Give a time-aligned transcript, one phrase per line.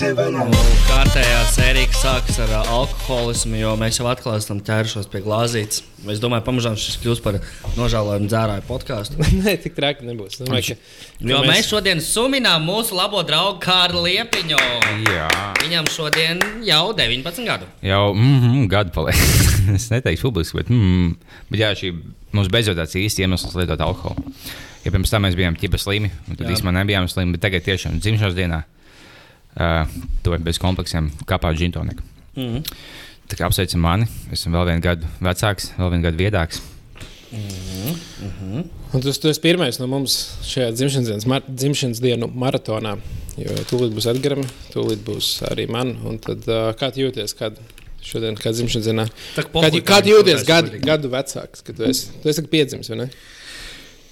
[0.00, 5.82] Kārtējā sērija sākas ar uh, alkoholismu, jo mēs jau atkal esam ķērušies pie glāzītes.
[6.08, 7.36] Es domāju, pamazām šis kļūs par
[7.76, 9.20] nožēlojumu dzērāju podkāstu.
[9.42, 10.38] Nē, tik traki nebūs.
[10.40, 14.62] Domāju, ka, Jo mēs šodien suminām mūsu labo draugu Kārlu Liepiņu.
[15.04, 15.28] Jā,
[15.66, 17.68] Viņam šodien jau 19 gadu.
[17.84, 19.20] jau mm, mm, gadu paliek.
[19.76, 21.14] es neteikšu publiski, bet, mm,
[21.52, 21.92] bet jā, šī
[22.32, 24.32] mums beidzot tāds īsts iemesls lietot alkoholu.
[24.80, 28.00] Ja pirms tam mēs bijām ķipa slimi, un tad īstenībā nebijām slimi, bet tagad tiešām
[28.00, 28.64] dzimšanas dienā
[29.56, 29.86] uh,
[30.24, 32.02] to ir bez kompleksiem kāpāt džintoniku.
[32.36, 32.62] Mm -hmm.
[33.30, 36.60] Tā kā apsveicam mani, esmu vēl vienu gadu vecāks, vēl vienu gadu viedāks.
[38.92, 42.96] un tas, tas pirmais no mums šajā dzimšanas dienas, mar, dzimšanas dienu maratonā.
[43.38, 45.96] Jo tūlīt būs Edgars, tūlīt būs arī man.
[46.04, 47.36] Un Tad, uh, kā jūties?
[47.38, 47.60] Kad
[48.02, 49.06] šodien, kad dzimšanas dienā?
[49.36, 49.52] Tak
[49.86, 51.62] Kā, jūties gadu, gadu vecāks?
[51.62, 53.08] Kad tu esi, tu esi piedzimis, vai ne?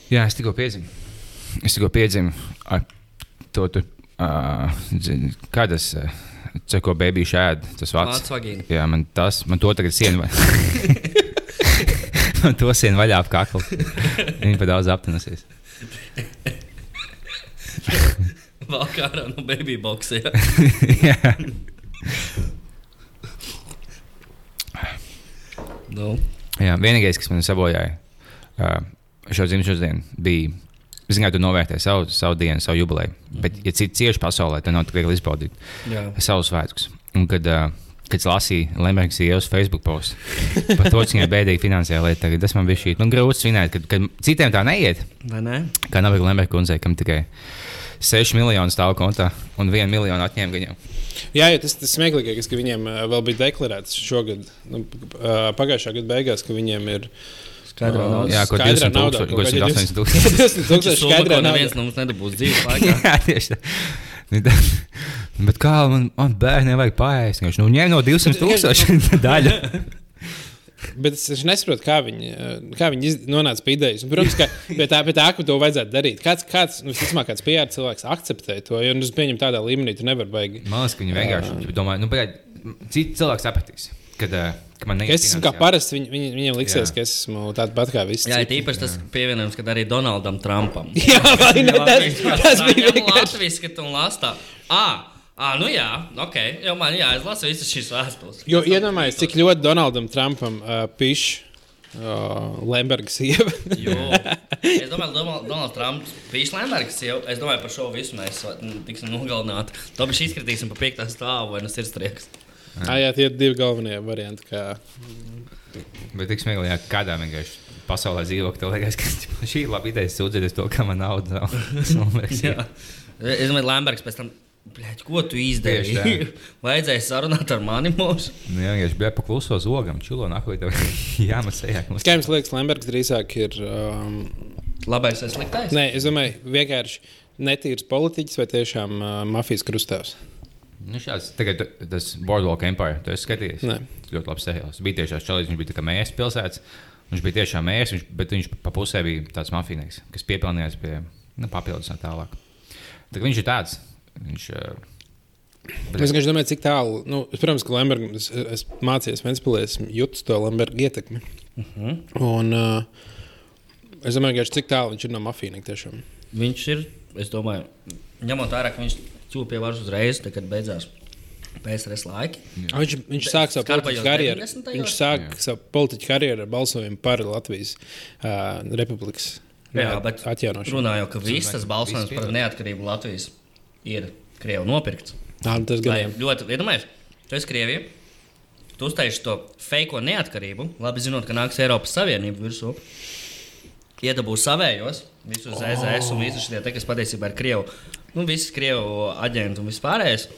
[0.09, 0.87] Jā, es tikko piedzimu.
[1.65, 2.33] Es tikko piedzimu
[3.53, 3.83] to, tu,
[4.19, 6.11] uh, zini, kā tas, uh,
[6.67, 8.23] ce, ko bērnu šādi, tas vārds.
[8.71, 10.27] Jā, man tas, man to tagad sienu.
[12.43, 13.63] man to sienu vaļā ap kaklu.
[14.43, 15.43] Viņa pa daudz aptinusies.
[18.69, 20.21] Vēl kā ārā no baby boxa.
[20.21, 20.33] jā.
[21.09, 21.35] Jā.
[25.89, 26.19] Nu,
[26.59, 27.95] Jā, vienīgais, kas man sabojāja
[28.59, 28.81] uh,
[29.31, 30.51] šo dzimšanas dienu, bija.
[31.09, 33.15] Zināt, tu novērtē savu, savu dienu, savu jubileju.
[33.43, 35.55] Bet, ja citi cieši pasaulē, tad nav tik viegli izbaudīt
[35.89, 36.03] jā.
[36.21, 36.91] savus svētkus.
[37.17, 37.71] Un kad, uh,
[38.09, 40.19] kad es lasīju Lembergas ielas Facebook postu
[40.77, 43.73] par to, cik viņai bēdīgi finansiāli lieta, tagad tas man bija šī nu, grūti svinēt,
[43.73, 45.01] kad, kad citiem tā neiet.
[45.33, 45.63] Vai ne?
[45.89, 47.23] Kā Nabaga Lemberga kundzei, kam tikai
[48.05, 50.79] 6 miljoni stāv kontā un 1 miljonu atņēma viņam.
[51.35, 54.85] Jā, jo tas ir smieklīgākais, ka viņiem vēl bija deklarēts šogad, nu,
[55.59, 57.09] pagājušā gada beigās, ka viņiem ir
[57.79, 58.35] Skaidrā uh, naudas.
[58.35, 61.15] Jā, ko skaidrā 200 naudā, tūkstoši, kaut ko kādi 180 20 Tas tūkstoši ir summa,
[61.15, 61.79] skaidrā ko neviens naudā.
[61.79, 62.97] no mums nedabūs dzīves laikā.
[63.07, 63.61] Jā, tieši tā.
[64.29, 64.57] Nu, tā.
[65.49, 67.45] Bet kā man, man bērniem vajag pāriest?
[67.47, 69.55] Viņš nu, ņēma no 200 tūkstošu daļu.
[70.99, 74.05] Bet es es nesaprotu, kā viņi, uh, kā viņi nonāca pie idejas.
[74.07, 76.21] Un, protams, ka pie tā, pie tā, ka to vajadzētu darīt.
[76.23, 79.97] Kāds, kāds nu, visticamāk, kāds PR cilvēks akceptē to, jo nu, es pieņemu tādā līmenī,
[79.99, 80.63] tu nevari baigi.
[80.71, 82.37] Man liekas, ka viņi vienkārši domā, nu, pagaid,
[82.95, 86.25] citi cilvēki sapratīs, kad, eh, ka man Ka neiet Es esmu kā parasti, viņ, viņ,
[86.37, 86.95] viņiem liksies, Jā.
[86.95, 88.29] ka es esmu tāds pat kā visi.
[88.31, 88.59] Jā, citi.
[88.59, 90.91] tīpaši tas pievienojums, kad arī Donaldam Trumpam.
[91.13, 91.73] Jā, vai ne?
[91.89, 93.39] Tas, tas bija vienkārši.
[93.39, 94.35] Latvijas, ka tu lastā.
[94.69, 96.37] Ah, ah, nu jā, ok.
[96.69, 98.43] Jau man jāizlasa visas šīs vēstules.
[98.51, 101.47] Jo iedomājieties, cik ļoti Donaldam Trumpam uh, pišķi
[102.03, 103.51] uh, Lemberga sieva.
[103.79, 103.97] Jo.
[104.59, 106.97] Es domāju, ka Donalds Trumps bija Lembergs.
[107.07, 108.41] jau- Es domāju, par šo visu mēs
[108.89, 109.71] tiksim nogalināti.
[109.97, 112.27] To mēs izkritīsim pa piektā stāvu vai no sirdsprieks.
[112.85, 114.47] Ah, jā, tie ir divi galvenie varianti.
[114.49, 114.65] Kā...
[116.17, 119.09] Bet tik smieklīgi, ja kādā vienkārši pasaulē dzīvo, tev liekas, ka
[119.51, 122.13] šī ir laba ideja sūdzēties to, ka man naudas nav.
[122.21, 122.55] Liekas, jā.
[122.59, 122.69] Jā.
[123.39, 124.35] Es domāju, Lembergs pēc tam.
[124.69, 126.27] Bļaļ, ko tu izdarīji?
[126.67, 128.35] Vajadzēja sarunāt ar mani mūsu.
[128.53, 130.83] Nu, jā, vienkārši bija pakluso zogam, čilo, nakoja tev
[131.25, 131.87] jāmasējā.
[132.05, 133.57] Kā jums liekas, Lembergs drīzāk ir.
[133.65, 134.19] Um...
[134.89, 135.73] Labais vai sliktais?
[135.75, 137.01] Nē, es domāju, vienkārši
[137.49, 140.15] netīrs politiķis vai tiešām uh, mafijas krustāvs.
[140.87, 143.65] Nu, šāds, tagad tas Boardwalk Empire, tu esi skatījies?
[143.67, 143.79] Nē.
[144.05, 144.83] Tas ļoti labs seriāls.
[144.85, 146.61] Bija tiešām čalīts, viņš bija tā kā mērs pilsētas.
[147.11, 151.01] Viņš bija tiešām mērs, viņš, bet viņš pa pusē bija tāds mafijnieks, kas piepelnījās pie
[151.37, 152.37] nu, papildus un tālāk.
[153.11, 153.79] Tā, kā viņš ir tāds.
[154.23, 154.79] Viņš, uh,
[155.69, 157.03] Es vienkārši domāju, cik tālu.
[157.05, 161.21] Nu, es, protams, ka Lembergs, es, es mācījos Vēnspēlē, es jūtu to Lemberga ietekmi.
[161.21, 161.91] Uh Mhm.
[161.91, 162.23] -huh.
[162.23, 162.83] Un uh,
[164.05, 166.03] es domāju, cik tālu viņš ir no mafijas tiešām.
[166.35, 166.85] Viņš ir,
[167.17, 167.65] es domāju,
[168.23, 168.97] ņemot vērā, ka viņš
[169.33, 170.89] kļuva pie varas uzreiz, tad, kad beidzās
[171.65, 172.41] PSRS laiki.
[172.71, 174.41] Ah, Viņš, viņš sāk savu politiķu karjeru.
[174.45, 174.73] 90.
[174.77, 179.39] Viņš sāk savu politiķu karjeru ar balsojumu par Latvijas uh, republikas
[179.77, 180.79] Jā, bet atjaunošanu.
[180.79, 183.29] runājot, ka viss tas balsojums par neatkarību Latvijas
[183.85, 185.17] ir Krievu nopirkts.
[185.43, 186.89] Tā, nu, tas gan ļoti, iedomājieties,
[187.29, 187.83] tu esi Krievija,
[188.79, 192.75] tu uztaisīsi to fake neatkarību, labi zinot, ka nāks Eiropas Savienība virsū.
[193.99, 195.59] Iedabūs savējos, visus oh.
[195.59, 197.65] ZZS un visus šie, kas patiesībā ir Krievu,
[198.19, 200.29] nu, visi Krievu aģenti un vispārējais.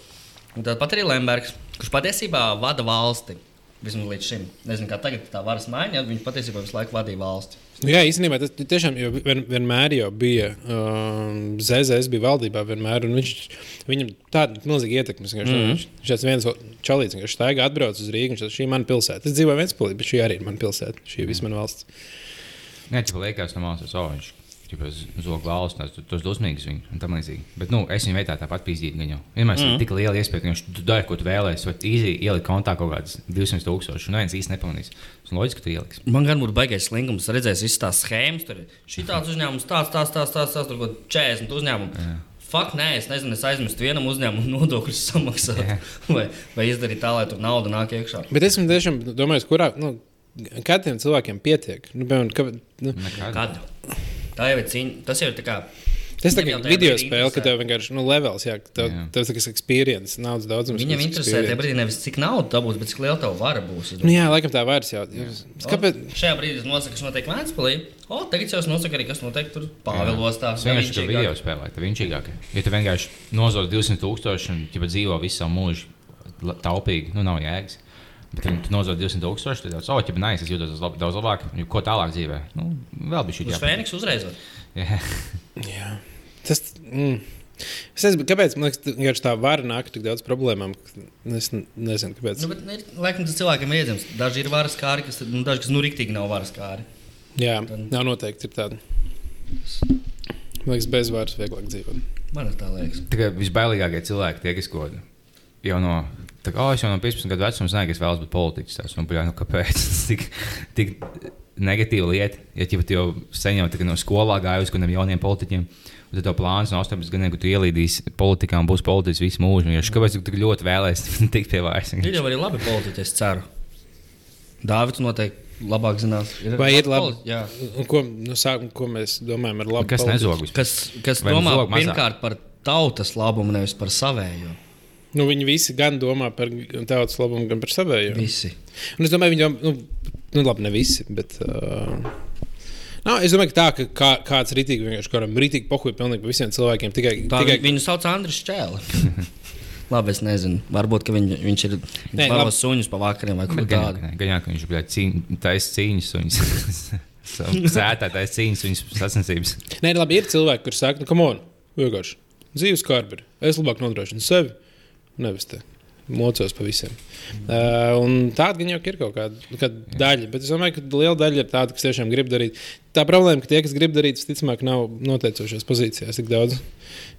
[0.59, 3.38] Un tāpat arī Lembergs, kurš patiesībā vada valsti.
[3.81, 4.43] Vismaz līdz šim.
[4.69, 7.61] Nezinu, kā tagad tā varas maiņa, viņš patiesībā visu laiku vadīja valsti.
[7.81, 10.50] Nu, jā, īstenībā tas tiešām jau vien, vienmēr jau bija.
[10.69, 13.31] Um, ZZS bija valdībā vienmēr, un viņš,
[13.88, 15.31] viņam tāda milzīga ietekme.
[15.31, 15.71] Mm -hmm.
[16.03, 16.49] Viņš tāds viens
[16.85, 18.37] čalīts, kas staigā atbrauc uz Rīgā.
[18.37, 19.25] Viņš šī ir mana pilsēta.
[19.25, 21.00] Es dzīvoju Ventspīlī, bet šī arī ir mana pilsēta.
[21.09, 21.88] Šī ir visa mana valsts.
[22.91, 24.35] Nē, tas liekas, no malas, oh, viņš
[24.75, 27.43] ir zog valsts, tas ir dusmīgs viņam un tam līdzīgi.
[27.61, 28.99] Bet nu, es viņu vietā tāpat pīzdīju.
[29.01, 29.19] Viņu.
[29.35, 29.75] Vienmēr mm.
[29.75, 31.67] ir tik liela iespēja, ka viņš tu dari, ko tu vēlēsies.
[31.69, 34.93] Vai īsi ielikt kontā kaut kādas 200 tūkstošus, un neviens īsti nepelnīs.
[35.25, 36.05] Tas loģiski, ka tu ieliksi.
[36.11, 38.47] Man gan būtu baigais slinkums, redzēs visas tās schēmas.
[38.49, 42.11] Tur ir šī tāds uzņēmums, tāds, tāds, tāds, tāds, tāds tur kaut kāda 40 uzņēmumu.
[42.51, 45.75] Fakt, nē, es nezinu, es aizmirstu vienam uzņēmumam nodokļus samaksāt.
[46.11, 46.27] vai,
[46.57, 48.27] vai izdarīt tā, lai tur nauda nāk iekšā.
[48.35, 49.71] Bet es tiešām domāju, kurā.
[49.79, 49.99] Nu,
[50.65, 51.89] Kādiem cilvēkiem pietiek?
[51.91, 52.45] Nu, piemēram, ka,
[52.87, 53.35] nu, Nekad.
[53.35, 53.57] Kad?
[54.41, 55.01] Tā jau ir cīņa.
[55.09, 55.57] Tas jau ir tā kā.
[56.21, 59.05] tas tā kā video spēle, ka tev vienkārši nu, levels, jā, tev, Jā.
[59.13, 60.83] tev tas ir experience, naudas daudzums.
[60.83, 63.95] Viņam interesē tajā brīdī nevis cik naudu dabūs, bet cik liela tev vara būs.
[64.03, 65.07] Nu, jā, laikam tā vairs jau.
[65.65, 66.03] Kāpēc?
[66.03, 67.73] O, Šajā brīdī es nosaku, kas notiek Vēnspilī.
[68.09, 70.41] O, tagad jau es nosaku arī, kas notiek tur Pāvilos.
[70.43, 72.37] Tā Tas vienkārši ir video spēlē, tas vienkārši.
[72.57, 75.89] Ja tu vienkārši nozod 200 tūkstoši un ja dzīvo visu savu mūžu
[76.65, 77.81] taupīgi, nu nav jēgas.
[78.31, 81.19] Bet, ja tu nozod 200 tūkstoši, tad jau oh, ja nē, es jūtos lab, daudz
[81.19, 81.43] labāk.
[81.59, 82.38] Jo Ko tālāk dzīvē?
[82.55, 84.27] Nu, vēl bija šī Uz Fēniks uzreiz.
[84.79, 85.00] Jā,
[85.67, 85.88] Jā.
[86.47, 86.62] Tas.
[86.87, 87.19] Mm.
[87.61, 90.73] Es nezinu, kāpēc man liekas, tā vara nāk ar tik daudz problēmām.
[90.79, 91.03] ka
[91.37, 92.47] Es nezinu, kāpēc.
[92.47, 94.06] Nu, bet, ir, laikam, tas cilvēkiem ir iedzimts.
[94.17, 96.87] Daži ir varas kāri, kas, nu, daži, kas nu riktīgi nav varas kāri.
[97.41, 97.59] Jā,
[97.91, 98.79] nav noteikti ir tāda.
[100.65, 102.00] Man liekas, bez varas vieglāk dzīvot.
[102.37, 103.05] Man tā liekas.
[103.12, 104.88] Tikai visbailīgākie cilvēki, tie, kas ko
[105.67, 106.00] jau no,
[106.45, 108.81] tā, kā, oh, es jau no 15 gadu vecuma zināju, ka es vēlos būt politiķis.
[108.81, 110.27] Tas, un, bļā, nu, kāpēc tas tik,
[110.79, 110.97] tik
[111.61, 112.41] negatīva lieta?
[112.57, 113.07] Ja tu jau
[113.37, 117.13] sen jau no skolā gāji uz kādiem jauniem politiķiem, un tad tev plāns no 18
[117.13, 119.73] gadiem, ka tu ielīdīsi politikā un būsi politiķis visu mūžu.
[119.75, 121.95] Ja, kāpēc tu tik ļoti vēlēsies tikt pie vairs?
[122.01, 123.47] Ir jau arī labi politiķi, es ceru.
[124.61, 126.33] Dāvids noteikti labāk zinās.
[126.61, 127.15] Vai ir labi?
[127.29, 127.45] Jā.
[127.81, 129.89] Un Ko, nu, sāk, ko mēs domājam ar labu?
[129.93, 130.45] Kas nezog?
[130.57, 132.37] Kas, kas domā pirmkārt par
[132.67, 134.53] tautas labumu, nevis par savējo?
[135.19, 136.51] Nu, viņi visi gan domā par
[136.87, 138.12] tautas labumu, gan par savējo.
[138.19, 138.53] Visi.
[138.99, 139.73] Un es domāju, viņi domā, nu,
[140.39, 141.03] nu labi, ne visi.
[141.11, 141.97] Bet, uh,
[143.09, 146.31] no, es domāju, ka tā, ka kā, kāds rītīgi vienkārši kādam rītīgi pohuļ pilnīgi par
[146.35, 146.95] visiem cilvēkiem.
[146.95, 147.59] Tikai, Tā, tikai.
[147.67, 148.87] Viņu sauc Andris Čēlis.
[149.95, 150.62] labi, es nezinu.
[150.71, 151.77] Varbūt ka viņ, viņš ir
[152.15, 152.55] labi.
[152.55, 154.15] suņus pa vakariem vai kaut kā Gan tādu.
[154.23, 154.85] gan jau, ka viņš bija
[155.49, 159.57] taisnīgs cīņas un sētātais cīņas viņas sacensības.
[159.85, 161.43] Nē, labi, ir cilvēki, kuriem saka, nu, kam on,
[161.79, 162.17] vienkārši
[162.59, 163.27] dzīves kārberi.
[163.47, 164.55] Es labāk nodrošinu sevi,
[165.21, 165.61] nevis te
[166.11, 166.93] mocos pa visiem.
[167.47, 171.17] Uh, un tāda gan jau ir kaut kāda, kāda daļa, bet es domāju, ka liela
[171.19, 172.59] daļa ir tāda, kas tiešām grib darīt.
[172.97, 176.59] Tā problēma, ka tie, kas grib darīt, visticamāk, nav noteicošās pozīcijās tik daudz.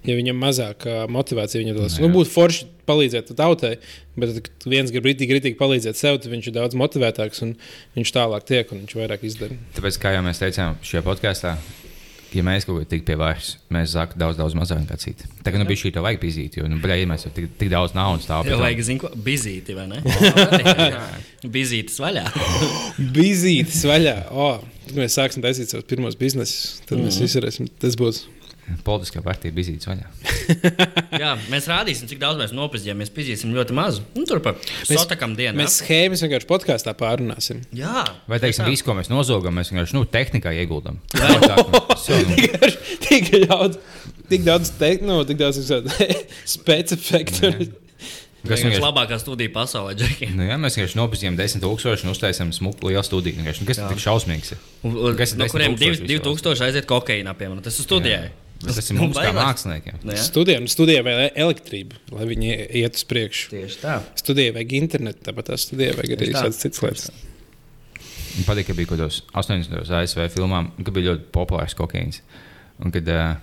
[0.04, 3.76] Ja viņam mazāk ā, motivācija, viņam tas nu, būtu forši palīdzēt tautai,
[4.18, 7.54] bet, tad, kad viens grib rītīgi, rītīgi palīdzēt sev, tad viņš ir daudz motivētāks un
[7.96, 9.56] viņš tālāk tiek un viņš vairāk izdara.
[9.78, 11.54] Tāpēc, kā jau mēs teicām šajā podkāstā,
[12.38, 15.28] ja mēs kaut ko tik pie vairs, mēs zāktu daudz, daudz mazāk nekā citi.
[15.44, 17.70] Kā nu bija šī tā vajag pīzīt, jo, nu, bļā, ja mēs jau tik, tik
[17.72, 18.56] daudz naudas tāpēc.
[18.60, 20.02] vajag zināt, ko bizīti vai ne?
[21.56, 22.24] Bizītis vaļā.
[23.16, 24.14] Bizītis vaļā.
[24.32, 26.80] Oh, tad mēs sāksim taisīt savus pirmos biznesus.
[26.86, 27.26] Tad mēs Mhm.
[27.26, 27.68] visi varēsim.
[27.82, 28.22] Tas būs.
[28.86, 30.06] Politiskā partija bija zīts vaļā.
[31.22, 32.94] Jā, mēs rādīsim, cik daudz mēs nopietni.
[32.98, 34.02] Mēs pizīsim ļoti mazu.
[34.16, 34.54] Nu, tur pa
[34.88, 35.54] sotakam dienā.
[35.60, 37.60] Mēs schēmas vienkārši podkāstā pārunāsim.
[37.76, 40.98] Jā, Vai teiksim, visu, ko mēs nozogam, mēs vienkārši nu, tehnikā ieguldam.
[43.08, 43.78] tik daudz,
[44.30, 45.60] tik daudz, te, nu, tik daudz
[46.56, 47.52] specifiktu.
[48.42, 50.26] Kas Tas ir vienkārši, labākā studija pasaulē, Džeki.
[50.34, 53.36] nu, jā, mēs vienkārši nopazījām 10,000 un uztaisām smuku lielu studiju.
[53.38, 54.64] Vienkārši, Nu, kas tik šausmīgs ir?
[54.82, 56.40] Ir No 10 kuriem tūkstoši divi- vispār?
[56.42, 57.62] 2000 aiziet kokaīnā, piemēram.
[57.62, 58.32] Tas ir studijai.
[58.62, 59.98] Tas ir mums kā māksliniekiem.
[60.06, 60.22] Nu, jā.
[60.22, 63.50] Studijā, nu, studijā vajag elektrību, lai viņi iet uz priekšu.
[63.56, 63.98] Tieši tā.
[64.20, 67.10] Studijai vajag internetu, tāpat tā studijai vajag arī tādas citas lietas.
[68.32, 69.90] Man patīk, ka bija kaut kādos 80.
[69.98, 72.22] ASV filmām, kad bija ļoti populārs kokaīns.
[72.82, 73.34] Un kad uh,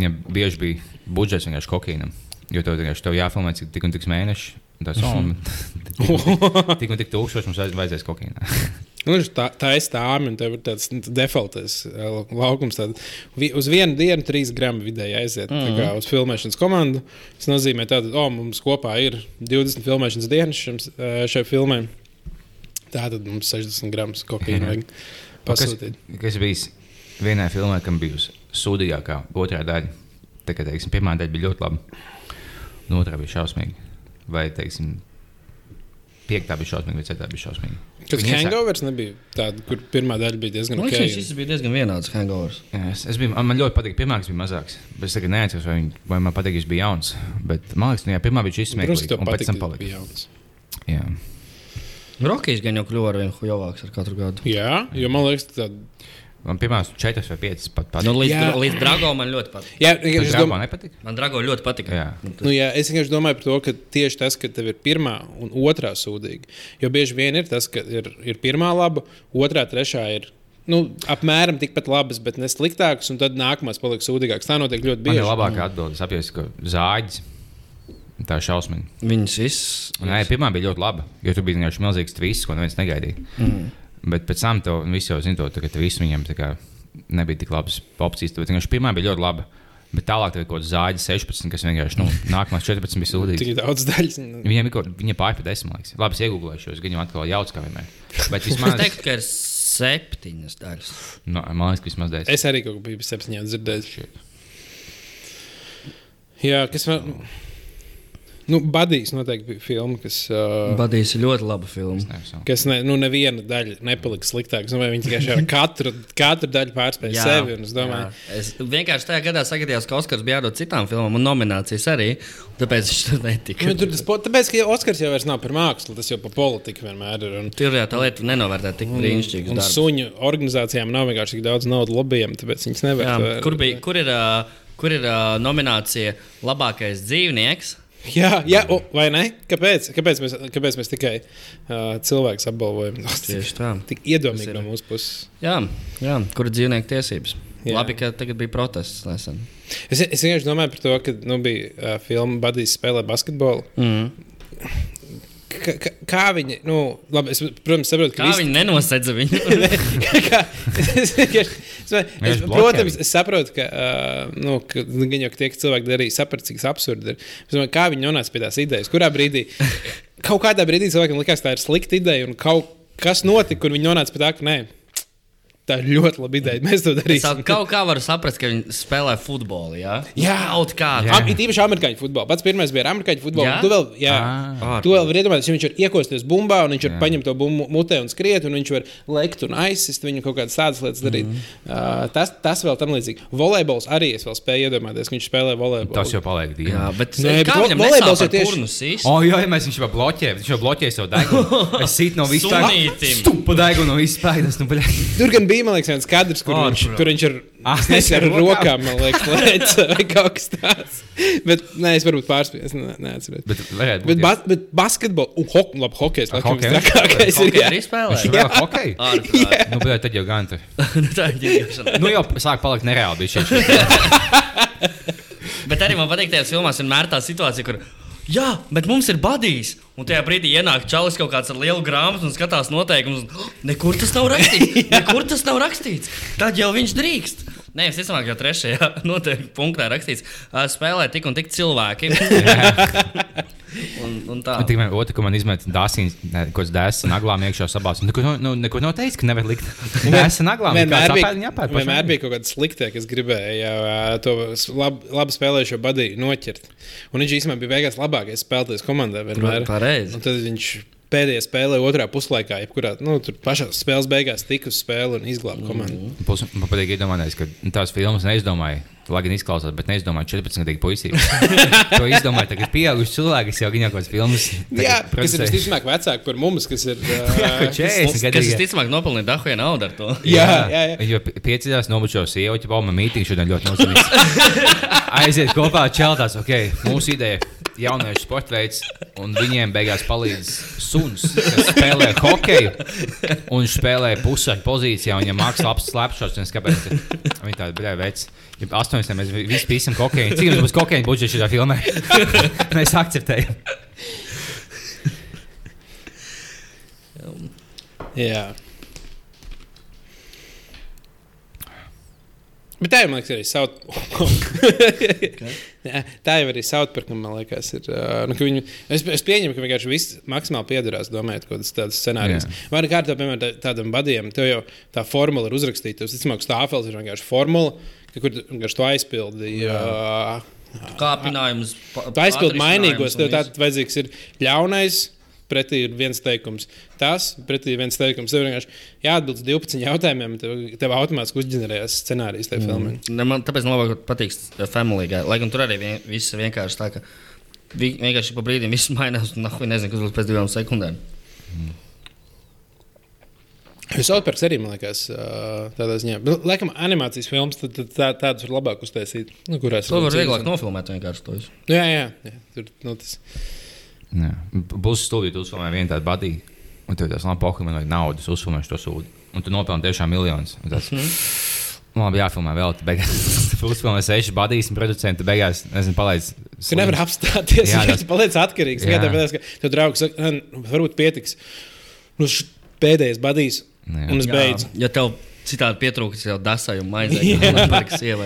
[0.00, 2.12] ja bieži bija budžets vienkārši kokaīnam,
[2.52, 4.56] jo tev vienkārši tev jāfilmē cik tik un tik mēneši.
[4.80, 8.44] un Tas oh, tik, un tik, tūkstoši mums vajadz- vajadzēs kokaīnā.
[9.04, 12.78] Nu, tā, tā ir stāmi, un tev ir tāds defaultais uh, laukums.
[12.78, 13.00] Tād,
[13.36, 15.76] uz vienu dienu trīs gramu vidēji aiziet mm -hmm.
[15.80, 17.02] kā, uz filmēšanas komandu.
[17.36, 21.84] Tas nozīmē, ka oh, mums kopā ir 20 filmēšanas dienas šim, uh, šai filmai.
[22.94, 24.84] Tātad mums 60 gramus kokaīna vajag
[25.44, 25.96] Kas, pasūtīt.
[26.20, 26.70] kas bija
[27.20, 28.16] vienā filmā, kam bija
[28.52, 29.90] sūdīgākā otrā daļa?
[30.44, 32.00] Tā kā teiksim, pirmā daļa bija ļoti laba,
[32.88, 33.74] un otrā bija šausmīga.
[34.28, 34.96] Vai teiksim,
[36.28, 37.76] piektā bija šausmīga, ceturtā bija šausmīga.
[38.04, 40.92] Viņi iesāk- hangovers nebija tāda, kur pirmā daļa bija diezgan Man ok.
[40.96, 42.60] liekas, šis bija diezgan vienāds hangovers.
[42.72, 44.76] Jā, es, es biju, man ļoti patīk, pirmā, bija mazāks.
[44.98, 47.14] Bet es tagad neatceros, vai, viņ- vai man patīk, ka viņš bija jauns.
[47.44, 49.78] Bet man liekas, nu, jā, pirmā bija šis smieklīgs, un pēc patīk, tam ka palika.
[49.84, 50.26] bija jauns.
[50.88, 51.04] Jā.
[52.24, 54.44] Rokijs gan jau kļuva ar vien hujovāks ar katru gadu.
[54.46, 55.80] Jā, jo man liekas, ka tāda.
[56.44, 58.04] Man pirmās četras vai piecas pat patīk.
[58.04, 59.76] Nu, līdz, dra, līdz Drago man ļoti patīk.
[59.80, 60.98] Jā, vienkārši domāju, nepatīk?
[61.06, 61.88] Man Drago ļoti patīk.
[61.88, 62.06] Jā.
[62.44, 65.54] Nu, jā, es vienkārši domāju par to, ka tieši tas, ka tev ir pirmā un
[65.64, 66.50] otrā sūdīga.
[66.84, 70.28] Jo bieži vien ir tas, ka ir, ir pirmā laba, otrā, trešā ir.
[70.68, 70.82] Nu,
[71.12, 74.48] apmēram tikpat labas, bet ne sliktākas, un tad nākamās paliks sūdīgākas.
[74.48, 75.30] Tā notiek ļoti Man ir bieži.
[75.30, 75.96] labākā atbilde.
[75.96, 76.44] Es apjēdzu, ka
[76.76, 77.22] zāģis.
[78.24, 78.84] Tā ir šausmīga.
[79.04, 79.62] Viņas viss.
[80.04, 83.24] Nē, pirmā bija ļoti laba, jo tur bija vienkārši milzīgs tvists, ko neviens negaidīja.
[83.42, 83.64] Mm.
[84.04, 86.54] Bet pēc tam to visi jau zina, to, ka tas viss viņam tā kā
[87.08, 88.34] nebija tik labas opcijas.
[88.36, 89.46] Bet vienkārši pirmā bija ļoti laba.
[89.94, 93.42] Bet tālāk tur ir kaut kāda zāģa 16, kas vienkārši nu, nākamās 14 bija sūdīgas.
[93.44, 94.18] Tik daudz daļas.
[94.42, 95.94] Viņiem ir kaut pa desmit, man liekas.
[96.02, 97.88] Labi, es iegūlēšu, es viņu atkal jaucu kā vienmēr.
[98.34, 100.92] Bet Es vismaz, teiktu, ka ir septiņas daļas.
[101.30, 102.34] no, man liekas, ka vismaz desmit.
[102.34, 103.90] Es arī kaut ko biju septiņā dzirdējis.
[106.44, 107.14] Jā, kas man.
[108.52, 110.18] Nu, Badīs noteikti bija filma, kas.
[110.28, 112.18] Uh, Badījis ir ļoti laba filma.
[112.44, 114.68] Kas ne, nu, neviena daļa nepalika sliktāka.
[114.68, 117.54] Domāju, viņi tikai šādi katru, katru daļu pārspēja sevi.
[117.56, 118.38] un Es domāju, jā.
[118.40, 122.10] es vienkārši tajā gadā sagadījos, ka Oskars bija jādod citām filmām un nominācijas arī.
[122.60, 123.66] Tāpēc viņš tur netika.
[123.66, 126.84] nu, tur tas tāpēc, ka Oskars jau vairs nav par mākslu, tas jau par politiku
[126.86, 127.38] vienmēr ir.
[127.40, 129.50] Un, Tur jā, tā lieta nenovērtē tik brīnišķīgi.
[129.54, 133.08] un suņu organizācijām nav vienkārši tik daudz naudas lobbyiem, tāpēc viņas nevar.
[133.08, 134.44] Jā, to- kur, bija, kur ir, ā,
[134.78, 136.14] kur ir ā, nominācija
[136.46, 137.74] labākais dzīvnieks?
[138.12, 139.22] Jā, jā o, vai ne?
[139.48, 143.00] Kāpēc, kāpēc, mēs, kāpēc mēs tikai uh, cilvēkus apbalvojam?
[143.24, 143.72] Tieši tā.
[143.88, 145.26] Tik iedomīgi no mūsu puses.
[145.44, 145.56] Jā,
[146.04, 147.36] jā kur ir dzīvnieku tiesības?
[147.64, 147.78] Jā.
[147.78, 149.40] Labi, ka tagad bija protests nesen.
[149.88, 153.64] Es, es vienkārši domāju par to, ka nu, bija uh, filma Badijas spēlē basketbolu.
[153.80, 154.10] Mm.
[154.60, 154.70] Kā,
[155.62, 156.78] kā, kā viņi, nu,
[157.14, 159.40] labi, es, protams, saprotu, ka Kā viņi nenosedza viņu?
[160.28, 160.40] kā,
[160.82, 161.14] es, es,
[161.94, 165.90] es, protams, es saprotu, ka, uh, nu, ka nu, gan jau ka tie ka cilvēki
[165.90, 167.26] darīja, saprata, cik absurdi ir.
[167.46, 169.46] Es domāju, kā viņi nonāca pie tās idejas, kurā brīdī,
[170.24, 173.88] kaut kādā brīdī cilvēkam likās, tā ir slikta ideja, un kaut kas notika, kur viņi
[173.88, 174.58] nonāca pie tā, ka nē,
[175.66, 176.60] tā ir ļoti laba ideja.
[176.60, 177.42] Mēs to Es darīsim.
[177.48, 179.78] kaut kā varu saprast, ka viņi spēlē futbolu.
[179.80, 180.36] Jā, Jā.
[180.52, 180.90] kaut kā.
[181.06, 181.22] Jā.
[181.30, 182.26] It īpaši amerikāņu futbolu.
[182.28, 183.46] Pats pirmais bija amerikāņu futbolu.
[183.48, 183.60] Jā?
[183.62, 184.80] Tu vēl, jā, Ah.
[184.84, 187.00] tu vēl vari iedomāties, ja viņš var iekosties bumbā un viņš var Jā.
[187.00, 190.54] paņemt to bumbu mutē un skriet, un viņš var lekt un aizsist viņu kaut kādas
[190.56, 191.24] tādas lietas darīt.
[191.24, 191.40] Mm.
[191.70, 193.18] Uh, tas, tas vēl tam līdzīgi.
[193.32, 195.94] Volejbols arī es vēl spēju iedomāties, ka viņš spēlē volejbolu.
[195.94, 196.98] Tas jau paliek Jā, divi.
[196.98, 199.06] bet, Nē, bet vo- viņam volejbols ar tieši- kurnu sist?
[199.06, 201.80] O, jā, ja mēs viņš jau bloķē, viņš jau bloķē savu degunu.
[201.84, 203.16] Es sit no visas Sunītim.
[203.24, 204.60] Stupu degunu no visas spējas.
[205.54, 206.96] Nu, bija, man liekas, viens kadrs, kur, viņš, Ārprāt.
[206.98, 207.34] kur viņš ar,
[207.78, 208.82] es nezinu, ar rokām.
[208.82, 210.96] man liekas, lēc, vai kaut kas tāds.
[211.46, 213.44] Bet, nē, es varbūt pārspēju, ne, neatceros.
[213.46, 214.22] Bet, Bet, jā.
[214.24, 216.74] bas, bet basketbols, un ho, labi, hokejs, laikam, hokejs?
[216.90, 217.54] trakākais ir.
[217.60, 217.68] Jā.
[217.70, 218.18] arī spēlē?
[218.18, 218.94] Viņš vēl hokeju?
[219.10, 219.66] Ārprāt.
[219.70, 220.64] Nu, bet tad jau gan tur.
[221.20, 221.98] Tā ir ģērbšana.
[222.02, 223.30] Nu, jau sāk palikt nereāli.
[225.70, 227.78] Bet arī man patīk, tajās filmās vienmēr tā situācija, kur.
[228.30, 229.74] Jā, bet mums ir badījis.
[230.00, 233.26] Un tajā brīdī ienāk čalis kaut kāds ar lielu grāmatu un skatās noteikumus.
[233.68, 234.88] Nekur tas nav rakstīts.
[234.94, 236.12] Nekur tas nav rakstīts.
[236.40, 237.44] Tad jau viņš drīkst.
[237.74, 240.22] Nē, es domāju, ka trešajā noteikti punktā rakstīts,
[240.70, 242.10] spēlē tik un tik cilvēki.
[244.04, 244.60] un, un tā.
[244.60, 248.02] Un Tikmēr otru, ko man izmet dāsīns, kaut kāds dēsts naglām iekšā sabās.
[248.02, 249.66] Un Neko, nu, neko nav teicis, ka nevar likt.
[250.14, 250.78] Dēsts naglām.
[250.78, 251.74] Vienmēr jāpēr.
[251.74, 253.74] vienmēr bija kaut kāda slikta, kas gribēja
[254.22, 254.36] to
[254.78, 256.70] lab, labi spēlējušo badīju noķert.
[257.10, 259.26] Un viņš īstenībā bija beigās labākais spēlētājs komandā.
[259.26, 259.66] Vienmēr.
[259.66, 260.14] Pareizi.
[260.14, 260.70] Un tad viņš
[261.14, 265.62] pēdējā spēlē, otrā puslaikā, jebkurā nu, tur pašā spēles beigās tika uz spēli un izglāba
[265.70, 266.10] komandu.
[266.26, 268.82] Plus, man patīk iedomāties, ka nu, tās filmas neizdomāja.
[269.12, 271.18] Lai gan izklausās, bet neizdomāja 14 gadu puisību.
[271.98, 274.46] to izdomāja tagad pieauguši cilvēki, kas jau viņa kaut kādas filmas.
[274.80, 277.02] Jā, kas ir visticamāk vecāki par mums, kas ir.
[277.04, 278.54] ā, Ko 40 Kas gadīgi.
[278.54, 280.08] visticamāk nopelnīja dahuja naudu ar to?
[280.24, 280.96] Jā, jā, jā.
[281.10, 285.03] Jo piecīdās nobučos sievieti, bauma mītīņš šodien ļoti nozīmīgs.
[285.14, 286.50] Aiziet kopā čeltās, ok,
[286.88, 287.38] mūsu ideja.
[287.78, 288.80] Jauniešu sporta veids,
[289.18, 290.50] un viņiem beigās palīdz
[290.82, 292.70] suns, kas spēlē hokeju.
[293.54, 295.72] Un spēlē pusē pozīcijā, viņam mākslā
[296.46, 296.86] es Kāpēc?
[297.42, 298.28] Viņi tādi brīvi veids.
[298.62, 299.18] Ja 80.
[299.18, 300.38] mēs visi pīsim kokaīnu.
[300.38, 301.80] Cik mums būs kokaīna budžets šajā filmā?
[302.78, 303.58] mēs akceptējam.
[308.18, 308.46] jā.
[312.84, 313.72] Bet tā jau, man liekas, arī saut...
[315.84, 317.88] Jā, tā jau arī Southparkam, man liekas, ir.
[318.28, 318.62] Nu, ka viņu,
[318.92, 322.46] es, es pieņemu, ka vienkārši viss maksimāli piederās domājot kaut kādas tādas scenārijas.
[322.48, 322.68] Jā.
[322.72, 324.62] Vai arī kārtā, piemēram, tā, tādam badiem, tev jau
[324.96, 326.02] tā formula ir uzrakstīta.
[326.02, 327.74] Tas, visticamāk, stāfels ir vienkārši formula,
[328.14, 329.54] ka, kur tu vienkārši to aizpildi.
[329.68, 331.76] Uh, Kāpinājums.
[331.94, 334.12] Tu aizpildi mainīgos, tev tāds vajadzīgs ir
[334.44, 335.04] ļaunais.
[335.54, 336.66] Pretī ir viens teikums.
[337.00, 338.34] Tas pretī ir viens teikums.
[338.34, 338.70] Tev vienkārši
[339.06, 340.34] jāatbild uz 12 jautājumiem.
[340.42, 342.72] Tev, tev automātiski uzģenerējas scenārijs tajā mm.
[342.72, 343.14] filmā.
[343.14, 344.34] Ne, man tāpēc man labāk patīk
[344.72, 345.22] Family Guy.
[345.30, 347.04] Lai gan tur arī vien, viss vienkārši tā, ka
[347.78, 349.36] vi, vienkārši pa brīdim viss mainās.
[349.38, 350.98] Un nahuj nezinu, kas būs pēc divām sekundēm.
[354.02, 355.04] Southparks arī, man liekas,
[355.76, 356.18] tādā ziņā.
[356.24, 359.30] Bet, laikam, animācijas filmas tad, tad tā, tādas var labāk uztaisīt.
[359.50, 361.52] Nu, kurās To ir var vieglāk nofilmēt vienkārši to visu.
[361.70, 362.34] Jā, jā, jā.
[362.56, 363.18] Tur, nu, tas...
[364.14, 366.40] Būs stūlīt, uzfilmē vienu tādu badīju.
[366.88, 369.08] Un tev tas nav pohli, man vajag naudas, uzfilmēšu to sūdu.
[369.34, 370.56] Un tu nopelni tiešām miljonus.
[370.62, 371.08] Un Tas, mm.
[371.94, 372.72] Labi, jāfilmē vēl.
[372.78, 373.12] Tu beigās
[373.70, 376.32] uzfilmē seši badīs, un producenti beigās, nezinu, palaidz.
[376.58, 377.70] Tu nevari apstāties.
[377.72, 378.86] Jā, tas- paliec atkarīgs.
[378.86, 378.98] Jā.
[379.02, 381.36] Tāpēc, ka tev draugs saka, "Ā, nu, varbūt pietiks.
[382.20, 382.28] Nu,
[382.82, 384.08] pēdējais badīs, Jā.
[384.10, 384.68] un es beidzu.
[384.78, 387.34] Ja tev Citādi pietrūkst jau dasai un maizei,
[387.90, 388.00] kas.
[388.04, 388.16] Jā.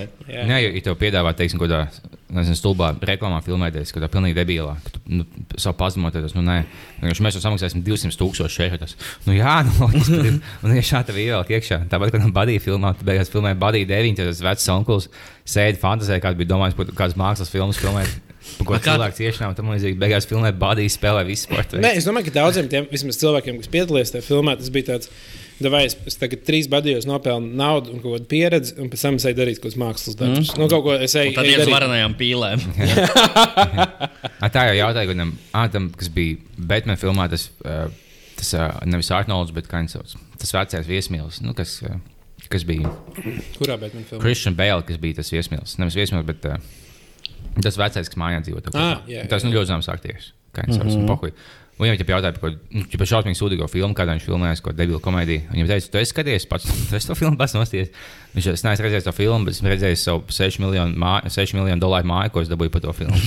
[0.46, 4.74] Nē, ja tev piedāvā, teiksim, kaut kādā nezinu, stulbā reklāmā filmēties, kaut kādā pilnīgi debilā,
[4.84, 6.58] ka tu nu, savu pazemoties, nu nē,
[7.00, 8.76] vienkārši mēs jau samaksāsim 200 tūkstoši šeit.
[8.82, 8.94] Tas,
[9.26, 9.88] nu jā, nu
[10.28, 10.38] ir.
[10.62, 14.20] Un ja šādi tev ievelk iekšā, tāpat kā Badija filmā, tu beigās filmē Badija 9,
[14.20, 15.08] tas vecs onkulis
[15.48, 18.12] sēdi fantāzē, kāds bija domājis kādas mākslas filmas filmēt.
[18.64, 21.80] Ko cilvēks iešņāva, tam līdzīgi beigās filmē Badija spēlē visu sportu.
[21.82, 25.12] Nē, es domāju, ka daudziem tiem vismaz cilvēkiem, kas piedalījās tajā filmā, tas bija tāds.
[25.58, 29.16] Vai es, es tagad trīs badījos nopelnu naudu un kaut kādu pieredzi, un pēc tam
[29.18, 30.52] es eju darīt kaut kādas mākslas darbus.
[30.54, 30.60] Mm.
[30.62, 32.62] Nu, kaut ko es eju, tad ir varenajām pīlēm.
[34.44, 36.38] A, tā jau jautāja, kādam, ah, tam, kas bija
[36.70, 37.48] Batman filmā, tas,
[38.38, 38.54] tas
[38.86, 40.14] nevis Arnolds, bet sauc.
[40.38, 41.80] Tas vecais viesmīlis, nu, kas,
[42.48, 42.92] kas bija
[43.58, 44.22] Kurā bet man filmā?
[44.22, 45.74] Christian Bale, kas bija tas viesmīlis.
[45.82, 46.60] Nevis viesmīlis, bet uh,
[47.64, 48.62] tas vecais, kas mājā dzīvo.
[48.62, 49.10] tā Ah, kopā.
[49.10, 49.50] jā, tas jā.
[49.50, 50.30] nu, ļoti zināms aktieris.
[50.54, 51.32] Kā viņš sauc, mm -hmm.
[51.78, 54.72] Un viņam jau jautāja par kaut kādu nu, šausmīgu sūdīgo filmu, kādā viņš filmējas, ko
[54.74, 55.44] debilu komēdiju.
[55.52, 57.92] Viņam teica, tu esi skatījies pats, tu esi to filmu pats nosties.
[58.34, 61.82] Viņš es neesmu redzējis to filmu, bet esmu redzējis savu 6 miljonu, mā, 6 miljonu
[61.84, 63.14] dolāru māju, ko es dabūju par to filmu.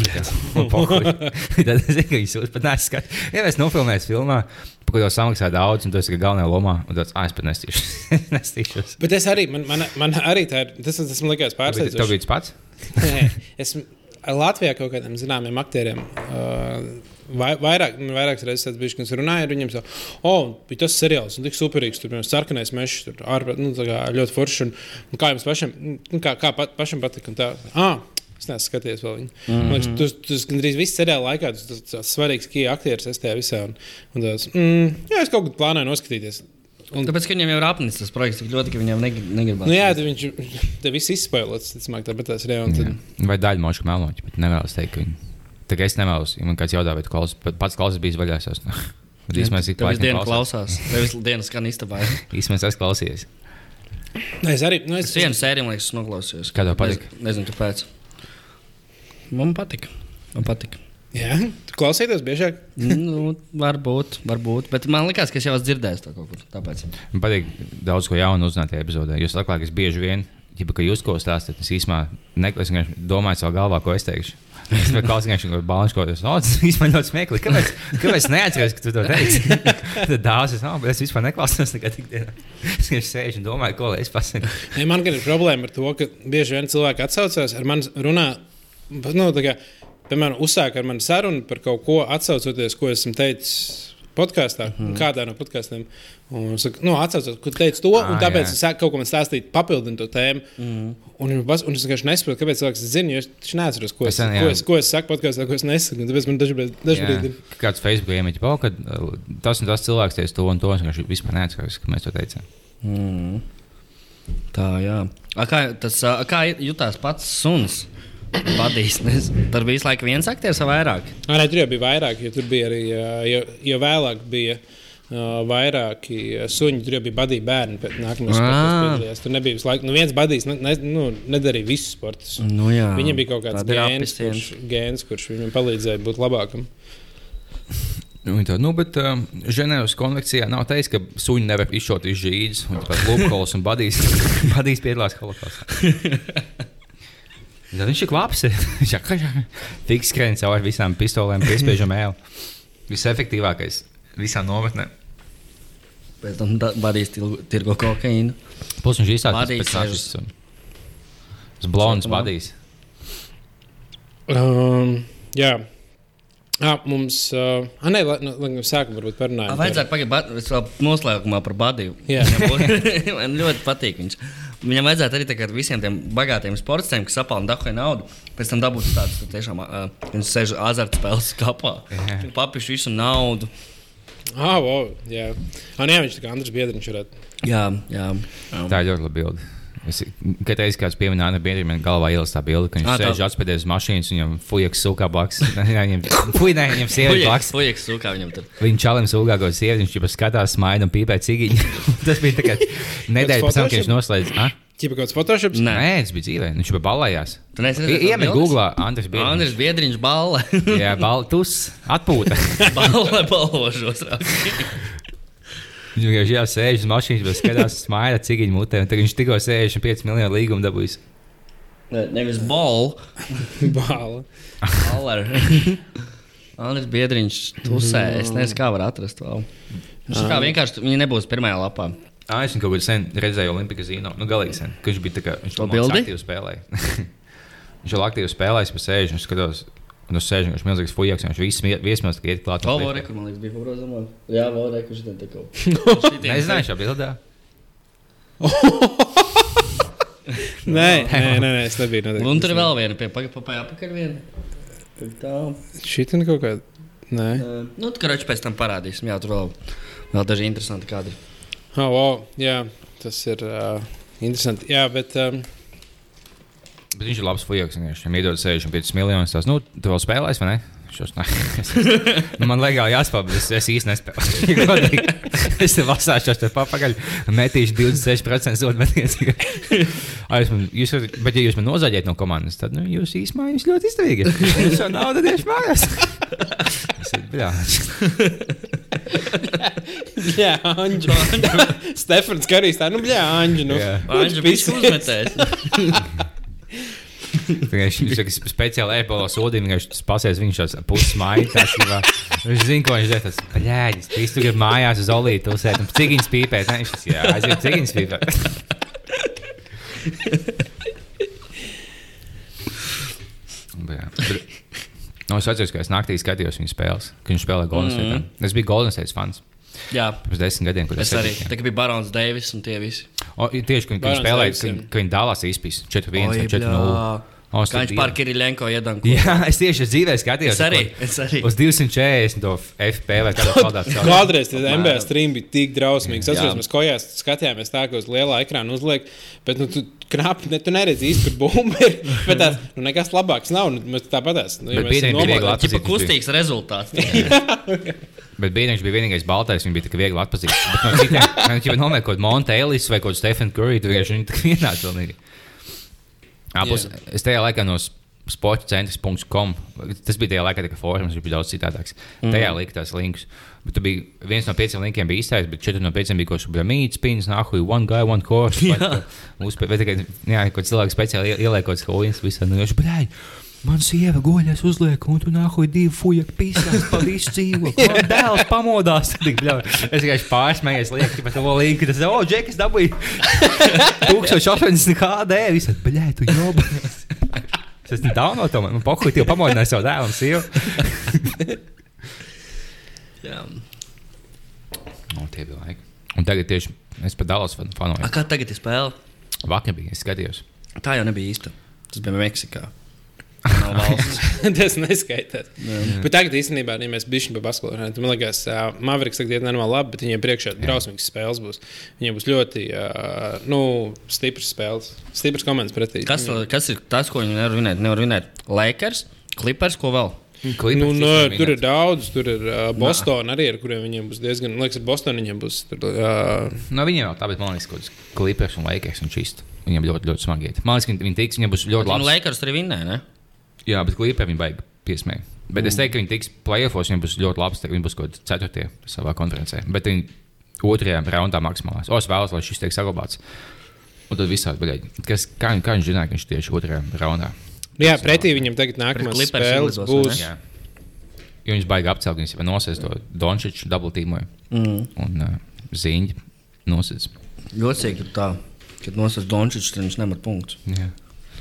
[1.55, 3.23] Tad es zinu, ka viņš sūdz, pat neesmu skatījis.
[3.37, 4.41] Ja es nofilmēju filmā,
[4.83, 7.47] par ko jau samaksāju daudz, un tu esi galvenajā lomā, un tāds, ah, es pat
[7.47, 7.95] nestīšos.
[8.35, 8.97] nestīšos.
[9.01, 12.11] Bet es arī, man, man, man arī tā ir, tas, tas man Tev pārsteidzoši.
[12.11, 12.53] bija tas pats?
[12.99, 13.25] Nē,
[13.63, 13.87] esmu
[14.37, 16.03] Latvijā kaut kādiem zināmiem aktieriem.
[16.29, 19.83] Uh, vai, vairāk, vairākas reizes tāds bijis, kad es runāju ar viņiem, jau,
[20.27, 24.05] oh, bija tas seriāls, un tik superīgs, tur bija sarkanais mežs, tur ārpus, nu, kā
[24.15, 24.63] ļoti foršs.
[24.67, 24.73] Un,
[25.11, 27.51] un kā jums pašam, nu, kā, kā pat, pašam patika?
[27.75, 27.99] ah,
[28.41, 29.29] es neesmu skatījies vēl viņu.
[29.31, 29.67] Mm -hmm.
[29.69, 33.21] Man liekas, tas, tas gandrīz viss seriāla laikā, tas, tas, tas svarīgs, kā aktieris es
[33.21, 33.63] tajā visā.
[33.67, 33.75] Un,
[34.15, 36.43] un tas, mm, jā, es kaut kad plānoju noskatīties.
[36.91, 39.67] Un, Tāpēc, ka viņam jau ir apnicis tas projekts, tik ļoti, ka viņam neg- negribas.
[39.69, 40.23] nu, jā, tad viņš
[40.83, 42.95] te viss izspēlēts, ticamāk, tā, bet tas ir un Tad,
[43.29, 45.30] Vai daļa mošu meloņa, bet nevēlas teikt, ka viņi.
[45.71, 48.41] Tā kā es nevēlos, ja man kāds jautā, vai tu klausies, pats klausies bijis vaļā.
[48.41, 48.63] Es es
[49.31, 50.75] Tev visu dienu klausās.
[50.89, 52.01] Tev visu dienu skan istabā.
[52.35, 53.25] Īstenībā es esmu klausījies.
[54.43, 54.81] Nē, es arī.
[54.89, 56.51] Nu, es, Es vienu sēriju, man liekas, esmu noklausījies.
[56.55, 57.07] Kā tev patika?
[57.13, 57.85] Nez, nezinu, kāpēc.
[59.39, 59.93] Man patika.
[60.33, 60.81] Man patika.
[61.15, 62.59] Jā, tu klausīties biežāk.
[62.79, 64.67] nu, varbūt, varbūt.
[64.71, 66.43] Bet man liekas, ka es jau esmu dzirdējis to kaut kur.
[66.51, 66.85] Tāpēc.
[67.15, 67.49] Man patīk
[67.87, 69.19] daudz ko jaunu uzzināt tajā epizodē.
[69.19, 70.23] Jūs atklājat, ka es bieži vien,
[70.59, 72.05] ja ka jūs ko stāstāt, es īstenībā
[72.39, 74.39] neklāstu, domāju savā galvā, ko es teikšu.
[74.71, 76.37] Es domāju, ka viņš ir balans, ko es teicu.
[76.39, 77.43] Tas īstenībā ļoti smieklīgi.
[77.43, 77.71] Kāpēc,
[78.03, 79.41] kāpēc neatceros, ka tu to teici?
[80.11, 82.35] Tad dāvāts, no, bet es vispār neklausos nekad ikdienā.
[82.79, 84.49] Es vienkārši sēžu un domāju, ko lai es pasaku.
[84.79, 88.27] Ja man ir problēma ar to, ka bieži vien cilvēki atsaucās ar mani runā.
[88.91, 89.55] Nu, kā,
[90.11, 94.95] piemēram, uzsāk ar mani sarunu par kaut ko atsaucoties, ko esmu teicis podkāstā, mm.
[94.99, 95.85] kādā no podkāstiem.
[96.31, 98.51] Un nu, atcaucos, ka teicu to, Ah, un tāpēc jā.
[98.55, 100.41] es sāku kaut ko stāstīt, papildinu to tēmu.
[100.57, 100.89] Mm.
[101.21, 104.07] Un, viņš bas- un es vienkārši nesaprotu, kāpēc cilvēks zina, jo es taču neatceros, ko
[104.07, 106.01] es, Es- ko es, ko es saku podkāstā, ko es nesaku.
[106.01, 107.35] un Tāpēc man dažreiz ir.
[107.59, 110.73] Kāds Facebook iemeķis, ka uh, tas un tas cilvēks teica to un to.
[110.73, 112.43] Es vienkārši vispār neatceros, ka mēs to teicām.
[112.83, 113.41] Mm.
[114.55, 114.97] Tā, jā.
[115.35, 117.85] A, kā, tas, a, kā jutās pats suns?
[118.31, 118.99] Badīs.
[119.03, 119.47] nezinu.
[119.53, 121.09] Tur bija laiku viens aktieris vai vairāk.
[121.27, 125.41] Nē, tur jau bija vairāk, jo tur bija arī, ā, jo, jo vēlāk bija uh,
[125.49, 127.79] vairāki ā, suņi, tur jau bija badīja bērni.
[127.81, 128.15] Ā.
[128.17, 129.87] sportā tur nebija visu laiku.
[129.89, 132.37] Nu, viens badījis ne, ne, nu, nedarīja visus sportus.
[132.45, 132.91] Nu, jā.
[132.99, 136.67] Viņam bija kaut kāds gēns kurš, gēns, kurš viņam palīdzēja būt labākam.
[138.21, 139.15] Nu, tā, nu, bet uh,
[139.49, 143.97] Ženēvas konvencijā nav teikts, ka suņi nevar izšaut iz žīdus, un tāpat Lūkols un Badīs,
[144.53, 145.65] badīs piedalās holokaustā.
[147.71, 148.43] Tad viņš ir labs.
[148.81, 149.03] Viņš ir
[150.11, 152.15] skrējis cauri visām pistolēm, piespiežam ēlu.
[152.91, 153.83] Visefektīvākais
[154.19, 154.89] visā nometnē.
[156.21, 157.39] Pēc tam Badīs tirgo-
[157.79, 158.35] kokaīnu.
[158.83, 160.27] Plus viņš Badīs pēc um,
[161.61, 162.51] Tas blonds badīs.
[164.31, 165.03] Um,
[165.37, 165.59] jā.
[166.61, 169.57] Ah, mums, uh, ah, nē, lai, nu, lai sākam varbūt A, parunājam.
[169.57, 171.95] Vajadzētu pagaidīt, vēl noslēgumā par Badiju.
[172.09, 172.25] Jā.
[173.17, 174.17] Man ļoti patīk viņš.
[174.61, 178.05] Viņam vajadzētu arī tagad visiem tiem bagātiem sportistiem, kas sapalna dahu naudu,
[178.37, 181.79] pēc tam dabūt tādu, ka tiešām uh, viņš sēž azartspēles kapā.
[181.89, 182.19] Jā.
[182.35, 183.49] Papišu visu naudu.
[184.35, 185.31] Ah, wow, jā.
[185.79, 187.25] Ah, nē, viņš tā kā Andris Biedriņš varētu.
[187.49, 188.11] Jā, jā.
[188.53, 188.61] jā.
[188.69, 189.49] Tā ir ļoti laba bilde.
[189.89, 190.03] Es,
[190.45, 193.23] kad reiz kāds pieminēja, ka biedriem galvā ielas tā bilde, ka viņš Ā, tā- sēž
[193.25, 195.41] atspēdēs uz mašīnas un viņam fujaks sūkā blakus.
[195.71, 196.03] Viņam
[196.37, 197.49] fuj, nē, viņam sieviete blakus.
[197.55, 198.45] Fujaks, sūkā viņam tur.
[198.61, 201.69] Viņa čalim sūkā kaut sievieti, viņš jau skatās, smaida un pīpē cigiņu.
[202.05, 202.57] Tas bija tā kā
[203.09, 204.35] nedēļa pēc tam, kad viņš noslēdz.
[204.37, 204.53] Ah?
[204.81, 205.57] Ķipa kaut kāds Photoshop.
[205.61, 205.73] Nē.
[205.77, 206.47] Nē, tas bija dzīvē.
[206.57, 207.35] Viņš jau balējās.
[207.53, 208.31] Tu neesi redzējis tās Iemet?
[208.33, 209.27] Google, Andris bija.
[209.29, 210.41] Andris Biedriņš balva.
[210.81, 211.51] Jā, baltus
[211.85, 212.37] atpūta.
[212.79, 214.01] balva balvošos.
[215.91, 218.79] Viņš vienkārši jā, sēž uz mašīnas, bet skatās, smaida cigiņu mutē.
[218.83, 220.99] un Tagad viņš tikko 65 miljonu līgumu dabūjis.
[221.91, 222.93] Ne, nevis ball,
[223.75, 224.21] Bāla.
[224.63, 225.25] baller.
[226.61, 228.03] Andris Biedriņš tusē.
[228.21, 229.43] Es nezinu, kā var atrast vēl.
[230.07, 231.89] Viņš kā vienkārši viņi nebūs pirmajā lapā.
[232.31, 234.13] Ah, es viņu kaut kādā sen redzēju Olimpiskā zīmē.
[234.19, 234.71] Nu, galīgi sen.
[234.85, 236.03] Viņš bija tā kā viņš To to bildi?
[236.05, 236.61] aktīvi spēlēja.
[237.83, 239.63] viņš jau aktīvi spēlēja, pa sēžu, un skatos.
[240.11, 242.65] Un uz sēžu viņš milzīgs fujaks, viņš viss viesmās tikai iet klāt.
[242.67, 244.09] O, Vore, kur man liekas, bija paprotams.
[244.27, 247.07] Jā, Vore, kurš te kaut Nezināju šo bildi.
[250.67, 252.05] Nē, nē, nē, nē, es nebiju.
[252.09, 252.27] noteikti.
[252.27, 254.49] Un tur vēl viena, pie pagaidām, apakaļ viena.
[255.21, 255.31] Tā.
[255.81, 256.61] Šī ir kaut kāda.
[257.11, 259.09] Nē, Uh, nu, tā kā račs pēc tam parādīsim.
[259.11, 259.49] Jā, tur vēl,
[260.13, 261.11] vēl daži interesanti kadri.
[261.75, 262.61] oh, wow, jā,
[263.01, 263.81] tas ir uh,
[264.19, 264.69] interesanti.
[264.71, 265.41] Jā, bet um,
[267.01, 267.79] Bet viņš ir labs fujaks.
[267.81, 269.33] Viņš viņam iedod 65 miljonus.
[269.33, 270.59] Tās, nu, tu vēl spēlēsi, vai ne?
[270.91, 271.23] Šos, ne.
[272.41, 274.11] nu, man legāli jāspēlē, bet es, es īsti.
[274.59, 274.99] Godīgi.
[275.63, 276.93] es te vasāšos tur papakaļ,
[277.31, 279.15] metīšu 26% zodu metienus.
[280.27, 280.91] Ai, es man- jūs
[281.23, 284.27] Bet, ja jūs man nozaģējat no komandas, tad nu, jūs īstenībā jūs ļoti izdevīgi.
[284.67, 285.87] Es jau naudu tieši mājās.
[287.01, 287.49] Es bļā.
[290.37, 291.15] jā, Anģu.
[291.99, 293.67] Stefans Karijs tā, nu, bļā, Anģu.
[293.71, 293.95] Nu, Jā.
[294.11, 295.39] Anģa bija uzmetējis.
[297.71, 301.75] Viņš ir speciāli ēpola sodījums, viņš pasies, viņš tās puses mājās.
[302.45, 303.23] Viņš zina, ko viņš dara.
[303.27, 304.11] Tas paļāģis.
[304.17, 306.71] Viņš tur ir mājās uz olītu, uzsēt, un cigiņas pīpēt.
[306.71, 306.77] Ne?
[306.83, 307.59] Viņš tas, jā, aiziet.
[313.77, 314.09] Bet, jā.
[314.17, 314.59] Bet-
[315.31, 318.07] No, es atceros, ka es naktī skatījos viņa spēles, kad viņš spēlēja Golden State.
[318.09, 318.45] Mm -hmm.
[318.45, 319.41] Es biju Golden State fans
[319.95, 321.31] Jā, pirms desmit gadiem, kad es arī.
[321.31, 323.05] sapratu, Tā bija Barons Deivis un tie visi.
[323.37, 327.21] O, tieši, kad, kad viņš spēlēja, kad, kad viņi dalās izpīs 4-1 vai Oi, 4-0.
[327.51, 327.59] Bļā.
[327.61, 329.07] O, Kā viņš pār Kirillenko iedanko.
[329.11, 330.55] Jā, es tieši dzīvē skatījos.
[330.55, 331.41] Es arī, es arī.
[331.47, 332.53] Uz 240 to
[332.87, 334.05] FP vai kādā tādā veidā.
[334.07, 336.27] Kādreiz tas NBA stream bija tik drausmīgs.
[336.29, 339.03] Es atceros, mēs kojās skatījāmies tā, ka uz lielā ekrāna uzliek,
[339.47, 341.93] bet nu, tu knapi ne, tu neredzi īsti, kur bumba ir.
[342.27, 343.69] Bet tās, nu, nekas labāks nav.
[343.71, 344.57] Nu, mēs tāpatās.
[344.59, 345.77] Nu, ja Bet mēs bija nomodā- atpazīt.
[345.77, 346.91] Čipa kustīgs rezultāts.
[348.41, 350.51] Bet Bīniņš bija vienīgais baltais, viņš bija tik viegli atpazīt.
[350.51, 353.93] Bet no citiem, viņš jau nomēr kaut kādu Montelis vai kaut kādu Stefanu Curry, tur
[353.93, 355.15] vienkārši viņi tik vienādi pilnīgi.
[356.57, 357.77] Apus, es tajā laikā no
[358.31, 359.53] sportcentrs.com,
[360.05, 361.95] tas bija tajā laikā, kad fórums viņš bija daudz citādāks.
[362.21, 362.33] Mm.
[362.35, 363.25] Tajā lika tās linkus.
[363.65, 366.45] Bet tur bija viens no pieciem linkiem bija īstais, bet četri no pieciem bija kaut
[366.45, 368.61] kas mīts, pins, nahu, one guy, one course.
[369.41, 369.95] Uzspēj, vai tikai,
[370.29, 372.47] jā, kaut cilvēks speciāli ie- ieliek kaut kāds hoins visā.
[372.49, 373.07] Nu, viņš, blēj,
[373.61, 377.69] Man sieva guļas, uzliek, un tu nākuj divu fuja pīsās pa visu dzīvo.
[377.93, 379.11] Man dēls pamodās.
[379.21, 382.89] Es tikai pārsmējies, lieku, bet to linku, tas, o, džekas dabūja
[384.09, 386.65] 1080 HD, visat, bļē, tu jobu.
[387.91, 391.57] Es esmu download to, man pokuļ, jau pamodināju savu dēlu un sievu.
[393.25, 393.41] Jā.
[395.11, 395.83] Nu, tie bija laiki.
[396.15, 396.71] Un tagad tieši
[397.03, 398.07] es pat dalos A, fanoju.
[398.15, 398.93] kā tagad ir spēle?
[399.43, 400.45] Vakar bija, es skatījos.
[400.79, 401.51] Tā jau nebija īsta.
[401.91, 402.63] Tas bija Meksikā.
[403.41, 404.19] Nav valsts.
[404.59, 405.49] tas neskaitās.
[406.03, 409.45] Bet tagad īstenībā, ja mēs bijām pie basketbola, tad man liekas, ka Mavericks tagad iet
[409.45, 411.61] nenormāli labi, bet viņiem priekšā drausmīgas spēles būs.
[412.01, 413.61] Viņiem būs ļoti uh, nu,
[414.11, 416.05] stipras spēles, stipras komandas pretī.
[416.07, 417.81] Kas, kas ir tas, ko viņi nevar vinēt?
[417.81, 419.05] Nevar vinēt Lakers,
[419.39, 420.11] Clippers, ko vēl?
[420.41, 424.07] Clippers Nu, nu, visiem tur ir daudz, tur ir uh, Bostonā arī, ar kuriem viņiem
[424.09, 425.59] būs diezgan, man liekas, ar Bostonu viņiem būs.
[425.69, 429.43] Tur, uh, No viņiem jau tā, bet man liekas, ka Clippers un Lakers un čist.
[429.67, 430.61] Viņiem ļoti, ļoti smagi iet.
[430.65, 432.07] Man liekas, ka viņi tiks, viņiem būs ļoti Nu, labi.
[432.09, 432.97] Lakers arī vinnēja, ne?
[433.69, 435.23] Jā, bet klipē viņi baigi piesmēja.
[435.51, 437.63] Bet es teiktu, ka viņi tiks playoffs, viņiem būs ļoti labs.
[437.67, 439.61] Viņi būs kaut kādi ceturtie savā konferencē.
[439.71, 440.07] Bet viņi
[440.63, 441.89] otrajā raundā maksimālās.
[441.91, 443.19] O, es vēlos, lai šis tiek saglabāts.
[444.11, 444.91] Un tad visādi baigi.
[445.07, 447.31] Kas, kā, kā viņš zināja, ka viņš tieši otrajā raundā?
[447.81, 450.21] jā, pretī viņam tagad Clippers spēles būs.
[450.21, 450.35] Jā.
[451.47, 454.27] Jo viņš baigi apcelt, viņas jau nosēs to Dončiču dubultīmoju.
[454.53, 454.81] Mm.
[455.01, 455.37] Un uh,
[455.73, 456.17] ziņģi
[456.69, 457.07] nosēs.
[457.57, 458.33] Jocīgi tā,
[458.83, 460.59] kad nosauc Dončičs, tad viņš nemet punktus.
[460.69, 460.91] Jā.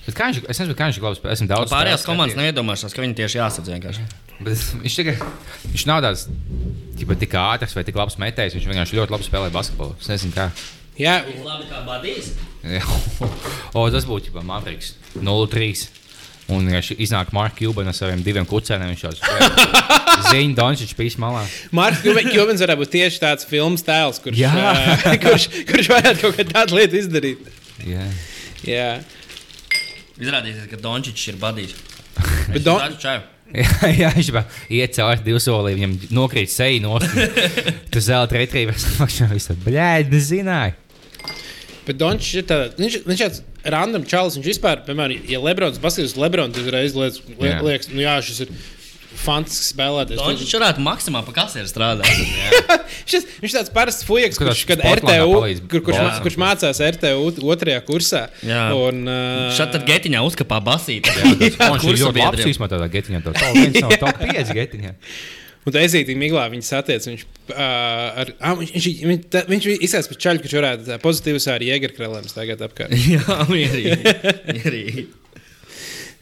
[0.07, 1.21] Bet kā viņš, es nezinu, kā viņš ir labs.
[1.37, 2.51] Esmu daudz Pārējās komandas skatījis.
[2.51, 4.07] neiedomāšās, ka viņi tieši jāsadz vienkārši.
[4.41, 5.15] Bet viņš, tikai,
[5.75, 6.27] viņš nav tāds
[6.99, 8.57] ķipa, tik ātrs vai tik labs metējs.
[8.57, 9.97] Viņš vienkārši ļoti labi spēlē basketbolu.
[10.01, 10.49] Es nezinu, kā.
[11.01, 12.33] Jā, Labi, kā badīs.
[13.77, 15.87] O, tas būtu jau Mavericks 0-3.
[16.51, 18.91] Un viņš iznāk Marka Kubana ar saviem diviem kucēniem.
[18.91, 19.13] Viņš jau
[20.33, 21.45] ziņā Dončičs pīs malā.
[21.77, 26.57] Marks Kjovins varētu būt tieši tāds filmas tēls, kurš, uh, kurš, kurš varētu kaut kādu
[26.57, 27.47] tādu lietu izdarīt.
[27.87, 28.05] Jā.
[28.67, 28.89] Jā.
[30.21, 31.77] Izrādīsies, ka Dončičs ir badījis.
[32.55, 32.97] Bet Don- Don...
[33.01, 33.19] Čau.
[33.51, 34.43] Jā, jā, viņš jau
[34.79, 37.01] iet cauri divu soli, viņam nokrīt seja no
[37.93, 38.85] Tu zelta retrīvers.
[39.01, 40.77] Viņš Bļēdi, nezināju.
[41.89, 43.41] Bet Dončs ir tāds, viņš, viņš tāds
[43.75, 44.37] random čalis.
[44.39, 48.53] Viņš vispār, piemēram, ja Lebrons paskatās uz Lebronu, tad uzreiz liekas, nu jā, šis ir
[49.19, 50.21] fantastisks spēlētājs.
[50.21, 52.09] Dončičs varētu maksimāli pa kasieru strādāt.
[53.11, 55.35] Šis, viņš tāds parasts fujaks, Kurš kurš, kad RTU,
[55.71, 56.07] kur, kurš, Jā.
[56.25, 58.25] kurš mācās RTU otrajā kursā.
[58.47, 58.69] Jā.
[58.77, 61.11] Un, uh, Šādi tad getiņā uzkapā basīt.
[61.11, 63.23] Viņš ir ļoti labs īstenībā tādā getiņā.
[63.27, 64.97] Tā top 1 no top 5 getiņā.
[65.69, 67.05] Un tā ezītī miglā viņa satiec.
[67.11, 67.59] Viņš, uh,
[68.23, 71.65] ar, ah, viņš, viņš, viņš, tā, viņš izskatās pēc čaļa, kurš varētu tā pozitīvs ar
[71.67, 72.95] jēgerkrēlēm staigāt apkārt.
[72.97, 74.15] Jā, mierīgi.
[74.55, 75.05] mierīgi.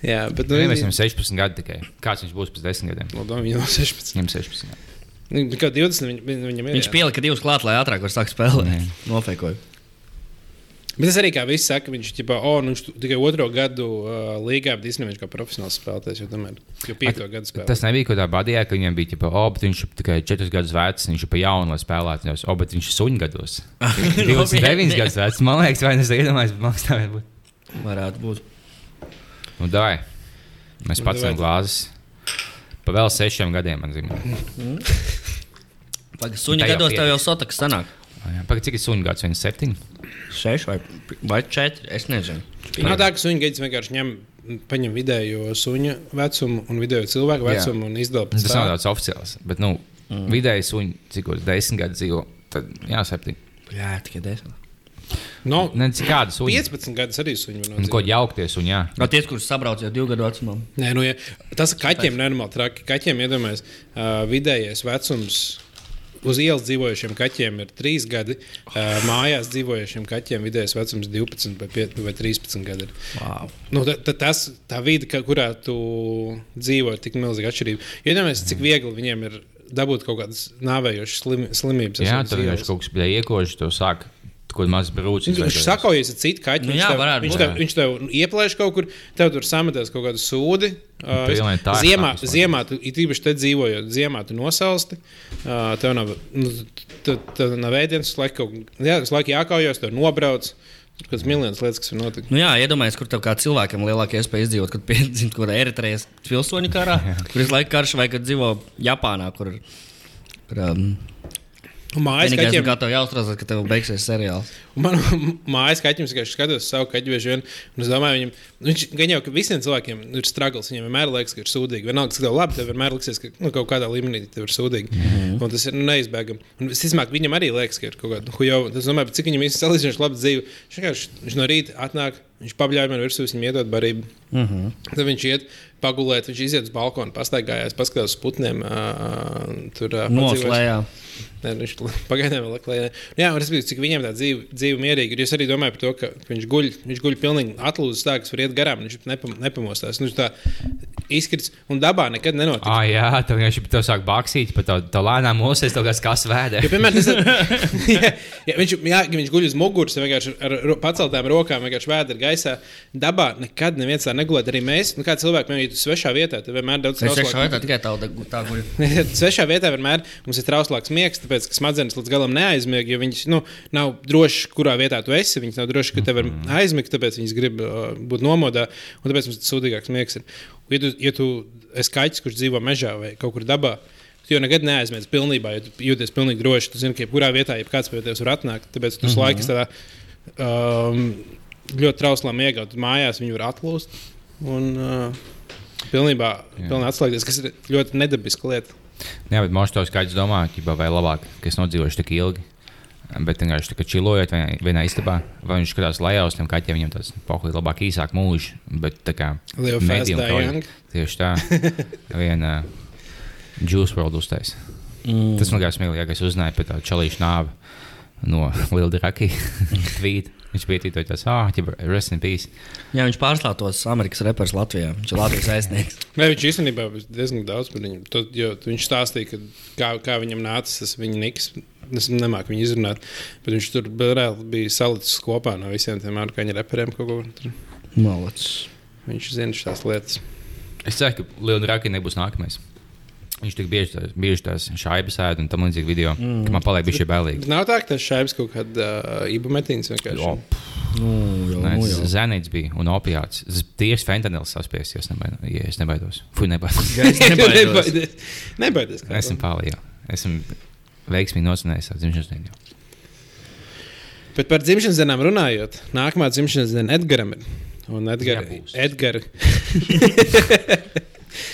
[0.05, 1.81] Jā, bet nu, Nu, viņam 16 gadi tikai.
[2.05, 3.09] Kāds viņš būs pēc 10 gadiem?
[3.19, 4.15] Labi, viņa nav 16.
[4.15, 4.69] Viņam 16.
[4.71, 4.85] gadi.
[5.29, 6.77] Nu, Kā 20 viņ, viņ- viņam ir.
[6.79, 8.71] Viņš pielika divus klāt, lai ātrāk var sākt spēlēt.
[9.11, 9.59] Nofēkoju.
[10.99, 14.33] Bet tas arī kā viss saka, viņš, ķipa, oh, nu, viņš tikai otro gadu uh,
[14.43, 16.57] līgā, bet īstenībā viņš kā profesionāls spēlētājs jau tomēr
[16.89, 17.67] jau piekto gadu spēlē.
[17.71, 20.51] Tas nebija kaut kādā badījā, ka viņam bija tipo, oh, bet viņš ir tikai 4
[20.51, 22.27] gadus vecs, viņš ir pa jaunu, lai spēlētu.
[22.27, 23.55] Viņam, oh, bet viņš ir suņgados.
[24.19, 25.39] 29 gadus vecs.
[25.47, 27.31] Man liekas, vai es iedomājos, bet man liekas, tā varbūt.
[27.87, 28.43] Varētu būt.
[29.59, 29.99] Nu, dai.
[30.87, 31.39] Mēs Nu, pats esam davai.
[31.41, 31.89] glāzes.
[32.87, 34.15] Pa vēl sešiem gadiem, man zina.
[36.19, 37.91] Pagaidām, suņa Tā jau gados tev jau sotaks sanāk.
[38.49, 39.23] Pagaid, cik ir suņu gads?
[39.25, 39.77] Viens septiņi.
[40.35, 40.79] Seši vai,
[41.31, 41.87] vai četri.
[41.95, 42.43] Es nezinu.
[42.85, 44.11] Nav tā, ka suņa gaits vienkārši ņem,
[44.71, 47.55] paņem vidējo suņa vecumu un vidējo cilvēku Jā.
[47.59, 48.63] vecumu un izdala pēc Tas tā.
[48.63, 49.37] nav tāds oficiāls.
[49.47, 49.75] Bet, nu,
[50.11, 50.27] mm.
[50.35, 52.23] vidēji suņi, cik uz desmit gadu dzīvo,
[52.55, 53.39] tad jā, septiņi.
[53.77, 54.68] Jā, tikai desmit.
[55.45, 56.65] No, Ne, cik kāda suņa?
[56.69, 58.83] 15 gadus arī suņi var Nu, ko jaukties un jā.
[58.99, 60.59] No tie, kurus sabrauc jau divu gadu vecumā.
[60.81, 61.15] Nē, nu, ja,
[61.59, 62.85] tas kaķiem nenormāli traki.
[62.89, 65.41] Kaķiem iedomājas, uh, vidējais vecums
[66.27, 68.39] uz ielas dzīvojušiem kaķiem ir 3 gadi.
[68.73, 72.89] Uh, mājās dzīvojušiem kaķiem vidējais vecums ir 12 vai, 5, vai 13 gadi.
[73.21, 73.53] Wow.
[73.75, 75.77] Nu, ta, ta, tas, tā vide, kurā tu
[76.59, 77.95] dzīvo, ir tik milzīga atšķirība.
[78.09, 79.41] Iedomājieties, cik viegli viņiem ir
[79.75, 82.03] dabūt kaut kādas nāvējošas slim, slimības.
[82.05, 84.07] Jā, tur viņš kaut kas bija iekožs, to sāk.
[84.49, 85.29] Kāda maza brūce.
[85.29, 86.67] Viņš, viņš sakojas ar citu kaķu.
[86.67, 87.43] Nu viņš, jā, tev, viņš, būt.
[87.43, 88.87] tev, viņš tev ieplēš kaut kur,
[89.19, 90.71] tev tur sametās kaut kādu sūdi.
[91.05, 91.75] Uh, ir ziemā, tā,
[92.33, 94.99] ziemā tu, it īpaši te dzīvojot, ziemā tu nosalsti.
[95.45, 96.53] Uh, tev nav, nu,
[97.05, 97.19] tu
[97.61, 98.49] nav ēdienas, visu laiku,
[98.81, 100.51] jā, visu laiku jākaujas, tev nobrauc.
[100.99, 102.33] Tur kāds miljonus lietas, kas var notikt.
[102.35, 106.09] Nu jā, iedomājieties, kur tev kā cilvēkam lielākā iespēja izdzīvot, kad piedzīvo kaut kādā Eritrejas
[106.27, 106.97] pilsoņu karā,
[107.31, 109.61] kur ir laika karš, vai kad dzīvo Japānā, kur ir.
[110.49, 110.97] kur, Um,
[111.97, 114.51] Mājas kaķiem, kā tev jāuztraucas, ka tev beigsies seriāls.
[114.77, 114.99] Un Man
[115.55, 117.45] mājas kaķim vienkārši skatos uz savu kaķu bieži vien.
[117.81, 118.33] Es domāju, viņam,
[118.69, 120.69] viņš gan jau, ka visiem cilvēkiem ir struggles.
[120.69, 121.89] Viņiem vienmēr liekas, ka ir sūdīgi.
[121.89, 124.93] Vienalga, kas tev labi, tev vienmēr liksies, ka nu, kaut kādā līmenī tev ir sūdīgi.
[124.93, 125.41] Mm -hmm.
[125.41, 126.55] Un tas ir nu, neizbēgami.
[126.69, 128.73] Es domāju, viņam arī liekas, ka ir kaut kāda huijova.
[128.77, 130.45] Es domāju, cik viņam ir salīdzinoši laba dzīve.
[130.77, 134.05] Viņš viņš no rīta atnāk, viņš pabļāva man virsū, viņam iedod barību.
[134.31, 134.73] Mm -hmm.
[134.95, 135.49] Tad viņš iet
[135.83, 138.65] pagulēt, viņš iziet uz balkonu, pastaigājās, paskatās uz putniem.
[138.65, 140.83] Uh, tur uh, Noslēdzā.
[141.39, 141.75] Nē, nu, viņš
[142.11, 142.87] pagaidām vēl klājā.
[143.15, 145.15] Nu, jā, un es biju, cik viņam tā dzīve, dzīve mierīga.
[145.15, 145.23] ir.
[145.23, 148.43] Es arī domāju par to, ka viņš guļ, viņš guļ pilnīgi atlūzis tā, kas var
[148.43, 148.83] iet garām.
[148.83, 150.01] Viņš nepam, nepamostās.
[150.03, 150.33] Nu, viņš tā
[151.15, 152.67] izkrits un dabā nekad nenotiek.
[152.67, 156.27] Ah, jā, tev vienkārši tev sāk baksīt, pat tev, tev lēnām mosies, tev kāds kas
[156.29, 156.65] vēdē.
[156.65, 158.11] Ja, piemēram, tas, jā,
[158.51, 162.59] jā, viņš, jā, viņš guļ uz muguras, vienkārši ar paceltām rokām, vienkārši vēdā gaisā.
[162.93, 164.51] Dabā nekad neviens tā negulēt.
[164.51, 167.61] Arī mēs, nu, kā cilvēki, tu svešā vietā, tad vienmēr daudz Es trauslāk- tiešām vietā
[167.63, 168.63] tikai tādu tā, kur
[169.21, 172.89] Svešā vietā vienmēr mums ir trauslāks miegs, tāpēc ka smadzenes līdz galam neaizmieg.
[172.93, 173.43] Jo viņas nu,
[173.77, 175.43] nav drošas, kurā vietā tu esi.
[175.45, 178.67] Viņas nav drošas, ka tev ir aizmigt, tāpēc viņas grib uh, būt nomodā.
[179.03, 180.27] Un tāpēc mums tas sūdīgāks miegs ir.
[180.69, 181.29] Ja tu, ja tu
[181.79, 183.77] esi kaķis, kurš dzīvo mežā vai kaut kur dabā,
[184.27, 186.73] tu jau nekad neaizmiedz pilnībā, jo jūties pilnīgi droši.
[186.75, 189.41] Tu zini, ka jebkurā vietā, ja kāds pie tevis var atnākt, tāpēc tu visu laiku
[189.41, 189.65] esi tādā
[190.37, 191.03] um,
[191.73, 192.67] ļoti trauslā miegā.
[192.69, 193.97] Tad mājās viņi var atlūst.
[194.45, 195.23] Un, uh,
[195.93, 198.77] Pilnībā, pilnībā atslēgties, kas ir ļoti nedabiska lieta.
[199.31, 202.45] Jā, bet možda tos skaidrs domā, ķipa, vai labāk, ka es nodzīvošu tik ilgi.
[203.25, 206.77] Bet vienkārši tā kā čilojot vienā, vienā istabā, vai viņš skatās lejā uz tiem kaķiem,
[206.77, 208.51] viņam tas poklīt labāk īsāk mūžs,
[208.83, 209.31] bet tā kā
[209.81, 210.67] medium young.
[210.93, 211.31] Tieši tā.
[212.21, 212.69] Viena uh,
[213.65, 214.53] Juice World uztais.
[215.07, 215.39] Mm.
[215.41, 217.55] Tas man kā smieklīgi, ja es uzzināju par tādu čalīšu nāvi
[218.27, 219.31] no Liela Draki
[219.99, 220.35] tvīta.
[220.49, 222.49] Viņš bija tītoja tas, ah, ķipa, rest in peace.
[222.97, 224.95] Jā, viņš pārstāv tos Amerikas reperus Latvijā.
[224.97, 225.99] Viņš ir Latvijas aizsniegts.
[226.19, 228.01] Nē, viņš īstenībā diezgan daudz par viņu.
[228.15, 229.41] To, jo viņš stāstīja, ka
[229.77, 231.51] kā, kā viņam nācis tas viņa niks.
[231.89, 233.05] Es nemāku viņu izrunāt,
[233.45, 236.97] bet viņš tur reāli bija salicis kopā no visiem tiem ārkārtīgi reperiem.
[236.97, 237.55] kaut ko tur.
[237.97, 238.67] Malacis.
[239.09, 240.19] Viņš zina šīs lietas.
[240.89, 242.59] Es ceru, ka Liela Draki nebūs nākamais.
[243.39, 246.41] Viņš tik bieži tās, bieži tās šaibas ēd un tam līdzīgi video, mm.
[246.49, 247.51] ka man paliek bija šī bailīgi.
[247.51, 250.27] Nav tā, ka tas šaibs kaut kāda uh, ibumetīns vienkārši.
[250.27, 250.67] O,
[250.99, 251.11] Nu,
[251.53, 252.07] jau, Nē, nu, tas jau.
[252.11, 253.45] Zenīts bija un opiāts.
[253.79, 255.45] Tieši fentanils saspies, ja es nebaidos.
[255.53, 256.23] Ja es nebaidos.
[256.35, 256.95] Fui, nebaidos.
[257.05, 258.17] Es
[258.63, 259.05] nebaidos.
[259.07, 259.43] Kā Esmu to.
[259.45, 259.79] pārlījā.
[260.17, 260.41] Esmu
[261.13, 262.57] veiksmīgi nocinējis savu dzimšanas dienu.
[264.39, 267.47] Bet par dzimšanas dienām runājot, nākamā dzimšanas diena Edgaram ir.
[267.89, 268.75] Un Edgar, Nebūs.
[268.77, 269.17] Edgar,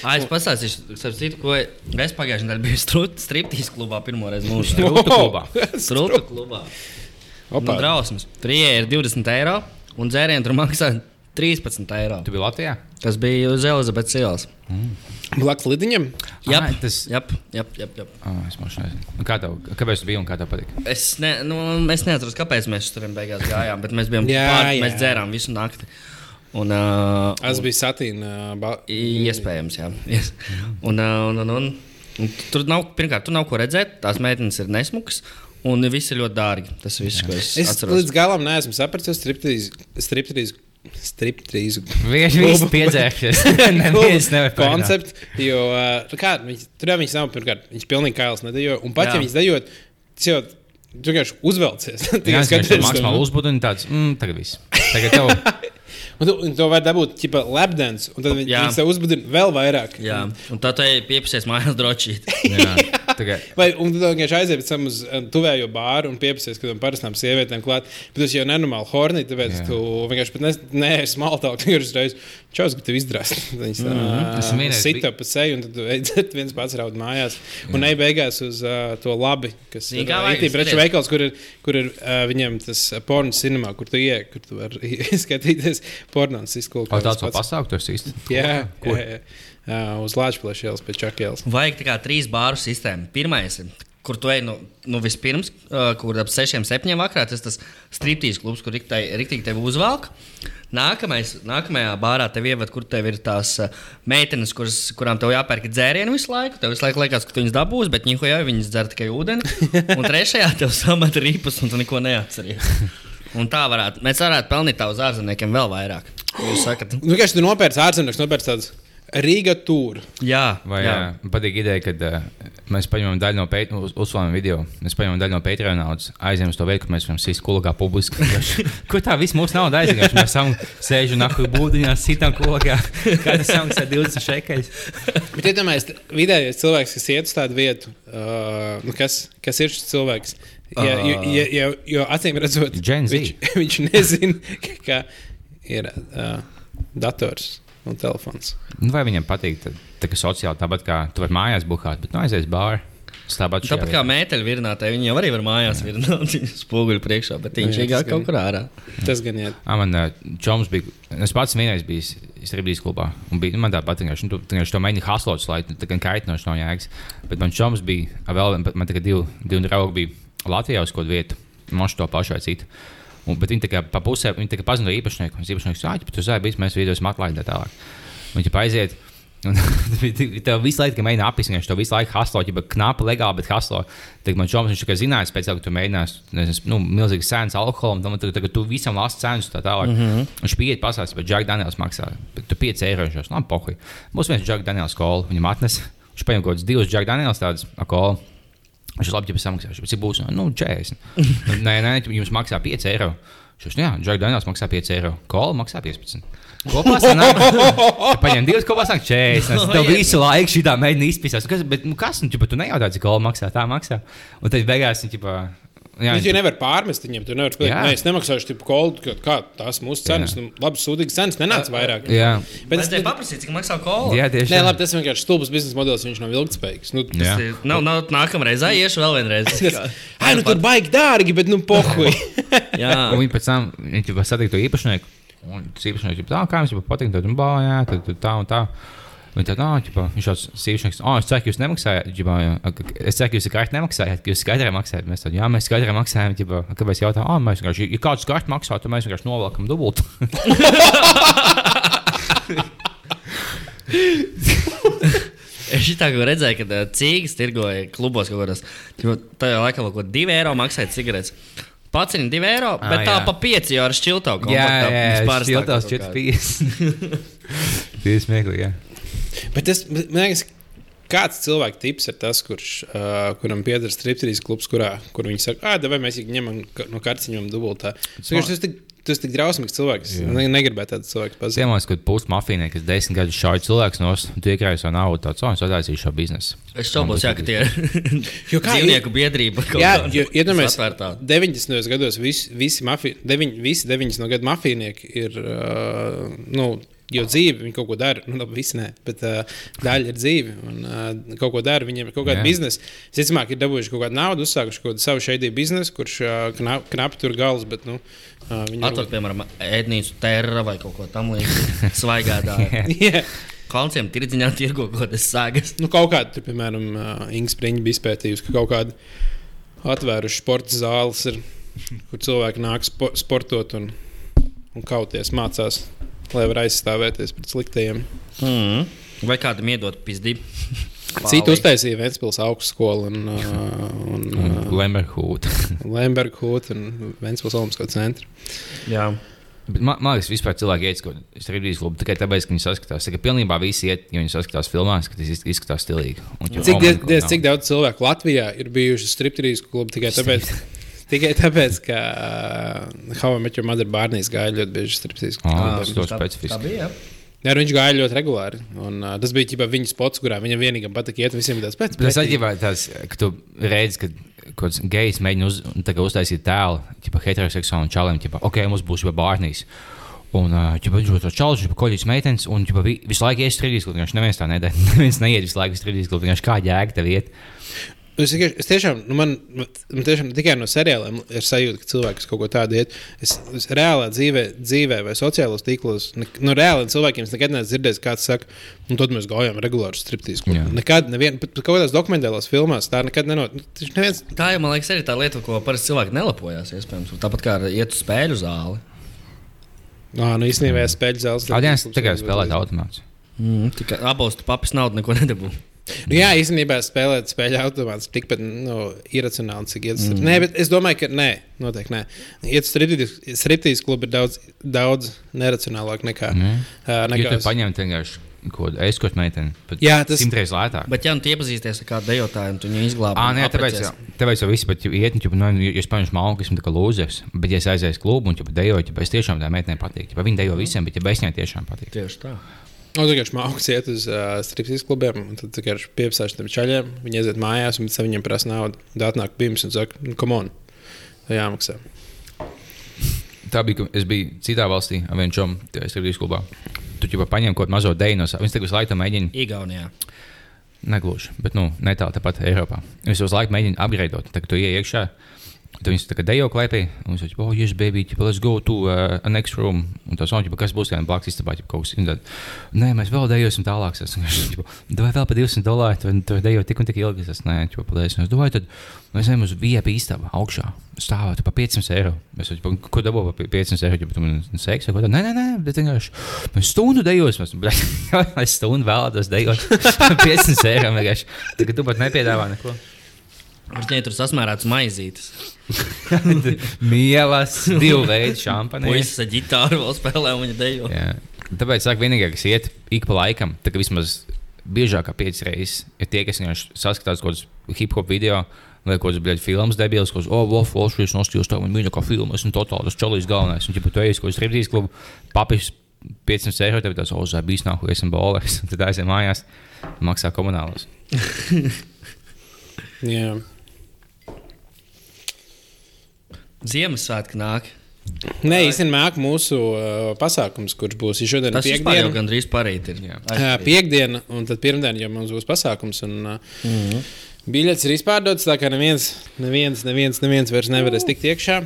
[0.04, 4.74] Ah, es pastāstīšu, citu, ko es pagājušajā nedēļā biju striptīs klubā pirmo reizi mūžā.
[4.76, 5.44] Strūtu klubā.
[5.88, 6.62] Strūta klubā.
[7.50, 7.76] Nu, Opa.
[7.78, 8.24] drausmas.
[8.42, 9.58] Tur ieeja ir 20 eiro,
[10.00, 10.94] un dzērienu tur maksā
[11.38, 12.20] 13 eiro.
[12.26, 12.76] Tu biji Latvijā?
[13.02, 14.46] Tas bija uz Elizabetes ielas.
[15.34, 16.06] Blakus lidiņam.
[16.48, 17.20] Jā, Ah, tas- jā,
[17.52, 18.04] jā, jā, jā.
[18.48, 19.00] Es nezinu.
[19.18, 20.84] Nu, Kā tev, kāpēc tu biji un kā tev patika?
[20.86, 21.56] Es, ne, nu,
[21.92, 24.82] es neatceros, kāpēc mēs tur beigās gājām, bet mēs bijām Jā, pār, jā.
[24.86, 25.86] mēs dzērām visu nakti.
[26.54, 28.32] Un, uh, Tas bija satīna.
[28.62, 29.88] ba- Iespējams, jā.
[30.06, 30.32] Ies.
[30.86, 31.70] Un, uh, un, un, un,
[32.22, 33.96] un tur nav, pirmkārt, tur nav ko redzēt.
[34.04, 35.22] Tās meitenes ir nesmukas.
[35.66, 36.74] Un viss ir ļoti dārgi.
[36.82, 37.96] Tas viss, ko es, Es atceros.
[38.02, 39.72] līdz galam neesmu sapratis striptrīzu.
[41.00, 41.80] Striptrīzu
[42.12, 43.40] Viņš visi piedzēries.
[43.80, 45.14] Neviens nevar konceptu.
[45.40, 48.76] Jo, uh, kā, viņas, tur jau viņas nav, pirmkārt, viņas pilnīgi kails nedejo.
[48.84, 49.16] Un pat, Jā.
[49.16, 49.72] ja viņas dejot,
[50.18, 52.04] tas jau tu vienkārši uzvelcies.
[52.12, 54.58] Jā, jau es skatos, ka skaties, maksimāli uzbūvēts un tāds- mm, tagad viss.
[54.92, 55.63] Tagad tev.
[56.20, 59.54] Un tu, un to var dabūt, tipā, lapdance, un tad viņi, viņas tev uzbudina vēl
[59.54, 59.96] vairāk.
[60.04, 60.20] Jā,
[60.54, 62.28] un tā ir pieprasījis mājās drošīt.
[63.58, 67.14] Vai, un tu vienkārši aiziet pēc tam uz uh, tuvējo bāru un pieprasīs kādam parastām
[67.18, 67.86] sievietēm klāt.
[68.14, 69.66] Bet tas jau ir nenormāli hornī, tāpēc Jā.
[69.68, 69.78] tu
[70.10, 71.60] vienkārši pat neesi smaltāk.
[71.60, 72.16] Tu vienkārši uzreiz
[72.56, 73.32] čaus, ka tev izdarās.
[73.60, 76.98] Viņas Esmu vienreiz sit bij- pa seju, un tad tu ej dzert viens pats raud
[77.00, 77.36] mājās.
[77.74, 81.34] Un ej beigās uz uh, to labi, kas ir īstenībā preču veikals, kur ir,
[81.66, 85.82] kur ir uh, viņiem tas porno cinemā, kur tu ienāc, kur tu vari skatīties
[86.14, 86.92] porno un izskolot.
[86.94, 88.14] O, tāds vēl pasākums, tas īsti.
[88.34, 88.98] Jā, Kur?
[89.00, 89.24] jā, jā.
[89.64, 91.42] Uh, uz Latvijas ielas pēc čakielas.
[91.48, 93.06] Vajag tā kā trīs bāru sistēmu.
[93.14, 93.70] Pirmais ir,
[94.04, 94.58] kur tu ej nu,
[94.90, 97.54] nu vispirms, uh, kur ap 6, 7 vakarā tas ir
[97.94, 100.10] striptīs klubs, kur rīktīgi tevi uzvelk.
[100.74, 103.70] Nākamais, nākamajā bārā tev ievada, kur tev ir tās uh,
[104.10, 106.58] meitenes, kuras, kurām tev jāpērk dzērienu visu laiku.
[106.60, 109.56] Tev visu laiku liekas, ka tu viņas dabūsi, bet viņi jau viņas dzer tikai ūdeni.
[109.96, 112.74] Un trešajā tev samet rīpus, un tu neko neatceries.
[113.38, 116.10] Un tā varētu, mēs varētu pelnīt tā uz ārzemniekiem vēl vairāk.
[116.38, 118.68] Jūs sakat, Nu, vienkārši tu nopērci ārzemnieks, nopērci tādu
[119.24, 120.02] Rīga tūru.
[120.26, 120.90] jā, Vai jā.
[120.90, 121.10] jā.
[121.22, 124.62] man patīk ideja, ka uh, mēs paņemam daļu no Patreon, uz, uzsvērām video.
[124.84, 127.74] Mēs paņemam daļu no Patreon naudas, aizējām uz to veidu, ka mēs varam sīst kulakā
[127.76, 128.24] publiski.
[128.90, 130.16] Kur tā viss mūsu nauda aizgājuši?
[130.16, 130.52] Mēs esam
[130.84, 132.78] sēžu naku būdiņā, sitam kulakā.
[133.24, 134.70] Katrs samaksā 20 šekeļus.
[135.36, 140.38] Bet iedomājieties, vidējais cilvēks, kas iet uz tādu vietu, uh, kas, kas ir šis cilvēks.
[140.74, 145.04] Ja, jo, jo, jo, jo acīm redzot, viņš, viņš nezina, ka
[145.68, 146.40] ir uh,
[146.96, 148.54] dators un telefons.
[148.80, 152.12] Nu, vai viņam patīk tā, tā kā sociāli, tāpat kā tu vari mājās buhāt, bet
[152.14, 152.80] nu aizies bārā.
[153.24, 157.56] Tāpat Tāpat kā mēteļu virnātāji, viņi jau arī var mājās virināt viņu spoguļu priekšā, bet
[157.56, 158.60] viņš Jā, ir tas kaut gan- kur ārā.
[159.06, 159.54] Tas gan ir.
[159.64, 159.94] Ah, man
[160.44, 160.92] čoms bija.
[161.24, 162.04] Es pats vienreiz biju
[162.44, 163.06] strādājis klubā.
[163.32, 165.96] Un bija, nu, man tā patīk, ka tu, tu, tu mēģini haslot, lai tā kā
[166.04, 166.90] kaitinoši nav jēgas.
[167.30, 171.38] Bet man čoms bija vēl, man tikai divi, divi draugi bija Latvijā uz kaut vietu.
[171.72, 172.68] Mošu to pašu vai citu.
[173.24, 175.40] Un, bet viņi tā kā pa pusē, viņi tā kā pazina īpašnieku.
[175.40, 177.82] Viņš īpašnieks sāķi, bet tu zini, mēs maklājot tā tālāk.
[178.34, 178.96] Viņi tā aiziet.
[179.44, 179.56] Un
[180.44, 183.82] tev visu laiku mēģina apgūt, viņš to visu laiku haslo, ja knapi legāli, bet haslo.
[184.24, 187.58] Tad man čoms, viņš tikai zināja, pēc tam, ka tu mēģināsi, nezinu, nu, milzīgas cenas
[187.60, 189.92] alkoholam, tam tagad, tagad tu visam lasi cenas tā tālāk.
[189.92, 190.30] Mm -hmm.
[190.42, 193.76] Viņš pieiet pasāstīt, bet Džek Daniels maksā, bet tu 5 eiro šos, labi, pohuj.
[194.12, 195.82] Mums viens Džek Daniels kola, viņam atnes,
[196.14, 198.16] viņš paņem kaut kādus divus Džek Daniels tādus kola.
[198.94, 201.00] Viņš labi, ja samaksāšu, bet cik būs, nu, 40.
[201.66, 203.14] nē, nē, jums maksā 5 eiro.
[203.62, 206.22] Šis, jā, Džek Daniels maksā 5 eiro, kola maksā 15.
[206.64, 207.38] Kopā sanāk,
[208.24, 209.66] paņem divas kopā, sanāk 40.
[209.74, 211.46] Tev visu laiku šī tā mēģina izpīsāt.
[211.50, 214.00] Kas, bet, nu, kas, nu, ķipa, tu nejautā, cik kola maksā, tā maksā.
[214.40, 215.36] Un tad beigās, viņi, ķipa,
[216.00, 217.24] jā, Viņš jau nevar pārmest viņiem.
[217.28, 220.34] Tu nevari pateikt, nē, es nemaksāšu tipu kolu, kā tās mūsu cenas.
[220.38, 222.08] Nu, labi, sūdīgas cenas nenāca vairāk.
[222.10, 222.32] jā,
[222.70, 224.10] Bet Es tev paprasīju, cik maksā kola.
[224.16, 224.64] jā tieši Nē, tā.
[224.68, 226.94] labi, tas vienkārši stulbs biznesa modelis, viņš nav ilgspējīgs.
[226.94, 227.04] Nu.
[227.12, 229.46] Tas ir- Nav, nav nākamreiz, iešu vēl vienreiz.
[230.24, 232.10] Ai, nu tur baigi dārgi, bet nu pohuj.
[232.82, 235.04] Jā, Un viņi pēc tam viņi satīk to īpašnieku.
[235.52, 238.46] Un tas īpašnieks jau tā, kā jau patīk, tad, un, bā, jā, tad, tā un
[238.48, 238.62] tā.
[239.34, 242.52] Viņa tā, ah, ģipā, viņš šāds īpašnieks, ah, es ceru, ka jūs nemaksājat, ģipā, jā,
[243.02, 245.08] es ceru, ka jūs karti nemaksājat, ka jūs skaidrā maksājat.
[245.10, 248.52] Mēs tādu, jā, mēs skaidrā maksājam, ģipā, kāpēc jautā, ah, mēs vienkārši, ja kāds karti
[248.54, 250.06] maksā, tad mēs vienkārši novelkam dubultu.
[255.74, 258.62] es kā redzēju, ka cīgas tirgoja klubos kaut kādos.
[259.02, 261.34] jo Tajā laikā kaut ko 2 eiro maksāja cigaretes.
[261.94, 263.24] Pats ir 2 eiro, Ah, bet tā jā.
[263.26, 264.50] pa 5 jau ar šķiltavu.
[264.50, 267.18] jā, jā, vispār tas ir tās kaut 4,50.
[267.94, 268.70] Tas ir smieklīgi, jā.
[268.74, 268.83] Bet tas,
[269.54, 270.46] bet, man liekas,
[271.12, 275.74] kāds cilvēks tips ir tas, kurš, uh, kuram pieder striptease klubs, kurā, kur viņi saka,
[275.74, 277.94] ah, vai mēs viņu ņemam ka- no karciņiem dubultā.
[278.16, 280.14] Tas ir tik, tas tik drausmīgs cilvēks.
[280.16, 281.58] Es ne, negribētu tādu cilvēku pazīt.
[281.60, 285.44] Ciemos, kad pusi mafijai, kas desmit gadus šauj cilvēks no tu iekrājas savu naudu, tāds,
[285.44, 286.56] es attaisīšu šo biznesu.
[286.74, 287.60] Es šaubos, jā, ka tie
[288.54, 289.66] ir dzīvnieku biedrība.
[289.76, 291.12] Jā, iedomājieties, Atvērtā.
[291.20, 291.92] 90.
[291.92, 294.28] gados visi, visi, mafi, deviņ, visi 90.
[294.32, 296.24] gadu mafijnieki ir uh,
[296.56, 296.72] nu,
[297.14, 298.22] jo dzīve, viņi kaut ko dara.
[298.28, 300.54] Nu, labi, visi nē, bet uh, daļa ir dzīve.
[300.68, 302.46] Un, uh, kaut ko dara, viņiem ir kaut kāda Jā.
[302.46, 302.82] biznesa.
[303.10, 306.86] Visticamāk, ir dabūjuši kaut kādu naudu, uzsākuši kaut kādu savu šeit biznesu, kurš uh, knap,
[306.92, 307.66] knapi tur galvas.
[307.70, 307.98] Bet, nu,
[308.50, 311.92] uh, Atved, piemēram, ēdnīcu terra vai kaut ko tamlīdzīgu.
[312.02, 312.58] Svaigādā.
[312.98, 313.22] yeah.
[313.74, 315.74] Kalnciem tirdziņā tirgo kaut kādas sāgas.
[315.82, 318.98] nu, kaut kāda, tur, piemēram, uh, Inga Spriņa bija izpētījusi, ka kaut kāda
[319.94, 321.40] atvēruši sporta zāles, ir,
[322.10, 323.90] kur cilvēki nāk spo sportot un,
[324.74, 325.82] un kauties, mācās,
[326.32, 328.02] lai varētu aizstāvēties pret sliktajiem.
[328.40, 328.88] Mm.
[329.28, 330.40] Vai kādam iedot pizdību?
[331.30, 333.44] Citu uztaisīja Ventspils augstskola un, uh,
[334.16, 335.52] un uh, Lemberhūta.
[335.96, 338.26] Lemberga hūta un Ventspils Olimpisko centra.
[338.90, 339.12] Jā.
[339.64, 343.06] Bet Man, man liekas, vispār cilvēki iet uz strīdīs klubu tikai tāpēc, ka viņi saskatās.
[343.14, 346.20] Ka pilnībā visi iet, ja viņi saskatās filmās, ka tas iz- izskatās stilīgi.
[346.36, 350.50] Un, Cik, oh, diez, diez, cik daudz cilvēku Latvijā ir bijuši striptīzijas klubi tikai tāpēc,
[351.10, 351.98] tikai tāpēc ka
[353.14, 356.60] uh, Met Your Mother bērnīs gāja ļoti bieži striptīzijas Ah, tas ļoti specifiski.
[356.64, 356.86] bija.
[356.86, 357.10] jā.
[357.44, 358.60] Nu viņš gāja ļoti regulāri.
[358.80, 361.34] Un, uh, tas bija ģipā, viņa spots, kurā viņam vienīgam patika iet.
[361.36, 364.08] Visiem bija tāds pēc Bet Tas atģībā tās, ka tu redzi, ka
[364.54, 365.58] kaut kāds gejs mēģina uz,
[366.06, 369.66] uztaisīt tēlu, tipā heteroseksuālam čalim, tipā, ok, mums būs jau bārnīs.
[370.34, 373.54] Un viņš ir tāds čalis, viņš ir koļģis meitenes, un ģipa, vi, visu laiku ies
[373.54, 374.74] strīdīs, kur viņš neviens tā nedara.
[374.90, 377.28] Neviens neiet visu laiku strīdīs, kur viņš kā jēga tev iet.
[378.14, 382.38] Es, es tiešām, nu man, man tiešām tikai no seriāliem ir sajūta, ka cilvēks kaut
[382.44, 382.92] ko tādu iet.
[383.24, 387.72] Es, es reālā dzīvē, dzīvē vai sociālos tīklos, ne, no reāliem cilvēkiem es nekad neesmu
[387.72, 388.46] dzirdējis, kāds saka,
[388.86, 390.44] un tad mēs gājām regulāri striptīs.
[390.46, 393.58] Nekad, nevien, pat kaut kādās dokumentālās filmās tā nekad nenot.
[393.58, 393.66] nu,
[393.98, 396.70] Neviens, Tā jau, man liekas, arī tā lieta, ko parasti cilvēki nelapojās.
[396.78, 397.16] Iespējams.
[397.22, 398.78] Tāpat kā iet uz spēļu zāli.
[400.14, 401.50] Nā, nu īstenībā spēļu zāles.
[401.50, 403.02] Tādien tikai spēlēt automāts.
[403.42, 403.72] Mm.
[403.74, 405.50] Tikai abos tu papis naudu neko nedabū.
[406.08, 408.76] Nu, jā, īstenībā spēlēt spēļu automāts ir tikpat nu,
[409.12, 410.00] iracionāli, cik iet.
[410.00, 410.22] Mm.
[410.24, 411.30] Nē, bet es domāju, ka nē,
[411.60, 412.04] noteikti nē.
[412.48, 416.32] Iet striptīs klubi ir daudz, daudz neracionālāk nekā.
[416.32, 416.62] Mm.
[416.86, 418.22] Uh, nekā tu paņem vienkārši
[418.52, 420.88] kaut kādu aizskot meiteni, tad Jā, tas- simtreiz lētāk.
[420.92, 423.94] Bet, ja nu iepazīsties ar kādu dejotāju, un tu viņu izglābi, Ah, nē, tāpēc, jau-
[424.20, 427.22] tāpēc jau viss, bet, ja iet, nu, ja es paņemšu malku, esmu tā kā lūzers,
[427.32, 430.22] bet, ja es aizēju uz klubu un, dejoju, ja es tiešām tā meitenei patīk, ja
[430.22, 431.88] viņi dejo visiem, bet, ja es viņai tiešām patīk.
[431.96, 432.36] Tieši tā.
[432.94, 436.92] Nu, tā kā mākslinieks iet uz uh, striptīs klubiem, un tad vienkārši pieprasās tam čaļiem.
[437.02, 438.78] Viņi aiziet mājās, un viņiem prasa naudu.
[438.94, 440.50] Tad nāk pirms un saka, nu, come on,
[441.26, 441.74] tā jāmaksā.
[443.50, 446.40] Tā bija, es biju citā valstī, ar vienu čomu, tajā strādājot klubā.
[447.02, 448.46] Tu jau paņēmi kaut kādu mazo deju no savas.
[448.46, 449.90] Viņš tagad visu laiku mēģina, Igaunijā.
[450.94, 452.78] negluži, bet nu, netālu tāpat Eiropā.
[453.08, 455.08] Viņš visu laiku mēģina apgādāt, tad, kad tu ienāc iekšā.
[455.82, 458.76] Tad tā kā dejo klēpī, un viņš teica, oh, yes, baby, ķipa, let's go to
[458.86, 459.82] uh, a next room.
[460.06, 461.96] Un tas on, ķipa, kas būs kādā blakus istabā, ķipa, kaut kas.
[461.98, 462.22] Un Tad,
[462.78, 463.98] nē, mēs vēl dejosim tālāk.
[463.98, 464.64] Es domāju,
[465.00, 467.26] vai vēl par 200 dolāru, tu, tu dejo tik un tik ilgi.
[467.34, 468.16] Es nē, ķipa, paldies.
[468.16, 468.70] Un Es domāju, tad
[469.16, 470.70] mēs ejam uz VIP istabu augšā.
[471.02, 472.14] Stāvot par 500 eiro.
[472.38, 475.12] Es domāju, ko dabū par 500 eiro, ja tu man seks vai ko tādu.
[475.16, 476.14] Nē, nē, nē, bet vienkārši
[476.54, 477.44] mēs stundu dejosim.
[478.44, 479.68] Es stundu vēlētos dejot
[480.24, 480.94] 500 eiro.
[481.58, 482.78] Tagad tu pat nepiedāvā neko.
[483.72, 485.30] Viņai tur sasmērēts maizītes.
[486.92, 488.90] Mielas, divu veidu šampani.
[488.92, 490.90] Puisis ar ģitāru vēl spēlē, un viņa dejo.
[490.92, 491.14] Jā.
[491.48, 494.20] Tāpēc saka, vienīgais, kas iet ik pa laikam, tā kā vismaz
[494.64, 498.44] biežāk kā piecas reizes, ir tie, kas vienkārši saskatās kaut kādus hip hop video.
[498.84, 502.36] Vai kaut kādas filmas debijas, ko oh, Wolf, Wall Street nostājos, tā viņa mīļākā filma,
[502.36, 503.64] esmu totāli tas čalīs galvenais.
[503.64, 504.90] Un, ja tu ej uz kaut kādu striptīs klubu,
[505.32, 505.70] papis
[506.28, 509.40] 500 eiro, tev tas ozā bijis nāk, esmu bolers, un tad aizjām mājās,
[510.04, 510.84] maksā komunālos.
[513.14, 513.38] Jā.
[516.68, 517.70] Ziemassvētki nāk.
[518.44, 522.16] Nē, īstenībā mūsu uh, pasākums, kurš būs ja šodien, Tas vispār jau piekdiena.
[522.18, 522.98] gandrīz parīt ir.
[523.08, 523.20] Jā.
[523.40, 526.02] Jā, piekdiena, un tad pirmdiena jau mums būs pasākums.
[526.04, 527.06] Un, uh, mm -hmm.
[527.54, 531.58] Biļets ir izpārdots, tā kā neviens, neviens, neviens, neviens vairs nevarēs tikt iekšā.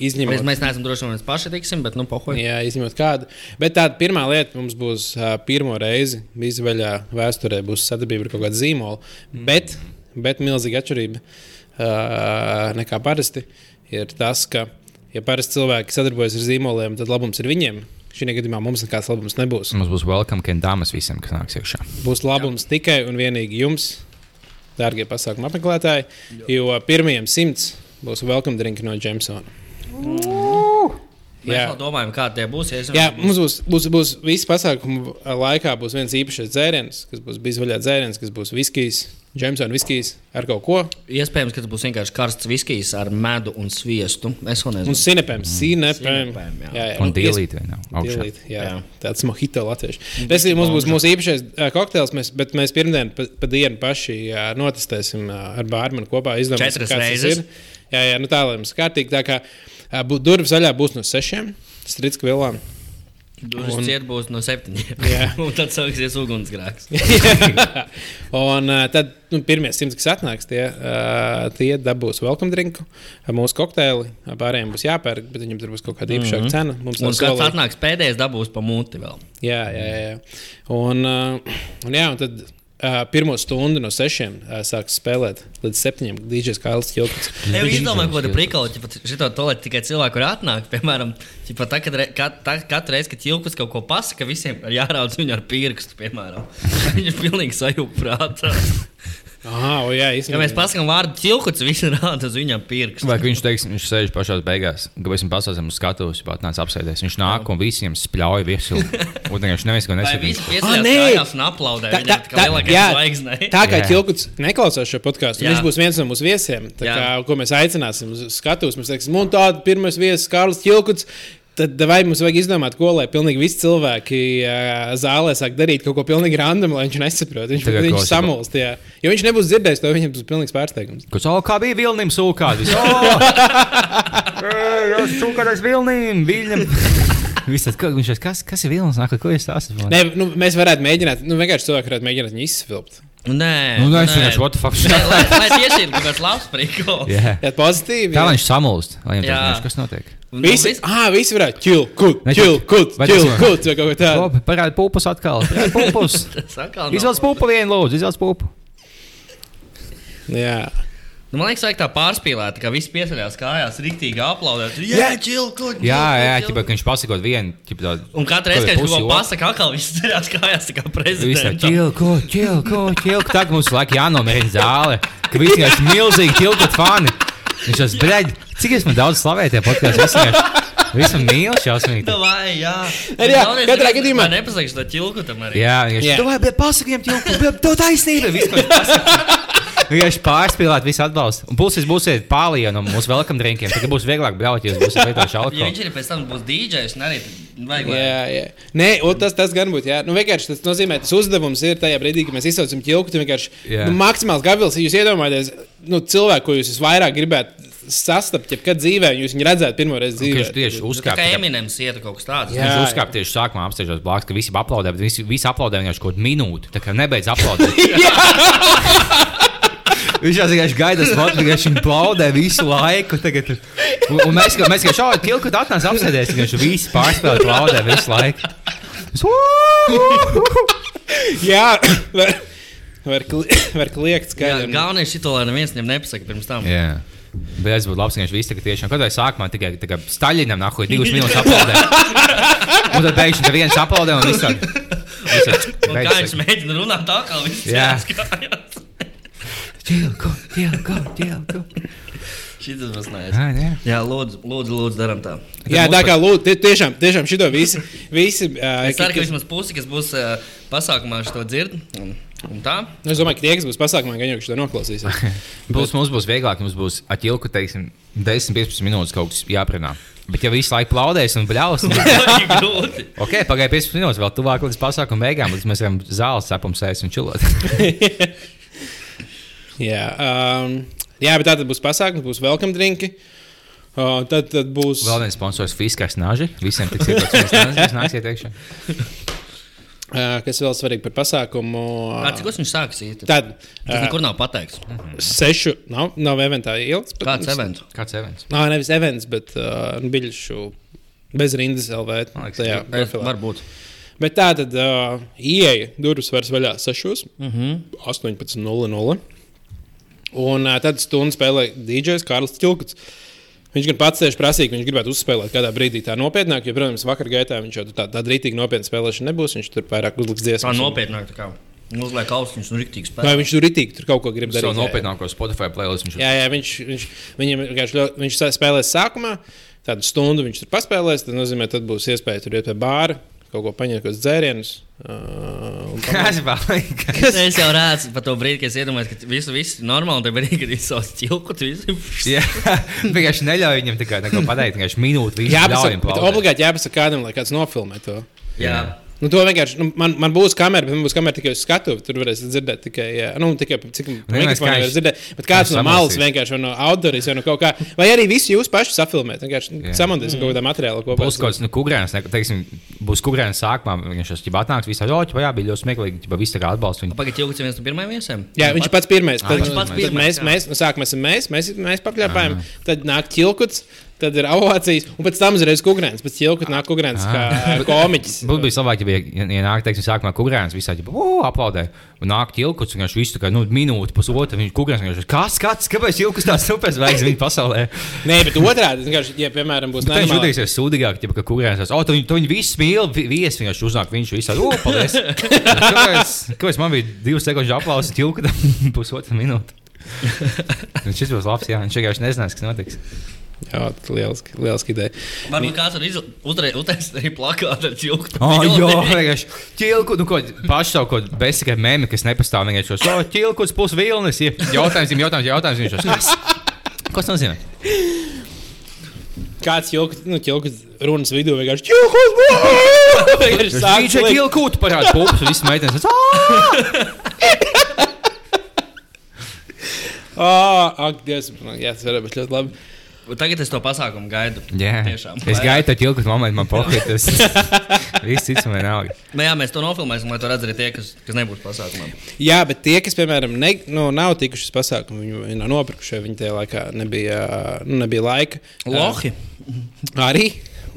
[0.00, 2.40] Mēs, Izņemot, mēs neesam droši, vai mēs paši tiksim, bet nu pohoji.
[2.40, 3.26] jā, izņemot kādu.
[3.60, 8.42] Bet tā pirmā lieta mums būs uh, pirmo reizi izvaļā vēsturē, būs sadarbība ar kaut
[8.46, 8.98] kādu zīmolu.
[9.32, 9.44] Mm.
[9.44, 9.76] Bet,
[10.16, 13.44] bet milzīga atšķirība uh, nekā parasti
[13.90, 14.66] ir tas, ka,
[15.14, 17.82] ja parasti cilvēki sadarbojas ar zīmoliem, tad labums ir viņiem.
[18.10, 19.70] Šī gadījumā mums nekāds labums nebūs.
[19.78, 21.78] Mums būs welcome kendāmas visiem, kas nāks iekšā.
[22.02, 22.72] Būs labums Jā.
[22.74, 23.92] tikai un vienīgi jums,
[24.80, 26.08] dārgie pasākuma apmeklētāji,
[26.50, 29.46] jo pirmajiem simts būs welcome drink no Jamesona.
[31.40, 32.72] Mēs vēl domājam, kādi tie būs.
[32.74, 37.38] Ja Jā, mums būs, būs, būs visu pasākumu laikā būs viens īpašs dzēriens, kas būs
[37.46, 39.06] bizvaļā dzēriens, kas būs viskijs,
[39.38, 40.76] Jamesona viskijs ar kaut ko.
[41.06, 44.32] Iespējams, ka tas būs vienkārši karsts viskijs ar medu un sviestu.
[44.50, 44.96] Es Un nezinu.
[44.98, 46.32] sinepēm, sinepēm.
[46.32, 46.70] Sinepēm, jā.
[46.74, 46.96] jā, jā.
[47.04, 47.54] Un dīlīt?
[47.92, 48.16] Augšā.
[48.16, 48.72] Dilīt, jā, jā.
[48.74, 48.80] Jā.
[49.04, 50.02] Tāds mojito latviešu.
[50.32, 54.18] Tas ir mums būs mūsu īpašais kokteils, mēs, bet mēs pirmdien pa, pa dienu paši
[54.32, 56.34] uh, notestēsim ar bārmanu kopā.
[56.42, 57.38] Izdomāsim, Četras reizes.
[57.38, 57.66] ir.
[57.94, 59.14] Jā, jā, nu tā lai mums kārtīgi.
[59.14, 59.40] Tā kā
[60.18, 61.54] durvis vaļā būs no sešiem
[61.86, 62.26] strīdska
[63.40, 65.00] Dušas Un- ciet būs no septiņiem.
[65.44, 66.90] Un tad sāksies ugunsgrēks.
[68.36, 72.84] un uh, tad nu, pirmie simts, kas atnāks, tie, uh, tie dabūs welcome drinku,
[73.32, 74.10] mūsu kokteili.
[74.28, 76.54] Pārējiem būs jāpērk, bet viņiem tur būs kaut kāda īpašāka mm -hmm.
[76.54, 76.76] cena.
[76.84, 79.16] Mums Un kāds atnāks pēdējais, dabūs pa muti vēl.
[79.40, 80.16] Jā, jā, jā.
[80.68, 82.44] Un, uh, un, jā, un tad
[82.80, 86.20] uh, pirmo stundu no sešiem uh, sāks spēlēt līdz septiņiem.
[86.30, 87.30] DJs Kails Čilkins.
[87.52, 91.14] Ja jūs domājat, ko tā prikala, ja šito to lai tikai cilvēku var atnākt, piemēram,
[91.48, 94.78] ķipa, tā, kad, re- kat, tā, katru reizi, kad ķilkus kaut ko pasaka, visiem ir
[94.80, 96.48] jāraudz viņu ar pirkstu, piemēram.
[96.96, 98.54] Viņš ir pilnīgi sajūprātā.
[99.40, 100.38] Ah, o, jā, Ja īstenībā.
[100.42, 103.06] mēs pasakām vārdu ķilkuts, visi rāda uz viņam pirkstu.
[103.08, 107.00] Vai viņš teiks, viņš sēž pašā beigās, ka mēs pasāstam uz skatuves, pat nāc apsēties.
[107.06, 108.82] Viņš nāk un visiem spļauj virsū.
[109.32, 109.94] Un viņš neviens ko
[110.44, 110.94] Ah, piesakās nē!
[111.00, 113.48] kājās un aplaudē Tā, tā, viņam, kā tā, lielākais jā, zvaigznei.
[113.52, 113.86] tā kā Jā.
[113.88, 116.66] Čilkuts neklausās šo podkāstu, viņš būs viens no mūsu viesiem.
[116.82, 121.06] Kā, ko mēs aicināsim uz skatuves, mēs teiksim, un tāda pirmais viesis Kārlis Čilkuts.
[121.60, 125.98] Tad vai mums vajag izdomāt, ko lai pilnīgi visi cilvēki uh, zālē sāk darīt kaut
[125.98, 127.52] ko pilnīgi random, lai viņš nesaprotu.
[127.52, 128.74] Viņš, Tagad viņš samulst, jā.
[129.04, 131.04] Jo viņš nebūs dzirdējis to, viņam būs pilnīgs pārsteigums.
[131.12, 132.68] Kurš oh, kā bija vilnim sūkādi?
[134.40, 136.64] Jā, sūkādais vilnim, viļņam.
[137.50, 138.98] Viss tas, ka- viņš kas, kas ir vilnis?
[139.00, 139.88] Nāk, ko esmu?
[139.90, 143.00] Nē, nu, mēs varētu mēģināt, nu, vienkārši cilvēki varētu mēģināt viņu izsvilpt.
[143.28, 144.72] Nē, Nu, nē, es vienkārši, what the fuck?
[144.88, 147.10] Nē, Lai, tieši ir kaut kāds labs prikals.
[147.12, 147.34] Jā.
[147.42, 148.14] Jā, pozitīvi.
[148.14, 148.30] Tā jā.
[148.32, 148.96] viņš samulst.
[149.04, 150.08] Lai viņam tas, kas notiek?
[150.30, 154.22] Nu, Visi, vis- ah, visi varētu čill, kut, tas- kut, kut, vai kaut ko tādu.
[154.24, 155.44] Labi, parādi pupus atkal.
[155.74, 156.16] Pupus.
[156.96, 158.48] Izvelc pupu vienu, lūdzu, izvelc pupu.
[160.30, 160.70] Jā.
[161.30, 164.80] Nu, man liekas, vajag tā pārspīlēt, ka visi piesaistās kājās, rīktīgi aplaudēt.
[164.82, 165.68] Jā, čilku!
[165.78, 168.08] Jā, jā, ķipa, ka viņš pasakot vienu, ķipa tādu.
[168.18, 169.12] Un katru reizi, kad viņš kaut ko otru.
[169.14, 171.62] pasakā, atkal viss ceļās kājās, tā kā Viss tā, prezidents.
[171.62, 173.30] ķilko, ķilko, ķilko.
[173.30, 174.98] Tagad mums laik jānomierina zāle,
[175.30, 177.14] ka visi vienkārši milzīgi ķilkot fani.
[177.68, 180.26] Viņš tas, bļaļ, cik es man daudz slavēju tie podkāstā,
[180.98, 182.08] visi mīl šausmīgi.
[182.10, 182.74] Tā vai, jā.
[183.20, 185.62] Arī jā, katrā gadījumā- Man nepasakš to ķilku tam arī.
[185.62, 186.16] Jā, viņš Jā.
[186.18, 189.36] to vajag pasakām, ķilko, to taisnība, viss, ko viņš pasaka.
[189.90, 191.48] Vienkārši pārspīlēt, visu atbalstu.
[191.50, 193.72] Un puses būsiet pārlīja no mūsu welcome drinkiem.
[193.72, 195.66] Tad būs vieglāk braukt, ja jūs būsiet lietojuši Ja alkoholu.
[195.66, 197.18] viņš arī pēc tam būs DJs, un arī
[197.70, 197.90] vajag.
[197.94, 198.44] Jā, jā.
[198.78, 199.90] Nē, tas, tas gan būtu.
[199.90, 200.02] Jā.
[200.06, 203.10] Nu, vienkārši tas nozīmē, tas uzdevums ir tajā brīdī, kad mēs izsaucam ķilku.
[203.90, 205.52] nu, maksimāls gabals, ja jūs iedomājaties
[205.90, 210.38] nu, cilvēku, ko jūs visvairāk gribētu sastapt, jebkad dzīvē, jūs viņu redzētu pirmo reizi dzīvē.
[210.40, 211.16] Viņš tieši Tā uzkāpa.
[211.18, 212.54] kā Eminems ieta kaut kas tāds.
[212.54, 212.68] Jā.
[212.68, 216.20] Viņš uzkāpa tieši sākumā, apstāties blakus, ka visi aplaudē, bet visi, visi aplaudē vienkārši kaut
[216.20, 216.70] minūti.
[216.74, 217.74] Tā kā nebeidz aplaudēt.
[220.20, 223.16] Viņš jau vienkārši gaida spot, vienkārši plaudē visu laiku.
[223.22, 223.54] Tagad.
[224.10, 228.50] Un, un mēs, mēs kā šādi tilku atnāc apsēdēs, viņš visi pārspēlē plaudē visu laiku.
[231.44, 231.70] Jā,
[232.14, 232.34] var,
[233.06, 236.66] var, kli, var kliegt un- galvenais šito, lai neviens viņam nepasaka pirms tam.
[236.68, 236.98] Jā.
[237.62, 239.98] Bet es būtu labs, ja viņš visu tagad tiešām, kad vai sākumā tikai tā kā
[240.10, 241.74] Staļinam nahuj divas minūtes aplaudē.
[242.98, 247.60] Un tad pēkšņi tā viens aplaudē un viss kā viņš mēģina runāt tā, kā viņš
[247.70, 247.90] Jā.
[248.02, 248.79] skājās.
[249.90, 251.60] Ķilko, ķilko, ķilko.
[252.60, 253.22] Šis būs nē.
[253.88, 255.38] Jā, lūdzu, lūdzu, lūdzu darām tā.
[255.72, 257.80] Jā, tā kā lūdzu, tie- tiešām, tiešām šito visi.
[258.12, 260.36] visi uh, Es ceru, ka vismaz pusi, kas būs uh,
[260.70, 261.74] pasākumā, šo dzird.
[261.98, 262.12] Un,
[262.50, 262.76] un tā.
[263.02, 265.24] Es domāju, ka tie, kas būs pasākumā, gan jau šo noklausīsies.
[265.74, 269.96] Būs, mums būs vieglāk, mums būs atjilku, teiksim, 10-15 minūtes kaut kas jāprunā.
[270.30, 273.08] Bet, ja visu laiku plaudēs un bļaus, tad, Tas ir grūti.
[273.18, 277.02] ok, pagāja 15 minūtes, vēl tuvāk līdz pasākuma beigām, līdz mēs varam zāles sapums sēst
[277.08, 277.42] un čilot.
[279.80, 280.78] jā, um,
[281.22, 283.14] jā, bet tā tad būs pasākums, būs welcome drinki.
[283.98, 285.02] Uh, tad, tad būs.
[285.08, 286.46] Vēl viens sponsors Fiskars Naži.
[286.62, 288.52] Visiem tiks iedots, kas nāksiet iekšā.
[290.10, 291.80] Uh, kas vēl svarīgi par pasākumu?
[292.24, 293.26] Kā cik viņš sāks īsti?
[293.30, 294.80] Tad Tas uh, nekur nav pateikts.
[295.22, 297.14] sešu, nav, nav eventā ilgs.
[297.14, 297.84] bet- Kāds events?
[297.94, 298.48] Kāds events?
[298.50, 300.64] Nā, nevis events, bet uh, biļešu
[301.38, 302.16] bez rindas LV.
[302.58, 303.22] Tajā Eh, profilā.
[303.28, 303.62] Varbūt.
[304.18, 307.78] Bet tā tad uh, ieeja durvis vairs vaļā 6, Mm -hmm.
[308.10, 309.18] 18.00.
[310.32, 312.94] Un uh, tad stundu spēlē DJs Kārlis Čilkuts.
[313.74, 317.04] Viņš gan pats tieši prasīja, ka viņš gribētu uzspēlēt kādā brīdī tā nopietnāk, jo, protams,
[317.06, 319.54] vakar gaitā viņš jau tā, tāda rītīgi nopietna spēlēšana nebūs.
[319.58, 320.74] Viņš tur vairāk uzliks Tā dziesmas.
[320.74, 321.28] un- nopietnāk.
[321.30, 321.50] tā kā.
[321.90, 323.36] Uzliek austiņus un riktīgi Vai spēlē.
[323.40, 324.70] viņš tur rītīgi tur kaut ko grib darīt?
[324.70, 326.06] Jā, nopietnāko Spotify playlist.
[326.06, 327.06] Viņš Jā, jā viņš, viņš,
[327.38, 327.64] viņam,
[328.18, 329.38] viņš spēlēs sākumā,
[329.86, 331.24] tādu stundu viņš tur paspēlēs.
[331.26, 333.18] Tas nozīmē, ka būs iespēja tur iet pie bāra,
[333.50, 334.70] kaut ko paņemt, kādas dzērienus.
[335.00, 336.00] Uh, un
[337.00, 337.38] Kas?
[337.40, 340.24] Es jau redzu par to brīdi, kad es iedomājos, ka viss viss ir normāli.
[340.26, 341.96] Tad brīdī, kad viņš savus ķilkut, visu.
[342.30, 342.42] Jā,
[343.16, 344.78] vienkārši neļauj viņam tikai neko pateikt.
[344.78, 346.26] Vienkārši minūti viņš Jā, bet plaudēt.
[346.30, 348.20] obligāti jāpasaka kādam, lai kāds nofilmē to.
[348.60, 348.80] Jā.
[349.20, 352.04] Nu, to vienkārši, nu, man, man būs kamera, bet man būs kamera tikai uz skatuves.
[352.06, 355.20] Tur varēs dzirdēt tikai, jā, nu, tikai cik mikrofonā skaņas- var dzirdēt.
[355.36, 357.74] Bet kāds no malas vienkārši vai no outdoors vai no kaut kā.
[357.98, 359.44] Vai arī visi jūs paši safilmēt.
[359.44, 359.94] Vienkārši Jā.
[360.00, 361.20] samontēsim kaut kādā materiālā kopā.
[361.20, 362.64] Būs kaut kāds nu, kukurēns, ne- teiksim,
[363.04, 363.98] būs kukurēns sākumā.
[364.16, 367.16] Viņš jau atnāks, visā ļoti, jā, bija ļoti smieklīgi, ja visi tā kā atbalsta viņu.
[367.16, 368.44] Pagaidiet, jau viens no pirmajiem viesiem.
[368.56, 369.40] Jā, viņš ir pats pirmais.
[369.44, 373.28] Tad, viņš pats pirmais, mēs, mēs, nu, sākumā esam mēs, mēs, mēs pakļāpājam, tad nāk
[373.32, 373.82] ķilkuts,
[374.22, 376.22] tad ir ovācijas, un pēc tam uzreiz kukurēns.
[376.24, 378.36] Pēc ķilkuta nāk kukurēns kā komiķis.
[378.50, 381.88] Būtu bijis labāk, ja bija ienākts, teiksim, sākumā kukurēns, visā ģipā, aplaudē.
[382.20, 386.44] Un nāk tilkuts, un viņš visu kā nu, minūti, pusotra, viņš kas, kāds, kāpēc ilgus
[386.44, 387.86] tās super zvaigznes viņa pasaulē?
[388.28, 391.94] Nē, bet otrādi, vienkārši, ja, piemēram, būs Bet Viņš jutīsies sūdīgāk, ja ka kukurēns tās,
[391.96, 395.16] o, tu viņu, viņu visu mīl, vi- viesi vienkārši uznāk, viņš visā, o, paldies.
[395.80, 398.52] Kāpēc, kāpēc man bija divas sekundes aplausa tilkutam
[398.96, 399.76] pusotra minūte?
[401.06, 403.00] Un Šis būs labs, jā, viņš vienkārši nezinās, kas notiks.
[403.68, 405.10] Jā, tas ir lieliski, lieliski ideja.
[405.52, 406.06] Varbūt kāds var
[406.80, 408.30] uztaisīt arī plakātu ar ķilku.
[408.40, 413.04] Oh, jā, vienkārši ķilku, nu, ko paši savu kaut bezsakā mēmī, kas nepastāv vienkārši šos,
[413.12, 416.26] oh, ķilkus plus vilnis, ja jautājums, jautājums, jautājums, viņš šos, kas?
[417.14, 417.58] Kas nozīmē?
[419.60, 421.92] Kāds ķilkuts, nu, ķilkuts runas vidū vienkārši!
[423.40, 424.36] Vienkārši sāk Viņš ir likt.
[424.38, 426.06] ķilkūtu parāda pupas, visas meitenes.
[430.40, 430.48] Ā,
[431.10, 432.80] Ak, Dievs, man- jā, tas varētu būt ļoti labi.
[433.38, 434.62] Tagad es to pasākumu gaidu.
[434.80, 435.42] Jā, Tiešām.
[435.50, 437.26] es gaidu to ķilkūtu momentu, man pohīt, tas
[438.26, 439.14] viss cits man vienalga.
[439.34, 442.08] Nu, jā, mēs to nofilmēsim, lai to redzētu arī tie, kas, kas nebūs pasākumā.
[442.42, 446.40] Jā, bet tie, kas, piemēram, ne, nu, nav tikuši uz pasākumu, viņi, nav nopirkuši, viņi
[446.42, 447.38] tajā laikā nebija,
[447.86, 448.62] nu, nebija laika.
[448.90, 449.32] Lohi.
[450.16, 450.48] Arī.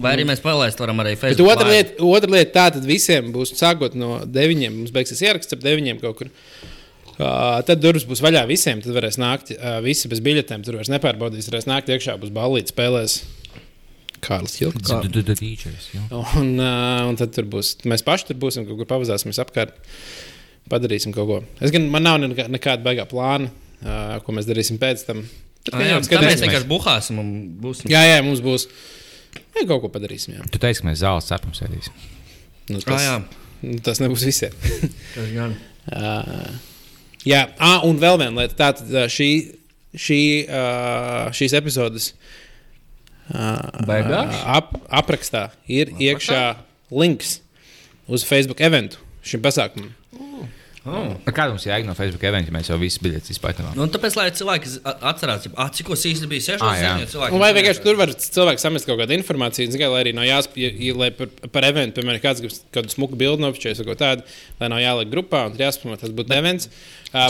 [0.01, 1.51] Vai arī mēs palaist varam arī Bet Facebook.
[1.53, 1.75] otra live.
[1.77, 4.79] lieta, otra lieta tā, tad visiem būs sākot no deviņiem.
[4.81, 6.31] Mums beigsies ieraksts ap deviņiem kaut kur.
[7.13, 8.79] Uh, tad durvis būs vaļā visiem.
[8.81, 10.63] Tad varēs nākt uh, visi bez biļetēm.
[10.65, 11.49] Tur vairs nepārbaudīs.
[11.51, 13.19] Varēs nākt iekšā, būs ballīti, spēlēs
[14.23, 14.89] Kārlis Hilks.
[16.39, 17.75] Un, uh, un tad tur būs.
[17.91, 19.75] Mēs paši tur būsim, kaut kur pavazāsimies apkārt.
[20.71, 21.37] Padarīsim kaut ko.
[21.61, 23.49] Es gan man nav nekā, nekāda baigā plāna,
[23.83, 25.25] uh, ko mēs darīsim pēc tam.
[25.63, 27.27] Tad, Ah, jā, jā, tad mēs vienkārši buhāsim un
[27.63, 27.87] būsim.
[27.91, 28.65] jā, jā, mums būs.
[29.55, 30.33] Jā, kaut ko padarīsim.
[30.39, 30.47] Jā.
[30.51, 31.93] Tu teici, ka mēs zāles cepam sēdīsim.
[32.73, 33.13] Nu, Ah, tas, jā.
[33.69, 34.55] nu, tas nebūs visiem.
[35.13, 35.53] Tas gan.
[35.87, 36.72] Uh,
[37.27, 38.57] jā, ah, un vēl viena lieta.
[38.59, 39.29] Tātad šī,
[39.95, 40.21] šī,
[41.37, 42.11] šīs epizodes
[43.87, 44.35] Beigās?
[44.43, 46.09] ap, aprakstā ir aprakstā?
[46.09, 46.43] iekšā
[46.93, 47.37] links
[48.07, 49.93] uz Facebook eventu šim pasākumam.
[50.83, 51.13] Oh.
[51.29, 53.69] Kāda mums jāiet no Facebook eventa, ja mēs jau visas biļetes izpētām?
[53.79, 56.91] Nu, tāpēc, lai cilvēki atcerās, ah, cik īsi bija 6 Ah, jā.
[57.13, 57.39] cilvēki.
[57.39, 60.67] Vai vienkārši tur var cilvēks samest kaut kādu informāciju, zin, kā, lai arī nav jāspēj,
[60.83, 64.27] ja, lai par, par eventu, piemēram, kāds grib kādu smuku bildi nopietni vai ko tādu,
[64.59, 66.67] lai nav jāliek grupā un jāspēj, tas būtu events.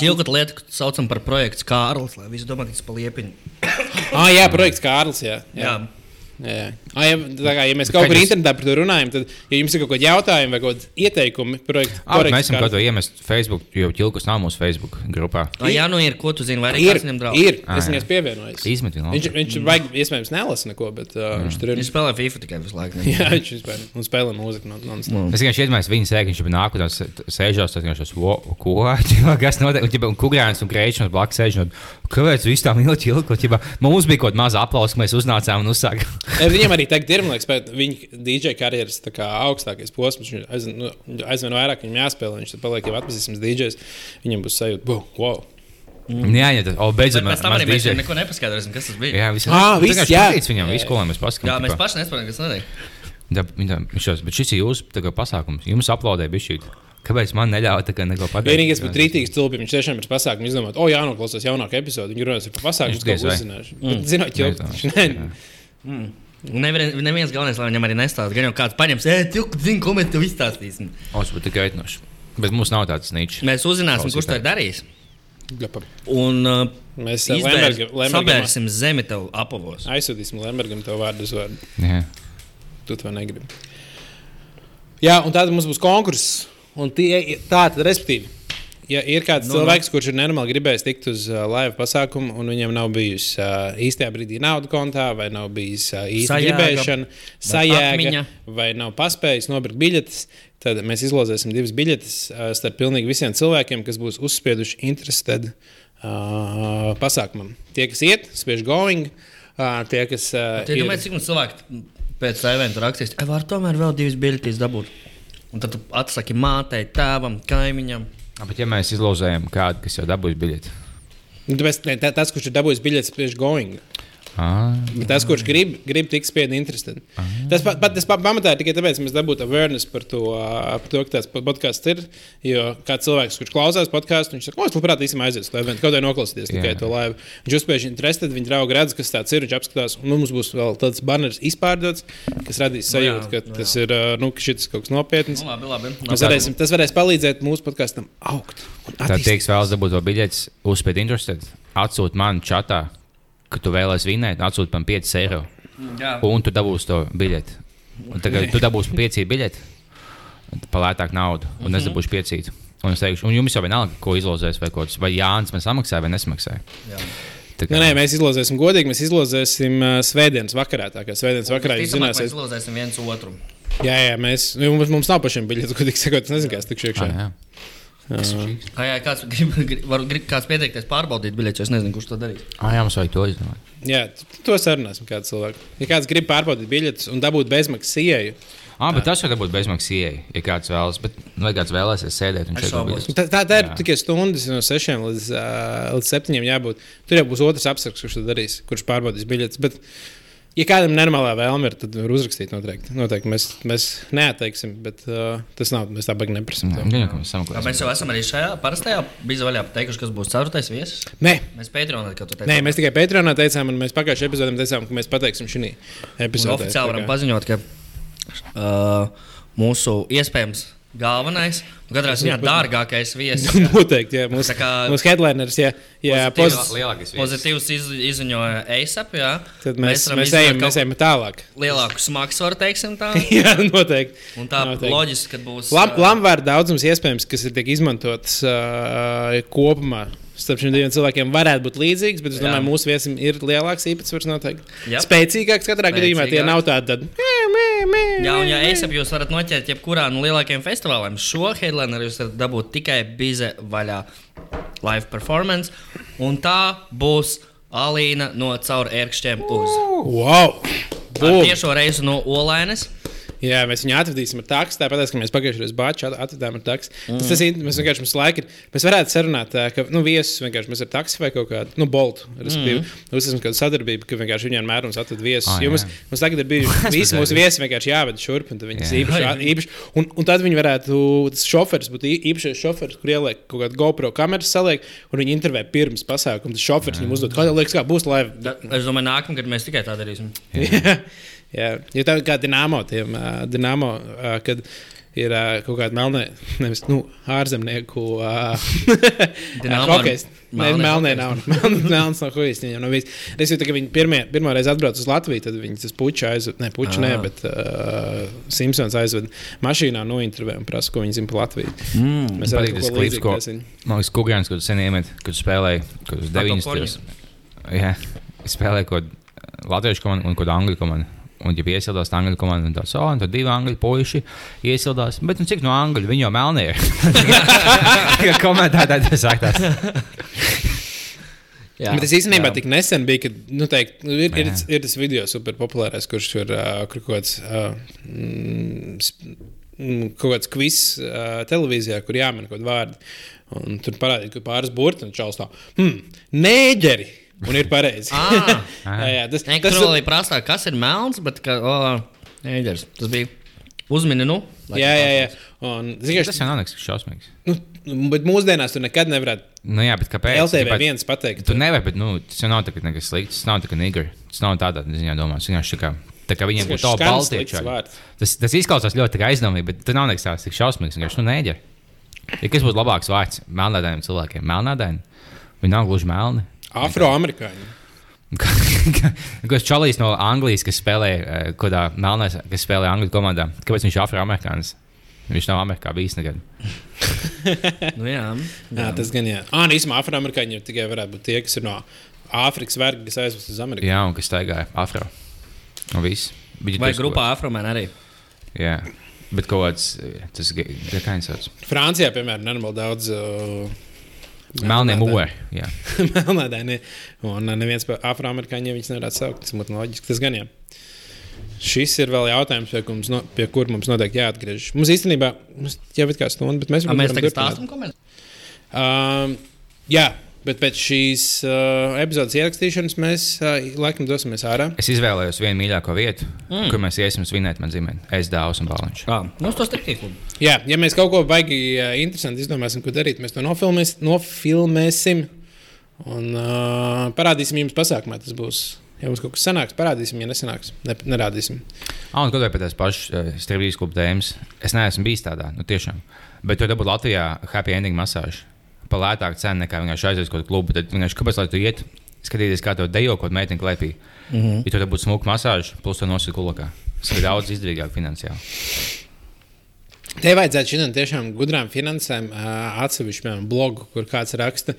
[0.02, 3.36] Cilka lieta, ko saucam par projektu Kārlis, lai visi domā, ka tas pa liepiņu.
[4.18, 5.22] ah, jā, projekts Kārlis.
[5.22, 5.76] Jā, jā.
[5.78, 6.03] Jā.
[6.42, 9.30] Jā, ah, ja, tā kā, ja mēs kaut kur jūs- internetā par to runājam, tad,
[9.54, 12.80] ja jums ir kaut kādi jautājumi vai kaut kādi ieteikumi, projekta bet mēs esam ko
[12.82, 15.44] iemest Facebook, jo ķilkus nav mūsu Facebook grupā.
[15.62, 17.38] Ah, jā, nu ir, ko tu zini, vai arī Ir, kāds viņam draudz.
[17.38, 17.60] ir.
[17.68, 17.94] Ah, Es jā.
[17.94, 18.66] viņai pievienojos.
[18.66, 21.78] Izmeti no Viņš, viņš vajag, iespējams nelasa neko, bet uh, viņš tur ir.
[21.78, 22.98] Viņš spēlē FIFA tikai visu laiku.
[23.14, 24.66] Jā, viņš vispār un spēlē mūziku.
[24.74, 25.24] No, no, no.
[25.30, 26.90] Es vienkārši iedomājos, viņa sēž, viņš ir nākotnē,
[27.30, 28.74] sēžos, tad viņš ir ko,
[29.44, 31.62] kas notiek, un, un kukurēns un grēčs un blakus sēž.
[31.62, 31.72] Un,
[32.10, 33.38] kāpēc tā mīl ķilko?
[33.38, 36.23] ķipa, Mums bija kaut maza aplausa, mēs uznācām un uzsākām.
[36.24, 40.30] Viņam arī tagad ir, man liekas, pēc viņa DJ karjeras tā kā augstākais posms.
[40.32, 40.92] Viņš aizvien, nu,
[41.28, 43.76] aizvien vairāk viņam jāspēlē, viņš tad paliek jau atpazīstams DJs.
[44.24, 45.42] Viņam būs sajūta, wow, wow.
[46.08, 47.94] Jā, jā, tad, o, Bet beidzot, Pēc tam mēs arī mēs DJ.
[48.00, 49.20] neko nepaskaidrosim, kas tas bija.
[49.20, 50.24] Jā, viss Ā, viss, jā.
[50.36, 51.64] Viņam viss, ko mēs Jā, paskatāmies.
[51.72, 52.64] mēs paši nesaprotam, kas notiek.
[53.34, 53.46] Tā-
[53.92, 55.64] viņš šos- Bet šis ir jūsu tā pasākums.
[55.68, 56.60] Jums aplaudē bija šī.
[57.04, 58.52] Kāpēc man neļauj tā kā neko pateikt?
[58.52, 59.58] Vienīgais būtu rītīgs stulbi.
[59.60, 62.14] Viņš tiešām ir pasākums, izdomāt, o, jānoklausās jaunāka epizode.
[62.16, 63.76] Viņi runās par pasākumu, ko uzzināšu.
[63.82, 65.32] Bet, Zinot, jau Nezinu.
[65.84, 66.12] Ne,
[66.44, 68.34] Neviens, neviens galvenais, lai viņam arī nestāsta.
[68.36, 70.90] Gan jau kāds paņems, ej, tu zini, ko mēs tev izstāstīsim.
[71.16, 72.02] Os būtu tikai aitnoši.
[72.36, 73.46] Bet mums nav tāds ničs.
[73.48, 74.82] Mēs uzzināsim, kurš to darījis.
[75.60, 75.84] Gapa.
[76.12, 76.66] Un uh,
[77.00, 77.30] Mēs
[78.12, 79.88] sabērsim zemi tev apavos.
[79.90, 81.58] aizsūtīsim Lembergam tev vārdu uz vārdu.
[81.82, 82.04] Jā.
[82.88, 83.48] Tu to negribi.
[85.04, 86.46] Jā, un tad mums būs konkurss.
[86.76, 88.30] Un tie, tā tad, respektīvi,
[88.92, 92.34] ja ir kāds Nu, no, cilvēks, kurš ir nenormāli gribējis tikt uz uh, live pasākumu,
[92.40, 96.58] un viņam nav bijusi uh, īstajā brīdī nauda kontā, vai nav bijis uh, īsta Sajēga,
[96.58, 97.08] gribēšana,
[97.52, 98.24] sajēga, atmiņa.
[98.60, 100.24] vai nav paspējis nopirkt biļetes,
[100.64, 106.94] tad mēs izlozēsim divas biļetes uh, starp pilnīgi visiem cilvēkiem, kas būs uzspieduši interesēti uh,
[107.02, 107.54] pasākumam.
[107.76, 109.10] Tie, kas iet, spiež going,
[109.58, 110.32] uh, tie, kas.
[110.36, 111.84] Uh, Tie domāju, cik mums cilvēki
[112.24, 114.92] pēc tā eventa rakstīs, ka var tomēr vēl divas biļetes dabūt.
[115.54, 118.08] Un tad tu atsaki mātei, tēvam, kaimiņam.
[118.42, 120.72] Bet ja mēs izlozējam kādu, kas jau dabūjis biļeti,
[121.44, 123.76] Nu, tā, tas, kurš ir dabūjis biļetes, spiež going.
[124.34, 124.74] Ah,
[125.06, 127.02] tas, kurš grib, grib tikt spiediet interesēt.
[127.52, 130.22] Tas, pat, pat, tas pa- pamatā ir tikai tāpēc, ka mēs dabūjām awareness par to,
[130.34, 132.02] par to, ka tāds podkāsts ir.
[132.42, 135.60] Jo kāds cilvēks, kurš klausās podkāstu, viņš saka, o, es labprāt īstenībā aiziet uz to
[135.62, 136.56] eventu, kaut kā noklausīties Jā.
[136.58, 137.18] tikai to laivu.
[137.46, 140.50] Viņš uzspēj interesēt, viņa draugi redz, kas tāds ir, viņš apskatās, un nu, mums būs
[140.58, 142.06] vēl tāds banners izpārdots,
[142.48, 145.44] kas radīs Nu sajūtu, ka nu tas ir, nu, ka kaut kas nopietns.
[145.46, 145.94] Nu, labi, labi.
[146.10, 148.66] Mēs varēsim, tas varēs palīdzēt mūsu podkāstam augt.
[148.90, 151.46] un Tad tieks vēlas dabūt to biļetes, uzspēt interesēt,
[151.78, 152.88] atsūt man čatā,
[153.54, 155.44] ka tu vēlēsies vinēt, atsūt man 5 eiro.
[156.00, 157.56] Jā, Un tu dabūsi to biļeti.
[158.10, 159.62] Un tagad tu dabūsi 5 biļeti,
[160.74, 161.76] palētāk naudu, un Mhm.
[161.80, 162.52] es dabūšu 5.
[162.84, 166.02] Un es teikšu, un jums jau vienalga, ko izlozēs, vai, kas- vai Jānis man samaksāja
[166.02, 166.60] vai nesamaksāja.
[166.92, 166.98] jā.
[167.58, 168.90] Tā Nē, nē, mēs izlozēsim godīgi.
[168.90, 170.90] Mēs izlozēsim uh, svētdienas vakarā.
[170.92, 173.32] Tā kā svētdienas vakarā jūs zināsiet, Mēs lozēsim viens otru.
[173.80, 176.80] jā, jā, mēs, nu, mums, mums nav pašiem biļetes, godīgi sakot, es nezinu, kas tik
[176.80, 177.32] iekšā.
[178.14, 178.88] Ah, jā.
[178.88, 182.20] Jā, kāds grib, grib, var, grib kāds pieteikties pārbaudīt biļetes, jo es nezinu, kurš to
[182.22, 182.44] darīs.
[182.60, 183.72] Ah, jā, mums vajag to izdomāt.
[183.88, 184.04] Jā,
[184.48, 185.72] to sarunāsim kādu cilvēku.
[185.82, 188.36] Ja kāds grib pārbaudīt biļetes un dabūt bezmaksas ieeju,
[188.82, 190.98] Ah, bet tas jau būtu bezmaksas ieeja, ja kāds vēlas.
[191.04, 193.12] Bet, nu, vai kāds vēlēsies sēdēt un būt?
[193.16, 193.76] tā, tā, tā ir Jā.
[193.80, 196.82] tikai stundas no 6 līdz, uh, līdz 7 jābūt.
[197.08, 199.62] Tur jau būs otrs apsargs, kurš to darīs, kurš pārbaudīs biļetes.
[199.64, 199.78] Bet,
[200.60, 202.94] ja kādam nenormālā vēlme ir, tad var uzrakstīt noteikti.
[202.98, 203.30] noteikti.
[203.32, 203.86] Mēs, mēs
[204.16, 205.90] neatteiksim, bet uh, tas nav.
[205.94, 206.74] Mēs tā baigi neprasām.
[207.02, 209.00] jau, ka mēs Jā, mēs jau esam arī šajā parastajā
[209.30, 211.08] bija vaļā pateikuši, kas būs ceturtais viesis.
[211.24, 212.48] Nē, Mēs Patreonā teicām.
[212.50, 216.26] Nē, mēs tikai Patreonā teicām, un mēs pagājušajā epizodē teicām, ka mēs pateiksim šī Un
[216.28, 216.58] epizodē.
[216.60, 217.60] oficiāli varam paziņot, ka
[218.54, 219.28] uh,
[219.60, 220.66] mūsu iespējams
[221.00, 223.50] galvenais, un katrā ziņā dārgākais viesis.
[223.74, 224.28] Noteikti, jā.
[224.32, 225.72] Mūsu, Tā kā- mūsu headliners, jā,
[226.06, 227.20] jā Pozitīvā- poz, Lielākais viesis.
[227.22, 229.16] Pozitīvs iz, izziņoja ASAP.
[229.18, 229.32] Jā.
[229.66, 231.44] tad mēs, mēs, izdarīt ejam, kaut mēs ejam tālāk.
[231.66, 233.12] Lielāku smagsvaru, teiksim tā.
[233.42, 234.20] jā, noteikti.
[234.42, 234.94] Un tā Noteikti.
[234.94, 235.72] loģiski, ka būs.
[235.76, 240.06] Lam, Lamvārdu daudzums iespējams, kas ir tiek izmantots uh, kopumā.
[240.44, 242.48] Starp šiem diviem cilvēkiem varētu būt līdzīgs, bet es Jā.
[242.48, 244.66] domāju, ka mūsu viesim ir lielāks īpatsvars noteikti.
[244.92, 245.06] Jep.
[245.06, 246.28] Spēcīgāks katrā gadījumā.
[246.32, 246.92] Tie nav tādi.
[246.92, 247.08] Tad...
[248.24, 252.38] Jā, un ja ASAP jūs varat noķert jebkurā no lielākajiem festivāliem, šo headlineru jūs varat
[252.40, 254.04] dabūt tikai bize vaļā
[254.84, 255.72] live performance.
[256.24, 257.40] Un tā būs
[257.74, 259.78] Alīna no caur ērkšķiem uz.
[260.06, 260.60] Wow!
[261.24, 262.86] Ar tiešo reizi no Olainas.
[263.44, 264.80] Jā, mēs viņu atvedīsim ar taksi.
[264.80, 266.92] Tāpat, kā mēs pagājušajā gadā bāķi atvedām ar taksi.
[267.10, 267.20] Mm.
[267.20, 268.48] Tas, tas ir, mēs vienkārši mums laika ir.
[268.72, 272.30] Mēs varētu sarunāt, ka nu, viesus vienkārši mēs ar taksi vai kaut kādu, nu, boltu.
[272.40, 273.18] Respektīvi, mm.
[273.20, 275.52] uzsāksim kādu sadarbību, ka vienkārši viņiem mēram mums atved viesus.
[275.52, 278.72] Ah, jo mums, mums tagad ir bijuši visi mūsu viesi vienkārši jāved šurp, un tad
[278.72, 279.02] viņi Jā.
[279.02, 281.02] īpaši, īpaši, un, un tad viņi varētu,
[281.36, 285.66] tas šoferis būtu īpašais šoferis, kur ieliek kaut kādu GoPro kameru saliek, un viņi intervē
[285.74, 286.56] pirms pasākuma.
[286.56, 288.56] Tas šoferis viņam uzdod, kā liekas, kā būs laiva.
[288.72, 290.32] Es domāju, nākamgad mēs tikai tā darīsim.
[290.54, 290.98] Jā,
[291.54, 291.76] jā.
[291.94, 294.64] jo tā kā dīnāmo, tiem uh, dīnāmo, uh, kad
[295.14, 296.24] ir uh, kaut kāda melnē,
[296.64, 298.04] nevis nu, ārzemnieku.
[299.64, 300.26] Dinamo hokejs.
[300.54, 301.20] Nē, melnē hokejs.
[301.20, 301.44] nav.
[301.50, 302.62] Melnē nav no huijas.
[302.66, 303.08] Viņam nav bijis.
[303.38, 306.62] Es jūtu, ka viņi pirmie, pirmā reize atbrauc uz Latviju, tad viņi tas puķis aizved,
[306.64, 307.22] ne puķis, nē, Ah.
[307.22, 309.30] bet uh, Simpsons aizved
[309.66, 311.74] mašīnā no intervijām un prasa, ko viņi zina par Latviju.
[312.02, 312.38] Mm.
[312.42, 313.38] Mēs patīk tas klips, ko-.
[313.86, 317.20] Man liekas, Kukurāns, kad sen iemet, kad spēlēja, kad uz Ar to 90.
[317.78, 317.94] Jā,
[318.50, 319.14] spēlēja kaut
[319.70, 321.22] latviešu komandu un kaut angļu komandu.
[321.44, 324.22] Un, ja iesildās angļu komanda, tad tā oh, divi angļu puiši
[324.72, 325.20] iesildās.
[325.26, 326.84] Bet nu, cik no angļu viņi jau melnie ir?
[328.22, 329.60] Kā komentētāji tas sāktās.
[331.82, 332.56] Jā, Bet es īstenībā jā.
[332.60, 334.60] tik nesen biju, kad nu, teikt, nu, ir, ir, Jā.
[334.76, 337.40] ir tas video super populārais, kurš ir uh, kur kaut kāds.
[337.44, 337.74] Uh,
[338.08, 339.50] mm,
[340.22, 343.00] Kaut kāds kvis uh, televīzijā, kur jāmin kaut kādi vārdi.
[343.58, 345.48] Un tur parādīja, ka pāris burti un čels tā,
[345.80, 345.98] hmm,
[346.38, 347.08] nēģeri.
[347.50, 348.12] Un ir pareizi.
[348.16, 348.64] Ah.
[349.04, 352.88] jā, jā, tas, tas, tur vēl bija prasā, kas ir melns, bet ka, oh, ēģers.
[353.00, 353.30] Tas bija
[353.94, 354.42] uzmini, nu.
[354.74, 355.32] jā, jā, jā.
[355.64, 357.32] Un, zini, Tas jau nav nekas šausmīgs.
[357.48, 357.56] nu,
[358.12, 360.42] bet mūsdienās tu nekad nevarētu Nu, jā, bet kāpēc?
[360.44, 361.46] LTV viens pateikt.
[361.48, 363.38] Tu nevari, bet nu, tas jau nav tā, ka nekas slikts.
[363.40, 364.10] Tas nav tā, ka nigri.
[364.28, 365.48] Tas nav tādā ziņā domāts.
[365.48, 365.92] Vienkārši tā kā,
[366.28, 367.30] tā kā viņiem būtu tā Skaņas balti.
[367.30, 368.02] slikts vārds.
[368.20, 371.00] Tas, tas izklausās ļoti aizdomīgi, bet tur nav nekas tāds šausmīgs.
[371.00, 371.62] Vienkārši nu, nēģer.
[372.42, 374.44] Ja kas būtu labāks vārds melnādainiem cilvēkiem?
[374.52, 375.00] Melnādaini.
[375.64, 376.44] Viņi nav gluži melni.
[376.74, 377.66] Afroamerikāņi.
[379.52, 383.50] Kas čalīs no Anglijas, kas spēlē eh, kaut kādā melnā, kas spēlē Angļu komandā?
[383.62, 384.74] Kāpēc viņš ir afroamerikānis?
[385.30, 386.40] Viņš nav Amerikā bijis nekad.
[388.00, 388.24] Nu, jā.
[388.72, 389.42] Jā, tas gan jā.
[389.52, 391.74] Ah, nē, īstenībā afroamerikāņi tikai varētu būt tie, kas ir no
[392.34, 393.86] Āfrikas verga, kas aizvest uz Ameriku.
[393.86, 395.04] Jā, un kas staigāja afro.
[395.94, 396.32] Un viss.
[396.64, 397.84] Viņi Vai grupā Afromēna arī?
[398.58, 398.78] Jā.
[399.36, 400.66] Bet kaut kāds, eh, tas ge-
[401.04, 401.50] kā viņš sauc?
[401.68, 403.10] Francijā, piemēram, nenormāli daudz.
[403.12, 403.68] Uh,
[404.62, 405.30] Melnie mūri.
[405.56, 405.70] Jā.
[406.16, 406.78] Melnādaini.
[407.26, 409.46] Un neviens par afroamerikāņiem viņus nevarētu saukt.
[409.48, 410.10] Tas būtu loģiski.
[410.12, 410.46] Tas gan jā.
[411.64, 414.74] Šis ir vēl jautājums, pie, mums no, pie kur mums noteikti jāatgriežas.
[414.78, 417.34] Mums īstenībā mums jau ir kā stunda, bet mēs tagad turpināt.
[417.34, 418.22] stāstam komentārus.
[418.74, 419.36] Um,
[419.92, 420.10] jā,
[420.44, 424.74] Bet pēc šīs uh, epizodes ierakstīšanas mēs uh, laikam dosimies ārā.
[424.82, 426.68] Es izvēlējos vienu mīļāko vietu, mm.
[426.74, 428.04] kur mēs iesim svinēt man zīmēni.
[428.12, 429.06] Es dāvāju un bāliņš.
[429.08, 430.04] Jā, mums tas ir tik.
[430.44, 435.24] Jā, ja mēs kaut ko baigi uh, interesanti izdomāsim, ko darīt, mēs to nofilmēs, nofilmēsim
[436.12, 438.20] un uh, parādīsim jums pasākumā.
[438.20, 438.64] Tas būs.
[439.00, 441.60] Ja mums kaut kas sanāks, parādīsim, ja nesanāks, ne, nerādīsim.
[442.14, 444.36] Ah, un kaut kā pēc tās pašas uh, strīdības kluba tēmas.
[444.64, 446.00] Es neesmu bijis tādā, nu tiešām.
[446.48, 448.46] Bet tur dabūt Latvijā happy ending masāžu.
[448.94, 450.74] Pa lētāku cenu nekā vienkārši aizies kaut kādu klubu.
[450.78, 451.80] Tad vienkārši kāpēc lai tu iet,
[452.28, 453.96] skatīties, kā to dejo kaut meiteni klēpī.
[454.30, 454.66] Mm -hmm.
[454.66, 456.68] Ja tur būtu smuka masāža, plus to nosaka kulakā.
[457.02, 458.38] Tas ir daudz izdevīgāk finansiāli.
[460.22, 462.30] Tev vajadzētu šodien tiešām gudrām finansēm
[462.86, 464.76] atsevišķu piemēram, blogu, kur kāds raksta,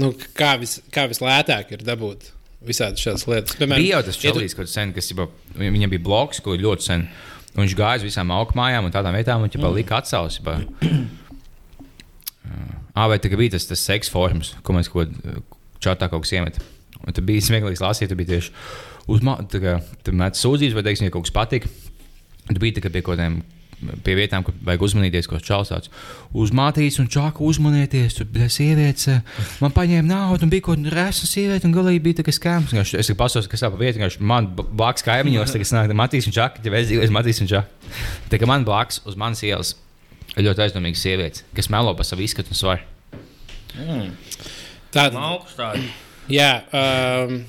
[0.00, 2.30] nu, kā, vis, kā vislētāk ir dabūt
[2.64, 3.58] visādi šādas lietas.
[3.60, 4.72] Piemēram, bija jau tas čelīs, ja tu...
[4.72, 5.28] sen, kas jau,
[5.58, 7.06] viņam bija bloks, ko ļoti sen.
[7.54, 9.74] Viņš gāja uz visām augmājām un tādām vietām, un viņš mm.
[9.76, 10.40] lika atsausi.
[12.94, 15.40] Ah, vai tā bija tas, tas seksa forms, ko mēs kaut kādā
[15.84, 16.60] čatā kaut kas iemet.
[17.04, 18.52] Un tas bija smieklīgs lasīt, tu biji tieši
[20.16, 21.68] met sūdzības, vai teiksim, ja kaut kas patika.
[22.48, 23.42] Tu biji tikai pie kaut kādiem
[24.04, 25.90] pie vietām, kur vajag uzmanīties, ko čausāts.
[26.36, 29.20] Uzmātīts un čāka uzmanieties, tur bija sievietes, eh,
[29.60, 32.72] man paņēma naudu, un bija kaut kāda rēsna sieviete, un galīgi bija tāds skēms.
[32.80, 36.32] Es tikai pasaku, kas tā pa vietu, ka man blakus kaimiņos, tagad sanāk Matīs un
[36.32, 37.68] Čaka, ja es dzīvoju Matīs un Čaka.
[38.30, 39.74] Tā kā man blakus uz manas ielas
[40.40, 42.82] ļoti aizdomīga sieviete, kas melo par savu izskatu un svaru.
[43.74, 44.10] Mm.
[44.94, 45.82] Tāda augstāka.
[46.30, 47.40] Jā, um,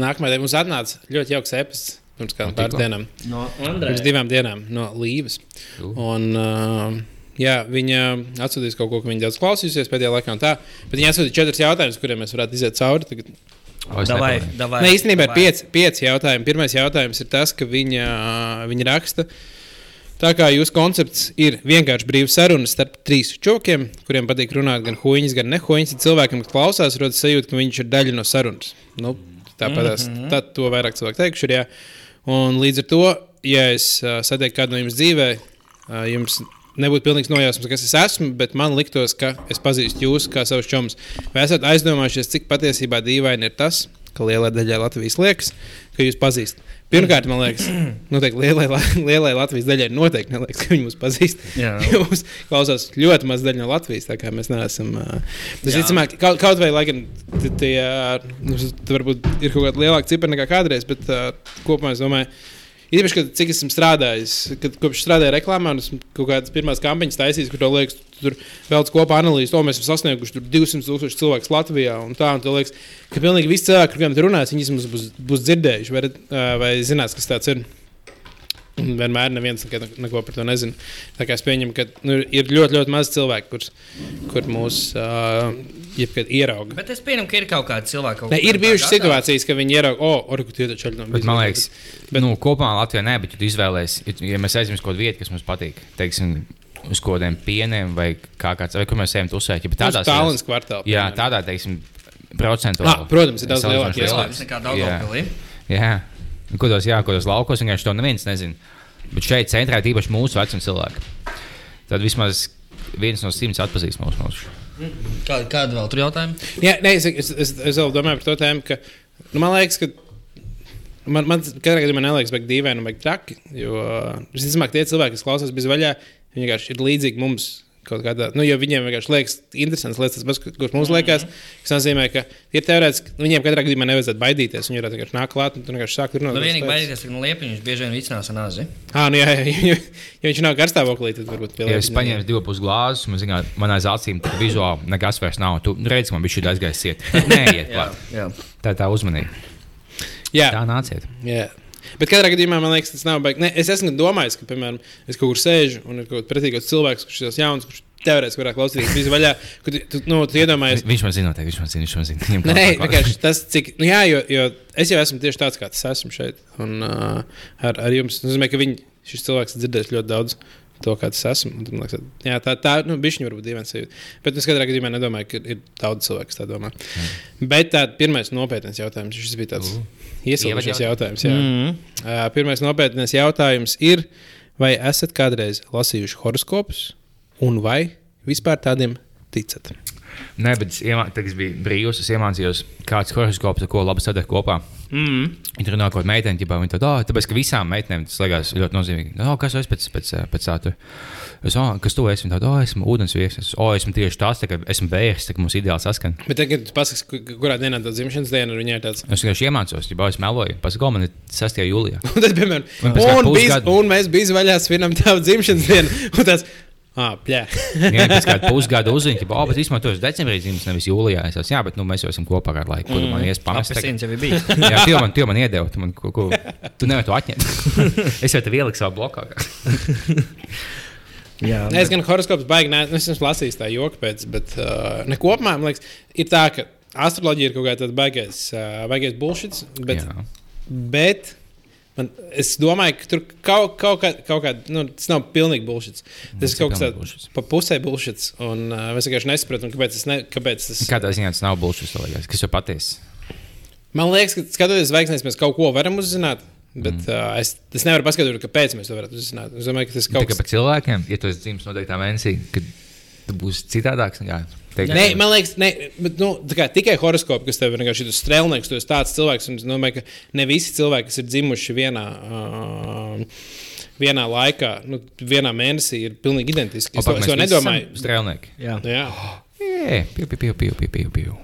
[0.00, 3.06] nākamajā dienā mums atnāca ļoti jauks epizodes pirms kādām pāris dienām.
[3.30, 5.38] No pirms divām dienām no Līves.
[5.80, 6.98] Un, uh,
[7.40, 8.02] jā, viņa
[8.46, 10.36] atsūtīs kaut ko, ko viņa daudz klausījusies pēdējā laikā.
[10.42, 10.56] Tā,
[10.90, 13.08] bet viņa atsūtīja četrus jautājumus, kuriem mēs varētu iziet cauri.
[13.08, 13.32] Tagad.
[13.90, 16.46] O, davai, davai, ne, īstenībā ir pieci, pieci jautājumi.
[16.46, 18.04] Pirmais jautājums ir tas, ka viņa,
[18.70, 19.26] viņa raksta.
[20.20, 24.98] Tā kā jūsu koncepts ir vienkārši brīvs sarunas starp trīs čokiem, kuriem patīk runāt gan
[25.00, 28.74] huīņas, gan nehuīņas, tad cilvēkam, kas klausās, rodas sajūta, ka viņš ir daļa no sarunas.
[29.00, 29.14] Nu,
[29.56, 30.26] tāpat mm -hmm.
[30.28, 31.46] tad to vairāk cilvēku teikšu.
[31.48, 31.64] Ir, jā.
[32.28, 33.00] Un līdz ar to,
[33.48, 35.28] ja es uh, satieku kādu no jums dzīvē,
[35.88, 36.42] uh, jums
[36.76, 40.68] nebūtu pilnīgs nojausmas, kas es esmu, bet man liktos, ka es pazīstu jūs kā savus
[40.68, 40.98] čomus.
[41.32, 45.54] Vai esat aizdomājušies, cik patiesībā dīvaini ir tas, ka lielai daļai Latvijas liekas,
[45.96, 46.60] ka jūs pazīstat?
[46.90, 47.68] Pirmkārt, man liekas,
[48.10, 48.66] noteikti lielai,
[48.98, 51.44] lielai Latvijas daļai noteikti neliekas, ka viņi mūs pazīst.
[51.86, 54.96] Jūs klausās ļoti maz daļa no Latvijas, mēs neesam.
[55.62, 57.04] Tas, ticamāk, kaut, kaut vai, lai gan
[57.62, 57.76] tie,
[58.42, 58.58] nu,
[58.90, 61.06] varbūt ir kaut kāda lielāka cipara nekā kādreiz, bet
[61.62, 62.26] kopumā es domāju,
[62.90, 67.20] Īpaši, kad cik esmu strādājis, kad kopš strādāju reklāmā, un esmu kaut kādas pirmās kampaņas
[67.20, 68.34] taisījis, kur liekas, tur
[68.66, 72.00] velc kopā analīzes, to mēs esam sasnieguši 200 tūkstoši cilvēku Latvijā.
[72.02, 72.74] Un tā, un liekas,
[73.12, 76.02] ka pilnīgi visi cilvēki, kuriem tur runās, viņi būs, būs dzirdējuši vai,
[76.64, 77.62] vai zinās, kas tāds ir.
[78.80, 80.74] Un vienmēr neviens neko, neko par to nezina.
[81.18, 83.70] Tā kā es pieņemu, ka nu, ir ļoti, ļoti maz cilvēku, kurš
[84.32, 85.50] kur mūs uh,
[86.00, 86.76] ierauga.
[86.78, 88.30] Bet es pieņemu, ka ir kaut kāda cilvēka.
[88.32, 91.68] Ne, ir bijušas situācijas, ka viņi ierauga, oh, orku tie taču no bet, man liekas,
[92.08, 95.32] bet, nu, kopumā Latvijā nē, bet tu izvēlēsies, ja mēs uz kaut kādu vietu, kas
[95.34, 95.80] mums patīk.
[95.98, 96.38] Teiksim,
[96.88, 99.66] uz kaut kādiem pieniem vai kā kāds, vai kur mēs ejam uzsēst.
[99.66, 100.86] Ja tādā Stālins kvartālā.
[100.88, 101.80] Jā, tādā, teiksim,
[102.38, 102.92] procentuāli.
[102.92, 105.24] Ah, protams, ir daudz lielāks iespējas nekā Daugavpilī.
[105.68, 105.80] Jā.
[105.80, 105.92] jā.
[106.58, 108.56] Kuros, jā, kuros laukos vienkārši to neviens nezina.
[109.10, 111.04] Bet šeit centrā ir īpaši mūsu vecuma cilvēki.
[111.90, 112.48] Tad vismaz
[113.00, 114.50] viens no simts atpazīst mūsu mūsu.
[115.26, 116.50] Kāda, kāda vēl tur jautājuma?
[116.64, 118.78] Jā, nē, es, es, es, es vēl domāju par to tēmu, ka
[119.30, 119.90] nu, man liekas, ka
[121.08, 123.38] Man, man katrā gadījumā neliekas, ka dīvaini vai traki.
[123.56, 123.80] Jo
[124.34, 125.94] visticamāk, tie cilvēki, kas klausās bez vaļā,
[126.36, 127.46] viņi vienkārši ir līdzīgi mums
[127.90, 131.26] kaut kādā, nu, jo viņiem vienkārši liekas, interesants lietas, tas, kas mums liekas.
[131.64, 132.24] Tas nozīmē, ka
[132.54, 134.70] ir teorētiski, nu, viņiem katrā gadījumā nevajadzētu baidīties.
[134.70, 136.38] Viņi varētu vienkārši nākt klāt un vienkārši sākt runāt.
[136.38, 138.66] Nu, vienīgi baidīties, ka no liepiņas bieži vien vicinās nāzi.
[138.94, 139.78] Ah, nu, jā, jā, ja,
[140.22, 143.54] ja viņš nav karstāvoklī, tad varbūt pie ja es paņēmu divus pus glāzes, man zināt,
[143.60, 145.60] man aiz acīm tā vizuāli nekas vairs nav.
[145.66, 147.08] Tu redzi, man bija šī aizgājis iet.
[147.30, 148.44] Nē, iet klāt.
[148.64, 149.50] tā tā uzmanība.
[150.36, 150.52] Jā.
[150.54, 151.06] Tā nāciet.
[151.26, 151.48] Jā.
[152.00, 153.42] Bet katrā gadījumā man liekas, tas nav baigi.
[153.44, 156.68] Ne, es esmu domājis, ka, piemēram, es kaut kur sēžu un ir kaut kāds pretīgais
[156.70, 159.32] cilvēks, kurš ir jauns, kurš teorētiski varētu klausīties visu vaļā.
[159.66, 162.40] Kad, tu, nu, tu iedomājies, viņš man zina, viņš man zina, viņš man zina.
[162.48, 164.46] Nē, vienkārši tas, cik, nu jā, jo, jo
[164.80, 166.40] es jau esmu tieši tāds, kāds esmu šeit.
[166.62, 168.78] Un uh, ar, ar jums, tas nozīmē, ka viņi,
[169.10, 170.38] šis cilvēks dzirdēs ļoti daudz.
[170.84, 171.52] To, kāds es esmu.
[171.60, 173.98] Un, liekas, jā, tā tā nu, bija varbūt dīvaina sajūta.
[174.24, 176.70] Bet es katrā gadījumā nedomāju, ka ir daudz cilvēku, kas tā domā.
[176.72, 177.50] Mm.
[177.52, 180.08] Bet tā pirmais nopietns jautājums, šis bija tāds uh.
[180.24, 181.26] iesaistīts jautājums.
[181.26, 181.34] Jā.
[181.36, 181.76] Mm -hmm.
[182.00, 184.06] uh, pirmais nopietns jautājums ir,
[184.58, 186.94] vai esat kādreiz lasījuši horoskopus
[187.40, 188.96] un vai vispār tādiem
[189.30, 189.72] ticat?
[190.40, 193.82] Nē, bet es, iemā, tad, kad es biju brīvs, es iemācījos, kāds horoskops ar ko
[193.84, 194.60] labi sadarbot kopā.
[194.90, 195.26] Mm.
[195.58, 199.12] Viņa runā meitene, ģipā, viņa tāda, oh, tāpēc, ka visām meitenēm tas liekas ļoti nozīmīgi.
[199.22, 200.74] Oh, kas es pēc, pēc, pēc tā tur?
[201.46, 202.30] Es, oh, kas tu esi?
[202.32, 203.38] Tāda, oh, esmu ūdensvīrs.
[203.42, 206.16] Es, oh, esmu tieši tāds, tā, ka esmu bērns, tā kā mums ideāli saskan.
[206.26, 209.04] Bet kad pasakās, ku- kurā dienā tā dzimšanas diena ir, viņai tāds.
[209.06, 210.58] Es vienkārši iemācījos, ja es meloju.
[210.64, 211.62] Pasakot, man ir 6.
[211.68, 212.02] jūlijā.
[212.24, 216.02] Tad, piemēram, un, pusgada- un mēs bijām vaļā svinam tavu dzimšanas dienu.
[216.90, 217.52] Tas, ah.
[217.94, 221.22] Jā, pēc kāda pusgada uzzina, ka, bet tu esi decembrī dzimis, nevis jūlijā.
[221.30, 222.90] Es esmu, jā, bet nu, mēs jau esam kopā ar laiku.
[222.90, 223.70] Kur tu man ies pamest?
[223.70, 223.86] tagad?
[223.86, 224.48] Apelsīns jau bijis.
[224.72, 225.70] Jā, tu man, tu man iedevi.
[225.70, 226.26] Tu, man, ko, ko,
[226.80, 227.46] tu nevari to atņemt.
[228.26, 229.28] es jau tev ieliku savā blokā.
[231.46, 235.06] Jā, Nē, es gan horoskops baigi, ne, es esmu lasījis tā joka pēc, bet uh,
[235.08, 236.66] ne kopumā, man liekas, ir tā, ka
[237.06, 240.26] astroloģija ir kaut tāds baigais, uh, baigais bullshit, bet, Jā.
[240.68, 241.32] bet
[242.00, 242.10] man,
[242.42, 246.02] es domāju, ka tur kaut, kaut kā, kaut kā nu, tas nav pilnīgi bullshit.
[246.40, 249.96] Tas ir kaut ir kas tāds pa pusē bullshit, un uh, mēs vienkārši nesaprotam, kāpēc
[249.96, 251.92] tas, ne, kāpēc tas Kādā ziņā tas nav bullshit,
[252.30, 252.98] kas jau patiesi.
[253.96, 256.42] Man liekas, ka skatoties zvaigznēs, mēs kaut ko varam uzzināt.
[256.70, 257.08] Bet mm.
[257.10, 259.54] uh, es, es nevaru paskaidrot, kāpēc mēs to varētu uzzināt.
[259.58, 262.36] Es domāju, ka tas ir kaut kas par cilvēkiem, ja tu esi dzimis noteiktā mēnesī,
[262.54, 262.68] kad
[263.26, 264.22] tu būsi citādāks.
[264.26, 264.40] Jā,
[264.76, 268.20] teikt, Nē, man liekas, ne, bet, nu, kā tikai horoskopi, kas tev ir vienkārši tas
[268.22, 269.50] strēlnieks, tu esi tāds cilvēks.
[269.50, 272.06] Un es domāju, ka ne visi cilvēki, kas ir dzimuši vienā,
[272.40, 273.44] uh,
[274.00, 277.00] vienā laikā, nu, vienā mēnesī, ir pilnīgi identiski.
[277.00, 277.92] Es to, es to nedomāju.
[278.00, 278.56] Strēlnieki.
[278.62, 278.80] jā.
[278.88, 279.06] Jā.
[279.70, 281.36] Piu, piu, piu, piu, piu, piu, piu.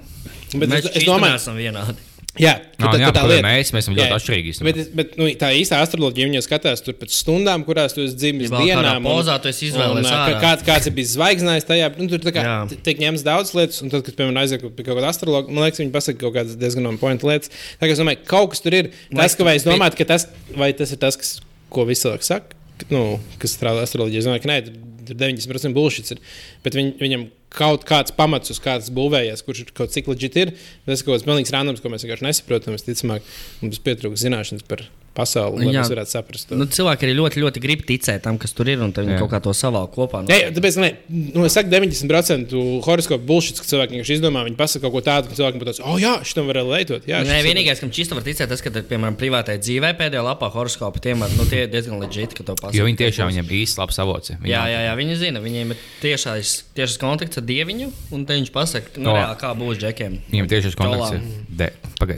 [0.56, 2.00] Bet Mēs es, es domāju, esam vienādi.
[2.40, 3.42] Jā, Nā, tā, jā, tā lieta.
[3.46, 4.50] mēs, mēs esam ļoti Jā, atšķirīgi.
[4.52, 4.72] īstenībā.
[4.76, 8.50] Bet, bet nu, tā īstā astroloģija, viņa skatās tur pēc stundām, kurās tu esi dzimis,
[8.52, 9.06] Ja dienām.
[9.06, 10.10] pozā tu esi izvēlējies.
[10.44, 12.44] Kāds, kāds ir bijis zvaigznājs tajā, nu, tur tā kā
[12.84, 15.80] tiek ņemts daudz lietas, un tad, kad, piemēram, aiziet pie kaut kāda astrologa, man liekas,
[15.80, 17.48] viņi pasaka kaut kādas diezgan on point lietas.
[17.80, 18.92] Tā kā es domāju, kaut kas tur ir.
[19.16, 21.36] Tas, ka vai es domāju, ka tas, vai tas ir tas, kas,
[21.72, 24.20] ko visi cilvēki saka, ka, nu, kas strādā astroloģijā.
[24.20, 24.76] Es domāju, ka nē, tur,
[25.08, 26.20] tur 90% bullshit ir.
[26.66, 30.54] Bet viņ, viņam kaut kāds pamats, uz kādas būvējies, kurš ir kaut cik leģit ir.
[30.86, 32.76] Tas ir kaut kāds pilnīgs randoms, ko mēs vienkārši nesaprotam.
[32.76, 33.26] Visticamāk,
[33.62, 34.86] mums pietrūkst zināšanas par
[35.16, 35.80] pasauli, lai Jā.
[35.82, 36.48] mēs varētu saprast.
[36.50, 36.58] to.
[36.60, 39.18] Nu, cilvēki arī ļoti, ļoti grib ticēt tam, kas tur ir, un viņi Jā.
[39.22, 40.20] kaut kā to savāl kopā.
[40.22, 40.90] Nu, Nē, tāpēc, ne,
[41.34, 42.52] nu, es saku, 90%
[42.86, 45.82] horoskopu bullshit, ka cilvēki vienkārši izdomā, viņi pasaka kaut ko tādu, ka cilvēkiem būtu tāds,
[45.84, 47.08] oh, jā, šitam var lietot.
[47.08, 51.02] Jā, Nē, vienīgais, kam čista var ticēt, tas, ka, piemēram, privātai dzīvē pēdējā lapā horoskopi
[51.08, 52.76] tiem var, nu, tie ir diezgan leģitīvi, ka to pasaka.
[52.76, 54.30] Jo viņi tiešām viņam īsti labs avots.
[54.30, 54.36] ir.
[54.44, 58.34] Jā, Viņam- jā, jā, viņi zina, viņiem ir tiešais, tiešais kontakts ar dieviņu, un te
[58.34, 59.14] viņš pasaka, nu, O.
[59.16, 60.18] reāli, kā būs džekiem.
[60.32, 61.20] Viņam tieši tas kontakts ir.
[61.48, 61.72] De,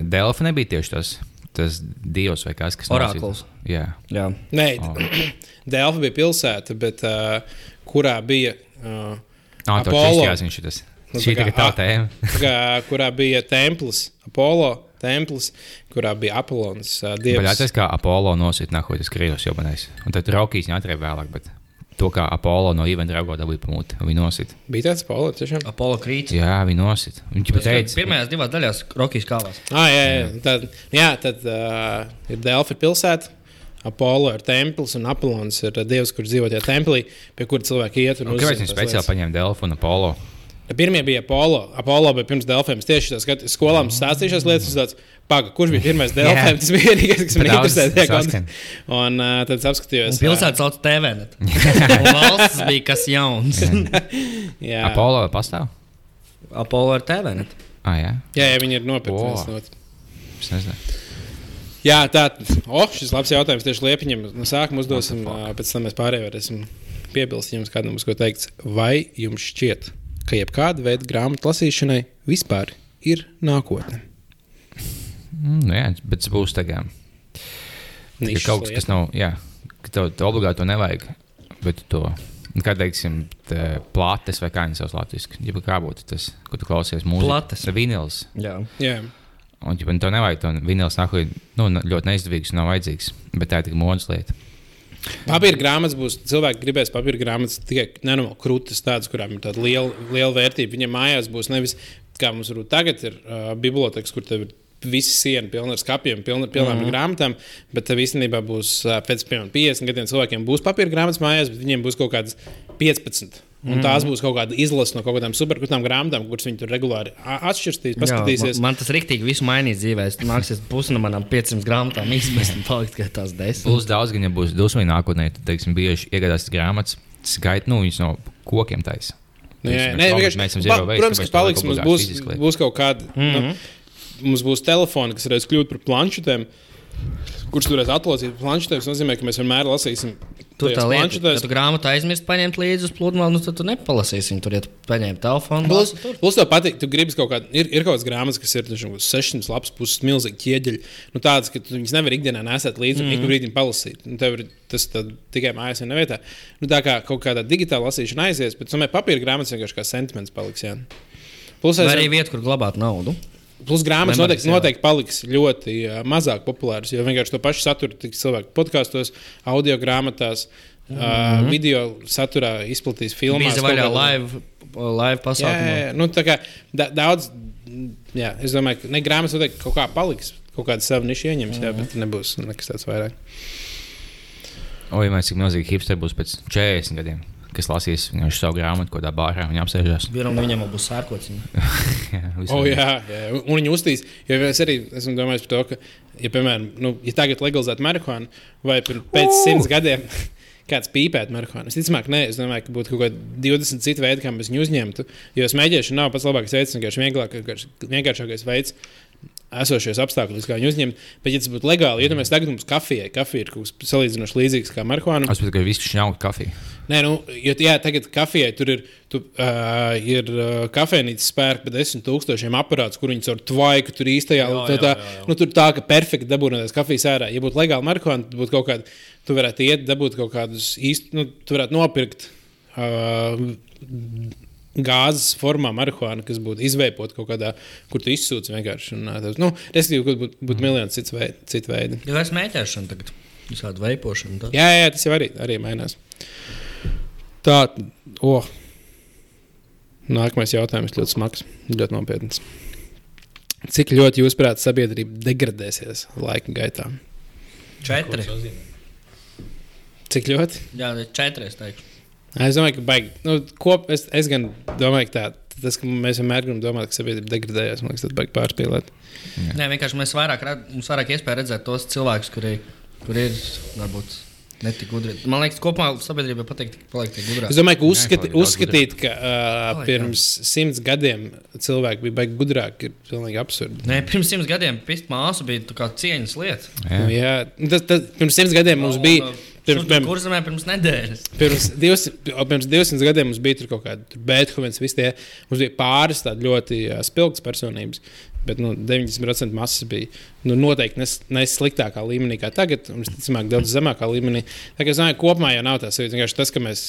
[0.09, 1.19] Delfa nebija tieši tas,
[1.59, 1.81] tas
[2.19, 3.23] dievs vai kas, Orakls.
[3.45, 3.85] nosita- Jā.
[4.15, 4.29] Jā.
[4.55, 4.97] Nē, Oh.
[5.75, 7.41] Delfa bija pilsēta, bet uh,
[7.89, 8.55] kurā bija.
[8.81, 9.19] Uh,
[9.67, 10.23] to Apollo.
[10.23, 10.83] čistījās viņš ir tas.
[11.13, 12.09] Nu, Šī ir tā tēma.
[12.43, 12.55] kā,
[12.89, 15.53] kurā bija templis, Apollo templis,
[15.95, 16.97] kurā bija Apollons.
[17.05, 17.47] Uh, Bet dievs.
[17.53, 19.87] atceries, kā Apollo nosita nahojas krīvas jau manais.
[20.07, 21.47] Un tad Rokijs neatrēja vēlāk, bet
[21.99, 24.59] to, kā Apollo no Ivana Draugo dabūja pamūti, viņi nosita.
[24.71, 25.65] Bija tāds Apollo, tiešām.
[25.69, 26.35] Apollo krīts.
[26.37, 27.25] Jā, viņi nosita.
[27.35, 29.59] Viņš pat teica, Pirmajās divās daļās Rokijas kāvās.
[29.73, 30.29] Ah, jā, jā.
[30.45, 33.35] Tad, jā, tad uh, ir Delfa pilsēta.
[33.87, 37.05] Apollo ir templis un Apollons ir dievs, kurš dzīvo tajā templī,
[37.39, 40.17] pie kura cilvēki iet un kāpēc viņi speciāli paņēma Delfu un Apollo.
[40.77, 41.63] Pirmie bija Apollo.
[41.81, 42.83] Apollo bija pirms Delfiem.
[42.83, 44.75] Es tieši tās skolām stāstīju šīs lietas.
[44.77, 44.99] Tāds,
[45.29, 46.59] Paga, kurš bija pirmais Delfiem?
[46.61, 48.43] Tas bija vienīgais, kas man interesēja.
[48.99, 50.21] Un uh, tad es apskatījos.
[50.23, 51.11] Pilsēta sauc TV.
[52.17, 53.61] Valsts bija kas jauns.
[54.71, 55.69] Jā, Apollo pastāv?
[56.49, 57.35] Apollo ir TV.
[57.89, 59.61] Ah, jā, jā, jā, viņi ir nopirkuši.
[60.41, 60.75] es nezinu.
[61.87, 62.27] Jā, tā
[62.67, 64.27] oh, šis labs jautājums tieši Liepiņam.
[64.37, 65.23] No sākuma uzdosim,
[65.57, 66.65] pēc tam mēs pārējie varēsim
[67.15, 68.49] piebilst, ja jums kādam būs ko teikt.
[68.65, 69.93] Vai jums šķiet,
[70.29, 72.75] ka jebkāda veida grāmatu lasīšanai vispār
[73.07, 74.03] ir nākotne?
[75.39, 76.89] Mm, nu jā, bet tas būs tagad.
[78.19, 79.33] Ir Nišas kaut kas, kas nav, jā,
[79.85, 81.07] ka tev, tev obligāti to nevajag.
[81.63, 82.01] Bet tu to,
[82.55, 86.59] nu, kā teiksim, te plātes vai kā viņas sauc latviešu, ja kā būtu tas, ko
[86.59, 87.31] tu klausies mūziku.
[87.31, 87.65] Plates.
[87.75, 88.25] Vinils.
[88.39, 88.59] Jā.
[88.83, 88.99] Jā.
[89.59, 91.15] Un, ja tev nevajag to vinils, nāk,
[91.59, 93.11] nu, ļoti neizdevīgs un nav vajadzīgs.
[93.35, 94.35] Bet tā ir tik modes lieta.
[95.29, 96.19] Papīra grāmatas būs.
[96.29, 100.75] Cilvēki gribēs papīra grāmatas tikai nenormāli krūtis, tādas, kurām ir tāda liela, liela vērtība.
[100.75, 101.77] Viņam mājās būs nevis
[102.19, 106.23] kā mums varbūt tagad ir uh, biblioteks, kur tev ir visi siena pilna ar skapiem,
[106.23, 106.91] pilna, pilna mm -hmm.
[106.93, 107.35] grāmatām,
[107.75, 111.83] bet tev īstenībā būs pēc piemēram, 50 gadiem cilvēkiem būs papīra grāmatas mājās, bet viņiem
[111.83, 112.37] būs kaut kādas
[112.79, 113.43] 15.
[113.67, 117.11] Un tās būs kaut kāda izlase no kaut kādām superkrūtām grāmatām, kuras viņi tur regulāri
[117.27, 118.61] atšķirstīs, Jā, paskatīsies.
[118.63, 120.05] man, man tas rīktīgi visu mainīs dzīvē.
[120.07, 123.67] Es Nāksies pusi no manām 500 grāmatām izmest un palikt tikai tās 10.
[123.67, 127.99] Plus daudz, gan ja būs dusmīgi nākotnē, tad, teiksim, bieži iegādās grāmatas, skaita, nu, viņas
[128.05, 128.13] no
[128.47, 129.19] kokiem taisa.
[129.59, 131.65] Nē, Teiksim, nē, "Oh, vienkārši, mēs esam zero waste, protams, ka paliks.
[131.67, 133.03] Mums būs, fiziski liet." būs kaut kāda.
[133.17, 133.43] Mm -hmm.
[134.23, 136.47] nu, mums būs telefoni, kas reiz kļūt par planšetēm,
[137.53, 138.81] kurš turēs atlocīt planšetē.
[138.81, 140.15] Tas nozīmē, ka mēs vienmēr lasīsim.
[140.59, 141.39] Tur tā lieta, planšetēs.
[141.39, 144.43] ka tu grāmatu aizmirsti paņemt līdzi uz pludmali, nu tad tu nepalasīsi viņu.
[144.43, 145.71] Tur ja tu paņēmi telefonu.
[145.71, 148.67] Plus, plus tev patīk, tu gribi kaut kādu, ir, ir kaut kādas grāmatas, kas ir
[148.67, 150.83] taču 600 lapas puses, milzīgi ķieģeļi.
[151.15, 153.23] Nu, tādas, ka tu viņas nevar ikdienā nesēt līdzi un mm -hmm.
[153.23, 154.03] ik brīdi palasīt.
[154.05, 156.19] Nu, tev ir tas tad, tikai mājās vienā vietā.
[156.59, 160.35] Nu, tā kā kaut kādā digitālā lasīšana aizies, bet tomēr papīra grāmatas vienkārši kā sentiments
[160.35, 160.67] paliks.
[160.67, 160.75] Jā.
[161.63, 163.15] Plus, arī vieta, kur glabāt naudu.
[163.67, 164.55] Plus grāmatas noteikti, jā.
[164.55, 169.15] noteikti paliks ļoti uh, mazāk populāras, jo vienkārši to pašu saturu tiks cilvēki podkāstos,
[169.49, 170.49] audio grāmatās.
[170.89, 171.45] Mm -hmm.
[171.45, 173.55] uh, video saturā izplatīs filmas.
[173.55, 174.41] Bija vaļā live,
[174.75, 175.69] live Jā, pasākumā.
[175.69, 175.93] jā, jā.
[175.93, 176.39] Nu, tā kā
[176.73, 177.29] da, daudz,
[178.15, 181.61] jā, es domāju, ka ne grāmatas noteikti kaut kā paliks, kaut kāda sava niša ieņems,
[181.61, 183.13] jā, bet nebūs nekas tāds vairāk.
[184.91, 187.21] O, ja mēs cik milzīgi hipsteri būs pēc 40 gadiem,
[187.59, 188.07] kas lasīs
[188.39, 190.09] savu grāmatu, ko tā bārā viņa apsēžās.
[190.15, 191.31] Vienam viņam vēl būs sērkots.
[192.15, 192.23] Jā,
[192.55, 195.79] O, jā, jā, un viņi uztīs, jo es arī esmu domājis par to, ka,
[196.23, 198.31] ja, piemēram, nu, ja tagad legalizētu marihuānu,
[198.67, 200.05] vai pēc simts gadiem
[200.71, 204.23] kāds pīpētu marihuānu, es ticamāk, nē, es domāju, ka būtu kaut kādi 20 citi veidi,
[204.25, 205.07] kā mēs viņu uzņemtu.
[205.39, 208.77] Jo smēķēšana nav pats labākais veids, vienkārši vienkārši vienkāršākais veids.
[209.49, 211.05] Esošos apstākļus, kā viņu uzņemt.
[211.25, 214.37] Bet, ja tas būtu legāli, ja mēs tagad mums kafijai, kafija ir kaut kas salīdzinoši
[214.37, 215.31] līdzīgs kā marihuāna.
[215.33, 216.53] Es tikai visu šņauku kafiju.
[216.93, 221.79] Nē, nu, jo, jā, tagad kafijai tur ir, tu, uh, ir uh, kafejnīcas spērka, bet
[221.79, 224.49] desmit tūkstošiem aparāts, kur viņi caur tvaiku tur īstajā.
[224.53, 225.25] Jā, tā, jā, tā, jā, jā.
[225.31, 227.31] Nu, tur tā, ka perfekti dabūnēties kafijas ārā.
[227.33, 231.17] Ja būtu legāli marihuāna, tad būtu kaut kāda, tu varētu iet, dabūt kaut kādus īstus,
[231.17, 232.29] nu, tu varētu nopirkt.
[232.77, 233.49] Uh,
[234.85, 237.55] Gāzes formā marihuāna, kas būtu izveipota kaut kādā,
[237.93, 238.95] kur tu izsūci vienkārši.
[238.99, 241.99] Un, ā, tas, nu, respektīvi, būtu būt miljoni cits veidi, citu veidu.
[242.09, 243.13] Ja es mēģināšu tagad
[243.49, 245.97] visādi veipošanu, tad Jā, jā, tas jau arī, arī mainās.
[247.47, 247.65] Tā,
[248.23, 248.49] oh.
[250.09, 252.41] Nākamais jautājums ļoti smags, ļoti nopietns.
[253.75, 256.87] Cik ļoti jūs prāt sabiedrība degradēsies laika gaitā?
[257.85, 258.25] četri.
[260.09, 260.65] Cik ļoti?
[260.79, 261.85] Jā, četri es teiktu.
[262.37, 263.13] Es domāju, ka baigi.
[263.25, 264.51] Nu, kop, es, es gan
[264.81, 265.25] domāju, ka tā,
[265.63, 268.93] tas, ka mēs vienmēr gribam domāt, ka sabiedrība degradējas, man liekas, tas baigi pārspīlēt.
[269.59, 272.57] Nē, vienkārši mēs vairāk, mums vairāk iespēja redzēt tos cilvēkus, kuri,
[273.07, 273.39] kuri ir
[273.81, 274.19] varbūt
[274.63, 275.15] netik gudri.
[275.31, 277.53] Man liekas, kopumā sabiedrībai patīk palikt tik gudrāk.
[277.53, 279.27] Es domāju, ka uzskati, paliek daudz uzskatīt, ka uh,
[279.79, 283.87] Paliek, pirms simts gadiem cilvēki bija baigi gudrāki, ir pilnīgi absurdi.
[283.89, 286.75] Nē, pirms simts gadiem pist māsu bija tā kā cieņas lieta.
[286.89, 286.99] Jā.
[286.99, 287.37] Nu, jā,
[287.75, 289.31] tas, tas, pirms simts gadiem mums bija.
[289.31, 291.27] Pirms, pirms, Kur zemē pirms nedēļas?
[291.39, 295.13] pirms, 200, o, pirms 200 gadiem mums bija kaut kāda Beethovens, visi tie.
[295.51, 298.03] Mums bija pāris tādi ļoti uh, spilgtas personības.
[298.49, 300.09] Bet nu, 90% masas bija
[300.47, 304.45] nu, noteikti nes, nesliktākā līmenī kā tagad, un visticamāk, daudz zemākā līmenī.
[304.79, 306.85] Tā kā es domāju, kopumā jau nav tas vienkārši tas, ka mēs.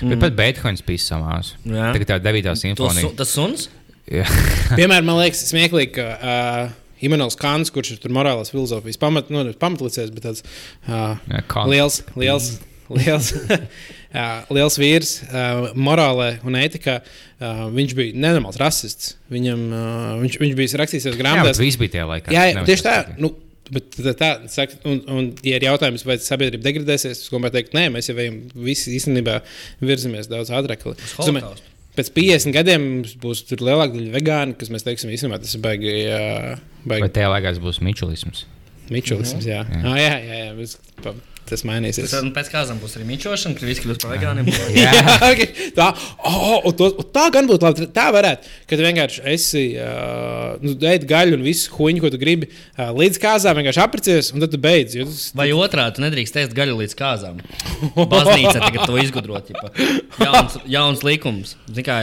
[0.00, 1.52] Bet pat Beethovens pisa samās.
[1.66, 1.92] Jā.
[1.94, 2.48] Tagad tā 9.
[2.48, 3.04] To simfonija.
[3.04, 3.68] su, tas suns?
[4.08, 4.24] Jā.
[4.78, 9.44] Piemēram, man liekas, smieklīgi, ka uh, Imants Kants, kurš ir tur morālās filozofijas pamat, nu,
[9.60, 12.52] pamatlicējs, bet tāds uh, Jā, liels, liels,
[12.98, 17.00] liels, uh, liels vīrs, uh, morālē un ētikā.
[17.38, 19.12] Uh, viņš bija nenormāls rasists.
[19.30, 21.60] Viņam, uh, viņš, viņš bija rakstījis Jā, grāmatās.
[21.62, 22.34] viss bija tajā laikā.
[22.34, 22.96] Jā, jā tieši tā.
[23.02, 23.22] teikt.
[23.22, 23.34] Nu,
[23.68, 27.76] Bet tā, tā saka, un, un, ja ir jautājums, vai sabiedrība degradēsies, tad es teiktu,
[27.76, 28.14] nē, mēs jau
[28.64, 29.42] visi īstenībā
[29.84, 30.86] virzamies daudz ātrāk.
[30.88, 31.77] Domāju, Holokaustu.
[31.98, 32.84] Pēc 50 gadiem
[33.22, 36.20] būs tur lielāka daļa vegāni, kas mēs teiksim, īstenībā tas ir baigi, jā,
[36.86, 38.44] Vai baigi tajā laikā būs mičulisms?
[38.94, 39.44] mičulisms.
[39.44, 39.82] Jā, Jā.
[39.82, 41.16] jā, jā, jā, jā pa-
[41.50, 42.12] tas mainīsies.
[42.12, 44.48] Tad pēc kāzām būs arī mičošana, kad visi kļūs par vegāniem.
[44.76, 44.92] Jā,
[45.30, 45.70] okay.
[45.76, 45.90] tā,
[46.28, 47.88] oh, un to, un tā gan būtu labi.
[47.94, 52.50] Tā varētu, kad vienkārši esi, uh, nu, ēd gaļu un visu huņu, ko tu gribi,
[52.50, 54.98] uh, līdz kāzām vienkārši aprecies, un tad tu beidz.
[54.98, 57.40] jo Tas, Vai otrādi, tu nedrīkst ēst gaļu līdz kāzām.
[57.96, 59.52] Baznīca tagad to izgudrot.
[60.20, 61.56] Jauns, jauns likums.
[61.70, 61.98] Zini kā,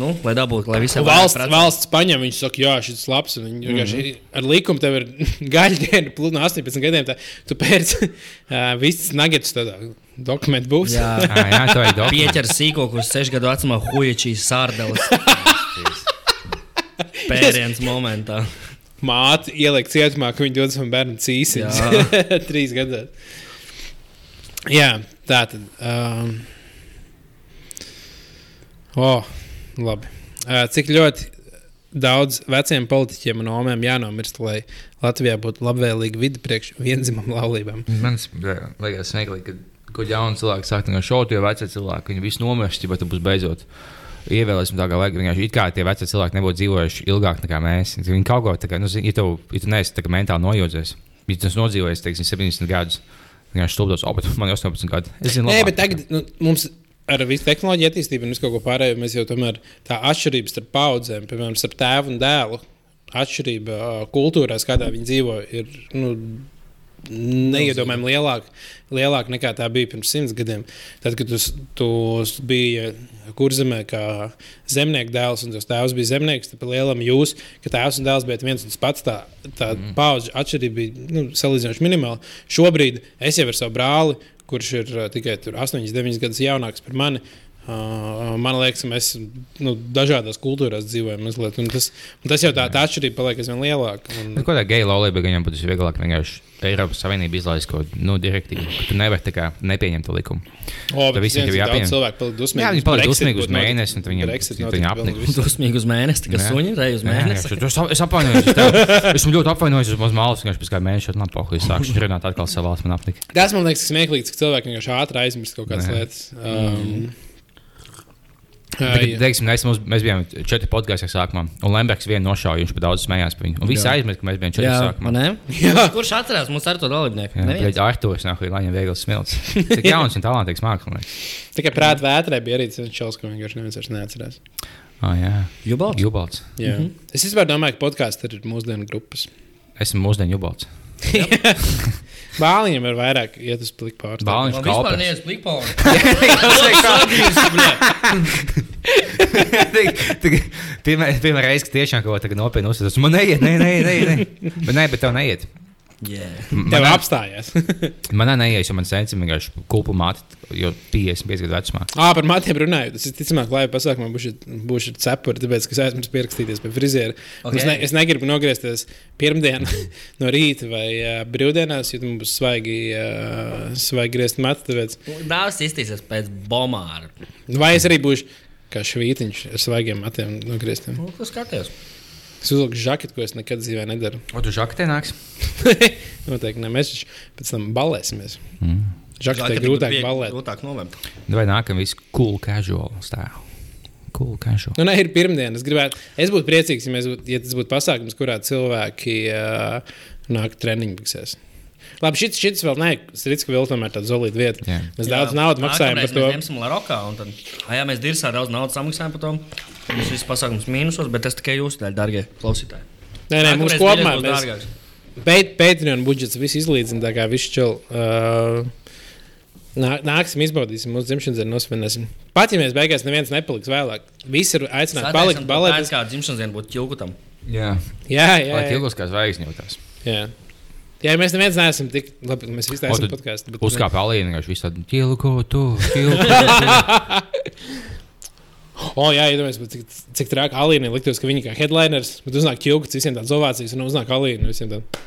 [0.00, 3.36] nu, lai dabūtu, lai visiem Valsts, valsts paņem, viņš saka, jā, šis ir labs.
[3.38, 4.16] un Viņi mm -hmm.
[4.40, 5.04] ar likumu tev ir
[5.54, 7.04] gaļa diena, plus no 18 gadiem.
[7.06, 7.14] Tā,
[7.46, 9.76] tu pēc uh, visas nuggets tādā
[10.16, 10.96] dokumentu būs.
[10.98, 12.10] Jā, Jā, jā tā ir dokumentācija.
[12.10, 15.00] pieķer sīkoku uz 6 gadu vecumā huīčīs sārdeles.
[17.28, 18.44] Pēriens momentā.
[19.04, 21.80] Māte ieliek cietumā, ka viņi dod savam bērnam cīsiņus.
[22.48, 23.08] Trīs gados.
[24.72, 25.60] Jā, tā tad.
[25.78, 26.40] Um,
[28.96, 29.26] oh,
[29.80, 30.10] labi.
[30.74, 31.30] Cik ļoti
[31.94, 34.62] daudz veciem politiķiem un omēm jānomirst, lai
[35.04, 37.84] Latvijā būtu labvēlīga vide priekš vienzimam laulībām?
[38.02, 42.42] Man liekas, smieklīgi, ka kaut jauni cilvēki sāk no šaubu, jo veci cilvēki viņi visi
[42.42, 43.66] nomirst, bet tas būs beidzot.
[44.24, 45.18] Ievēlēsim tā, kā vajag.
[45.20, 47.98] Vienkārši it kā tie veci cilvēki nebūtu dzīvojuši ilgāk nekā mēs.
[48.00, 50.94] Viņi kaut ko tādu, nu, zini, ja, tev, ja tu neesi tā kā mentāli nojodzies,
[51.28, 53.02] ja tu esi nodzīvojis, teiksim, 70 gadus,
[53.52, 55.12] vienkārši stulbos, oh, bet man ir 18 gadi.
[55.20, 55.68] Es zinu, Nē, labāk.
[55.68, 56.64] bet tagad nu, mums
[57.10, 60.70] ar visu tehnoloģiju attīstību un visu kaut ko pārējo mēs jau tomēr tā atšķirība starp
[60.74, 62.60] paudzēm, piemēram, starp tēvu un dēlu,
[63.14, 63.78] atšķirība
[64.14, 66.14] kultūrās, kādā viņi dzīvo, ir nu,
[67.10, 68.52] neiedomājami lielāka,
[68.94, 70.64] lielāka nekā tā bija pirms simts gadiem.
[71.04, 71.38] Tad, kad tu,
[71.76, 71.88] tu
[72.48, 72.94] biji
[73.38, 74.02] kurzemē kā
[74.70, 78.44] zemnieka dēls, un tas tēvs bija zemnieks, tad lielam jūs, ka tēvs un dēls bija
[78.44, 79.18] viens un tas pats, tā,
[79.58, 79.92] tā mm.
[79.98, 82.20] paudžu atšķirība bija nu, salīdzinoši minimāla.
[82.48, 84.18] Šobrīd es jau ar savu brāli,
[84.50, 87.22] kurš ir tikai tur 8, 9 gadus jaunāks par mani.
[87.64, 89.06] Uh, man liekas, ka mēs
[89.64, 91.22] nu, dažādās kultūrās dzīvojam.
[91.24, 94.12] Mazliet, un tas, un tas jau tā, tā atšķirība paliek aizvien lielāka.
[94.20, 98.04] Un, Nu, ko tā geja laulība gan būtu vieglāk vienkārši Eiropas Savienība izlaist kaut kādu
[98.08, 100.40] nu, direktīvu, ka tu nevari kā nepieņemt to likumu.
[100.94, 101.84] o, bet visiem ir jāpieņem.
[101.84, 102.64] daudz cilvēku palika dusmīgi.
[102.64, 105.26] Jā, viņi Brexit dusmīgi uz mēnesi, un viņi vēl apnika.
[105.40, 106.52] Dusmīgi uz mēnesi, kas Jā.
[106.54, 107.58] suņi reiz uz mēnesi.
[107.58, 108.48] es, es apvainojos.
[108.48, 112.48] Es, esmu ļoti apvainojos uz malu, vienkārši pēc kāda mēneša man pohuļ sākšu runāt atkal
[112.50, 113.28] savā valsts man apnika.
[113.34, 116.24] Tas man liekas smieklīgi, cik cilvēki vienkārši ātri aizmirst kaut kādas lietas.
[118.78, 122.84] Tagad, teiksim, mēs, mums, mēs bijām četri podkāstā sākumā, un Lembergs vienu nošāva, viņš pat
[122.86, 123.60] daudz smējās par viņu.
[123.62, 123.94] Un visi Jā.
[123.96, 125.88] aizmirst, ka mēs bijām četri sākumā.
[125.94, 127.38] Kurš atcerās mums ar to dalībnieku?
[127.38, 127.66] Jā, Neviens.
[127.70, 129.36] bet Arthurs nāk, lai viņam viegls smilts.
[129.74, 131.16] Tik jauns un talantīgs mākslinieks.
[131.58, 134.40] Tikai prātā vētrē bija arī tas čels, ko vienkārši neviens vairs neatcerās.
[135.04, 135.32] Ah, jā,
[135.68, 136.00] Jubalds?
[136.00, 136.44] Jubalds.
[136.56, 136.78] Jā.
[136.78, 137.12] Mm -hmm.
[137.12, 139.28] Es domāju, ka podkāsts ir mūsdienu grupas.
[139.80, 140.66] Esmu mūsdienu Jubalds.
[142.34, 144.26] Bāliņam ir vairāk iet uz pliku pāri.
[144.26, 145.70] Bāliņš Man vispār neies plikpāli.
[150.84, 154.16] Pirmā, pirmā reize, kad tiešām kaut kā nopietni uzsver, man neiet, nē, nē, nē, nē.
[154.66, 155.46] Bet, nē, bet tev neiet.
[156.02, 156.48] Yeah.
[156.72, 157.52] Tev apstājās.
[158.20, 161.84] manā neies, jo man sensim vienkārši kulpu māte, jo 55 gadu vecumā.
[161.94, 162.98] Ā, par matiem runājot.
[162.98, 164.34] Es ticamāk, lai pasākumā būšu,
[164.68, 167.16] būšu cepuri, tāpēc, ka es aizmirsu pierakstīties pie friziera.
[167.44, 167.62] Okay.
[167.62, 168.88] Es, ne, es negribu nogriezties
[169.20, 169.68] pirmdien
[170.22, 174.66] no rīta vai uh, brīvdienās, jo man būs svaigi, uh, svaigi griezt matu.
[174.72, 174.98] Tāpēc.
[175.30, 177.08] Dāvis iztīsies pēc bomāra.
[177.54, 178.28] Vai es arī būšu
[178.74, 180.98] kā švītiņš ar svaigiem matiem nogrieztiem?
[180.98, 181.70] Nu, ko skaties?
[182.44, 184.18] Es uzvilku žaketu, ko es nekad dzīvē nedaru.
[184.36, 185.14] O, tu žakatē nāks?
[186.28, 186.68] Noteikti ne.
[186.72, 187.06] Mēs taču
[187.38, 188.36] pēc tam balēsimies.
[188.58, 188.82] Mm.
[189.24, 190.34] Žaketē grūtāk balēt.
[190.34, 190.98] Grūtāk nolemt.
[191.32, 193.40] Vai nākam viss cool casual stāv?
[194.14, 194.76] Cool casual.
[194.76, 195.56] Nu, nē, ir pirmdiena.
[195.56, 199.96] Es, gribētu, es būtu priecīgs, ja, mēs būtu, ja tas būtu pasākums, kurā cilvēki uh,
[200.36, 201.38] nāk treniņu biksēs.
[202.04, 204.64] Labi, šis, šis vēl nē, Strīdska vēl tomēr tāda solīta vieta.
[204.68, 204.78] Jā.
[204.98, 206.20] Mēs daudz naudas maksājam par to.
[206.26, 207.30] Mēs ņemsim Larokā, un tad,
[207.68, 209.32] ah, jā, mēs dirzā daudz naudas samaksājam par to.
[209.94, 212.84] Mums viss pasākums mīnusos, bet tas tikai jūsu dēļ, darbie klausītāji.
[213.32, 214.68] Nē, nē, mums kopumā dārgāks.
[215.24, 217.76] Pēt- Patreon budžets viss izlīdzina, tā kā viss čel.
[217.88, 218.64] Uh,
[219.78, 222.06] nā- Nāksim, izbaudīsim mūsu dzimšanas dienu, nosvinēsim.
[222.36, 225.86] Pat ja mēs beigās neviens nepaliks vēlāk, visi ir aicināti palikt balēt.
[225.92, 227.12] Kā dzimšanas diena būtu ķilkutam.
[227.46, 227.74] Jā,
[228.08, 228.72] Jā, jā, lai jā.
[228.78, 229.78] ilgos kā zvaigznes jūtas.
[230.08, 230.28] jā.
[231.04, 232.48] Jā, mēs neviens neesam tik labi.
[232.56, 233.52] Mēs visi esam podkāstā.
[233.68, 235.64] Uzkāpa alīna, vienkārši visu tādu ķilko, tu.
[238.98, 239.84] O, jā, iedomājieties, bet cik,
[240.18, 243.84] cik traki Alīna liktos, ka viņi kā headliners, bet uznāk ķilkuts, visiem tādas ovācijas, un
[243.86, 244.48] uznāk Alīna.
[244.50, 244.98] visiem tād-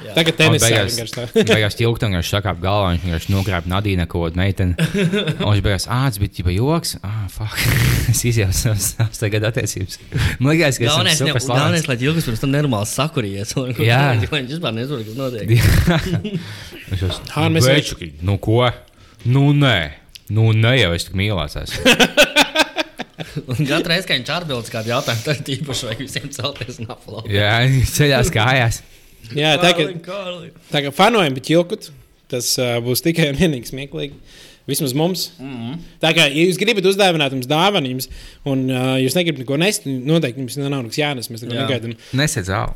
[0.00, 0.14] Jā.
[0.16, 1.34] Tagad Un tenisā beigās-.
[1.50, 4.74] Beigās ķilko, vienkārši sakāp galvā, viņš vienkārši nogrāb Nadīna kaut kādu meiteni.
[5.44, 6.94] Un viņš beigās, ah, bija tikai joks.
[7.04, 7.56] Ah, fuck.
[8.12, 9.98] es izjaucu savas savas tagad attiecības.
[10.40, 11.88] Man liekas, ka Galvenais, tas ir super galvenais, slavens.
[11.92, 13.54] lai ķilkus pirms tam nenormāli sakurījies.
[13.60, 14.00] un- Jā.
[14.24, 15.46] Viņš vispār nezinātu, kas notiek.
[16.90, 18.62] Viņš jau Ā, mēs Bečuki, nu ko?
[19.28, 19.76] Nu nē,
[20.32, 21.58] nu nē, jau es tik mīlēs.
[21.60, 21.96] esmu.
[23.52, 26.88] Un katru reizi, kad viņš atbild uz kādu jautājumu, tad īpaši vajag visiem celties un
[26.94, 27.28] aplaudēt.
[27.34, 28.78] Jā, viņš ceļās kājās.
[29.36, 29.88] Jā, tā kā,
[30.72, 31.90] tā kā fanojam, bet ķilkut,
[32.30, 34.18] tas uh, būs tikai un vienīgi smieklīgi.
[34.70, 35.30] Vismaz mums.
[35.38, 35.78] Mm -hmm.
[36.02, 38.10] Tā kā, ja jūs gribat uzdāvināt mums dāvanu, jums,
[38.44, 41.30] un uh, jūs negribat neko nest, noteikti jums nav nekas jānes.
[41.30, 41.64] Mēs kā Jā.
[41.64, 41.96] negaidām.
[42.12, 42.72] Nesiet zāli.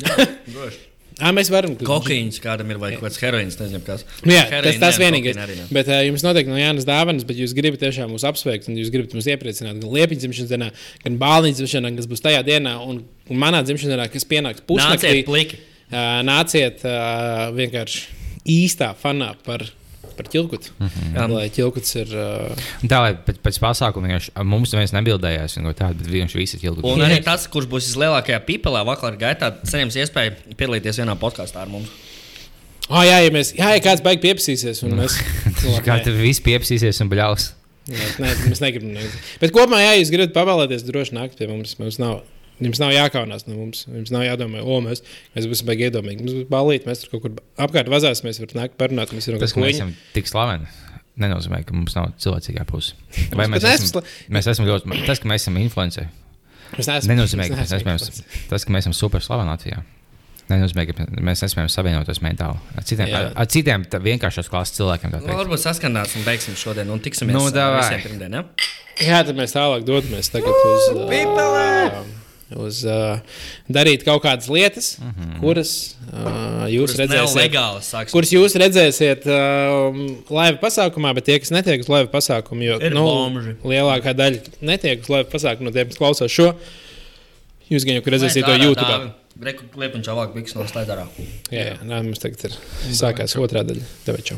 [1.20, 1.74] Ā, mēs varam.
[1.76, 4.06] Kokaīns kādam ir vai kaut kāds heroīns, nezinu kas.
[4.24, 5.36] Nu, jā, Heroīna tas tas vienīgais.
[5.36, 5.66] arī nē.
[5.76, 8.88] Bet uh, jums noteikti nav jānes dāvanas, bet jūs gribat tiešām mūs apsveikt un jūs
[8.94, 10.70] gribat mūs iepriecināt gan liepiņas dzimšanas dienā,
[11.04, 15.10] gan dienā, kas būs tajā dienā, un, un manā dzimšanas dienā, kas pienāks pusnaktī.
[15.10, 15.60] Nāciet pliki.
[15.90, 18.02] Uh, nāciet uh, vienkārši
[18.50, 19.64] īstā fanā par,
[20.16, 20.74] par ķilkutu.
[20.78, 20.90] Mm.
[20.94, 21.34] -hmm.
[21.34, 22.12] Lai ķilkuts ir.
[22.14, 26.86] Uh, Tā lai pēc, pēc pasākuma mums neviens nebildējās, un tādu, bet vienkārši visi ķildu.
[26.86, 31.68] Un arī tas, kurš būs vislielākajā pipelē vakar gaitā, saņems iespēju piedalīties vienā podkāstā ar
[31.68, 31.90] mums.
[32.88, 35.18] oh, jā, ja, mēs, jā, ja kāds beigas piepsīsies, un mēs.
[35.86, 37.52] Kā tev viss piepsīsies un bļaus?
[37.90, 38.92] Nē, nē, mēs negribam.
[38.94, 39.06] Ne.
[39.40, 41.76] Bet kopumā, ja jūs gribat pavēlēties, droši nākt pie mums.
[41.80, 42.20] mums nav,
[42.60, 43.84] jums nav jākaunās no mums.
[43.88, 45.02] Jums nav jādomā, o, mēs,
[45.36, 46.24] mēs būsim baigi iedomīgi.
[46.24, 49.14] Mums būs balīti, mēs tur kaut kur apkārt vazāsimies, varam nākt parunāt.
[49.16, 50.68] Mēs varam Tas, ka mēs esam tik slaveni,
[51.20, 52.98] nenozīmē, ka mums nav cilvēcīgā puse.
[53.38, 56.10] Vai mēs esam, mēs esam ļoti, tas, ka mēs esam influenceri,
[57.08, 59.82] nenozīmē, ka mēs esam, tas, ka mēs esam super slaveni Latvijā.
[60.50, 65.12] Nenozīmē, ka mēs nespējam savienoties mentāli ar citiem, ar, ar citiem tā vienkāršos klases cilvēkiem.
[65.14, 68.34] tā Nu, varbūt saskanās un beigsim šodien, un tiksimies Nu, pirmdien.
[68.34, 68.42] Ja?
[68.98, 70.88] Jā, tad mēs tālāk dodamies tagad uz.
[70.96, 72.19] Uh, Pipelē!
[72.58, 73.20] Uz uh,
[73.70, 75.40] darīt kaut kādas lietas, uh -huh.
[75.40, 77.36] kuras uh, jūs Tas redzēsiet.
[77.36, 78.12] nelegāli sāks.
[78.12, 80.00] Kuras jūs redzēsiet uh,
[80.30, 83.56] laiva pasākumā, bet tie, kas netiek uz laiva pasākumu, jo Ir nu, bomži.
[83.64, 86.54] lielākā daļa netiek uz laiva pasākumu, no tiem, kas klausās šo,
[87.70, 89.12] jūs gan jau redzēsiet to YouTube.
[89.40, 91.06] Reku klipiņš avāk biks no slēdārā.
[91.50, 92.56] Jā, jā, nā, mums tagad ir
[92.92, 93.86] sākās otrā daļa.
[94.04, 94.36] Tev čau!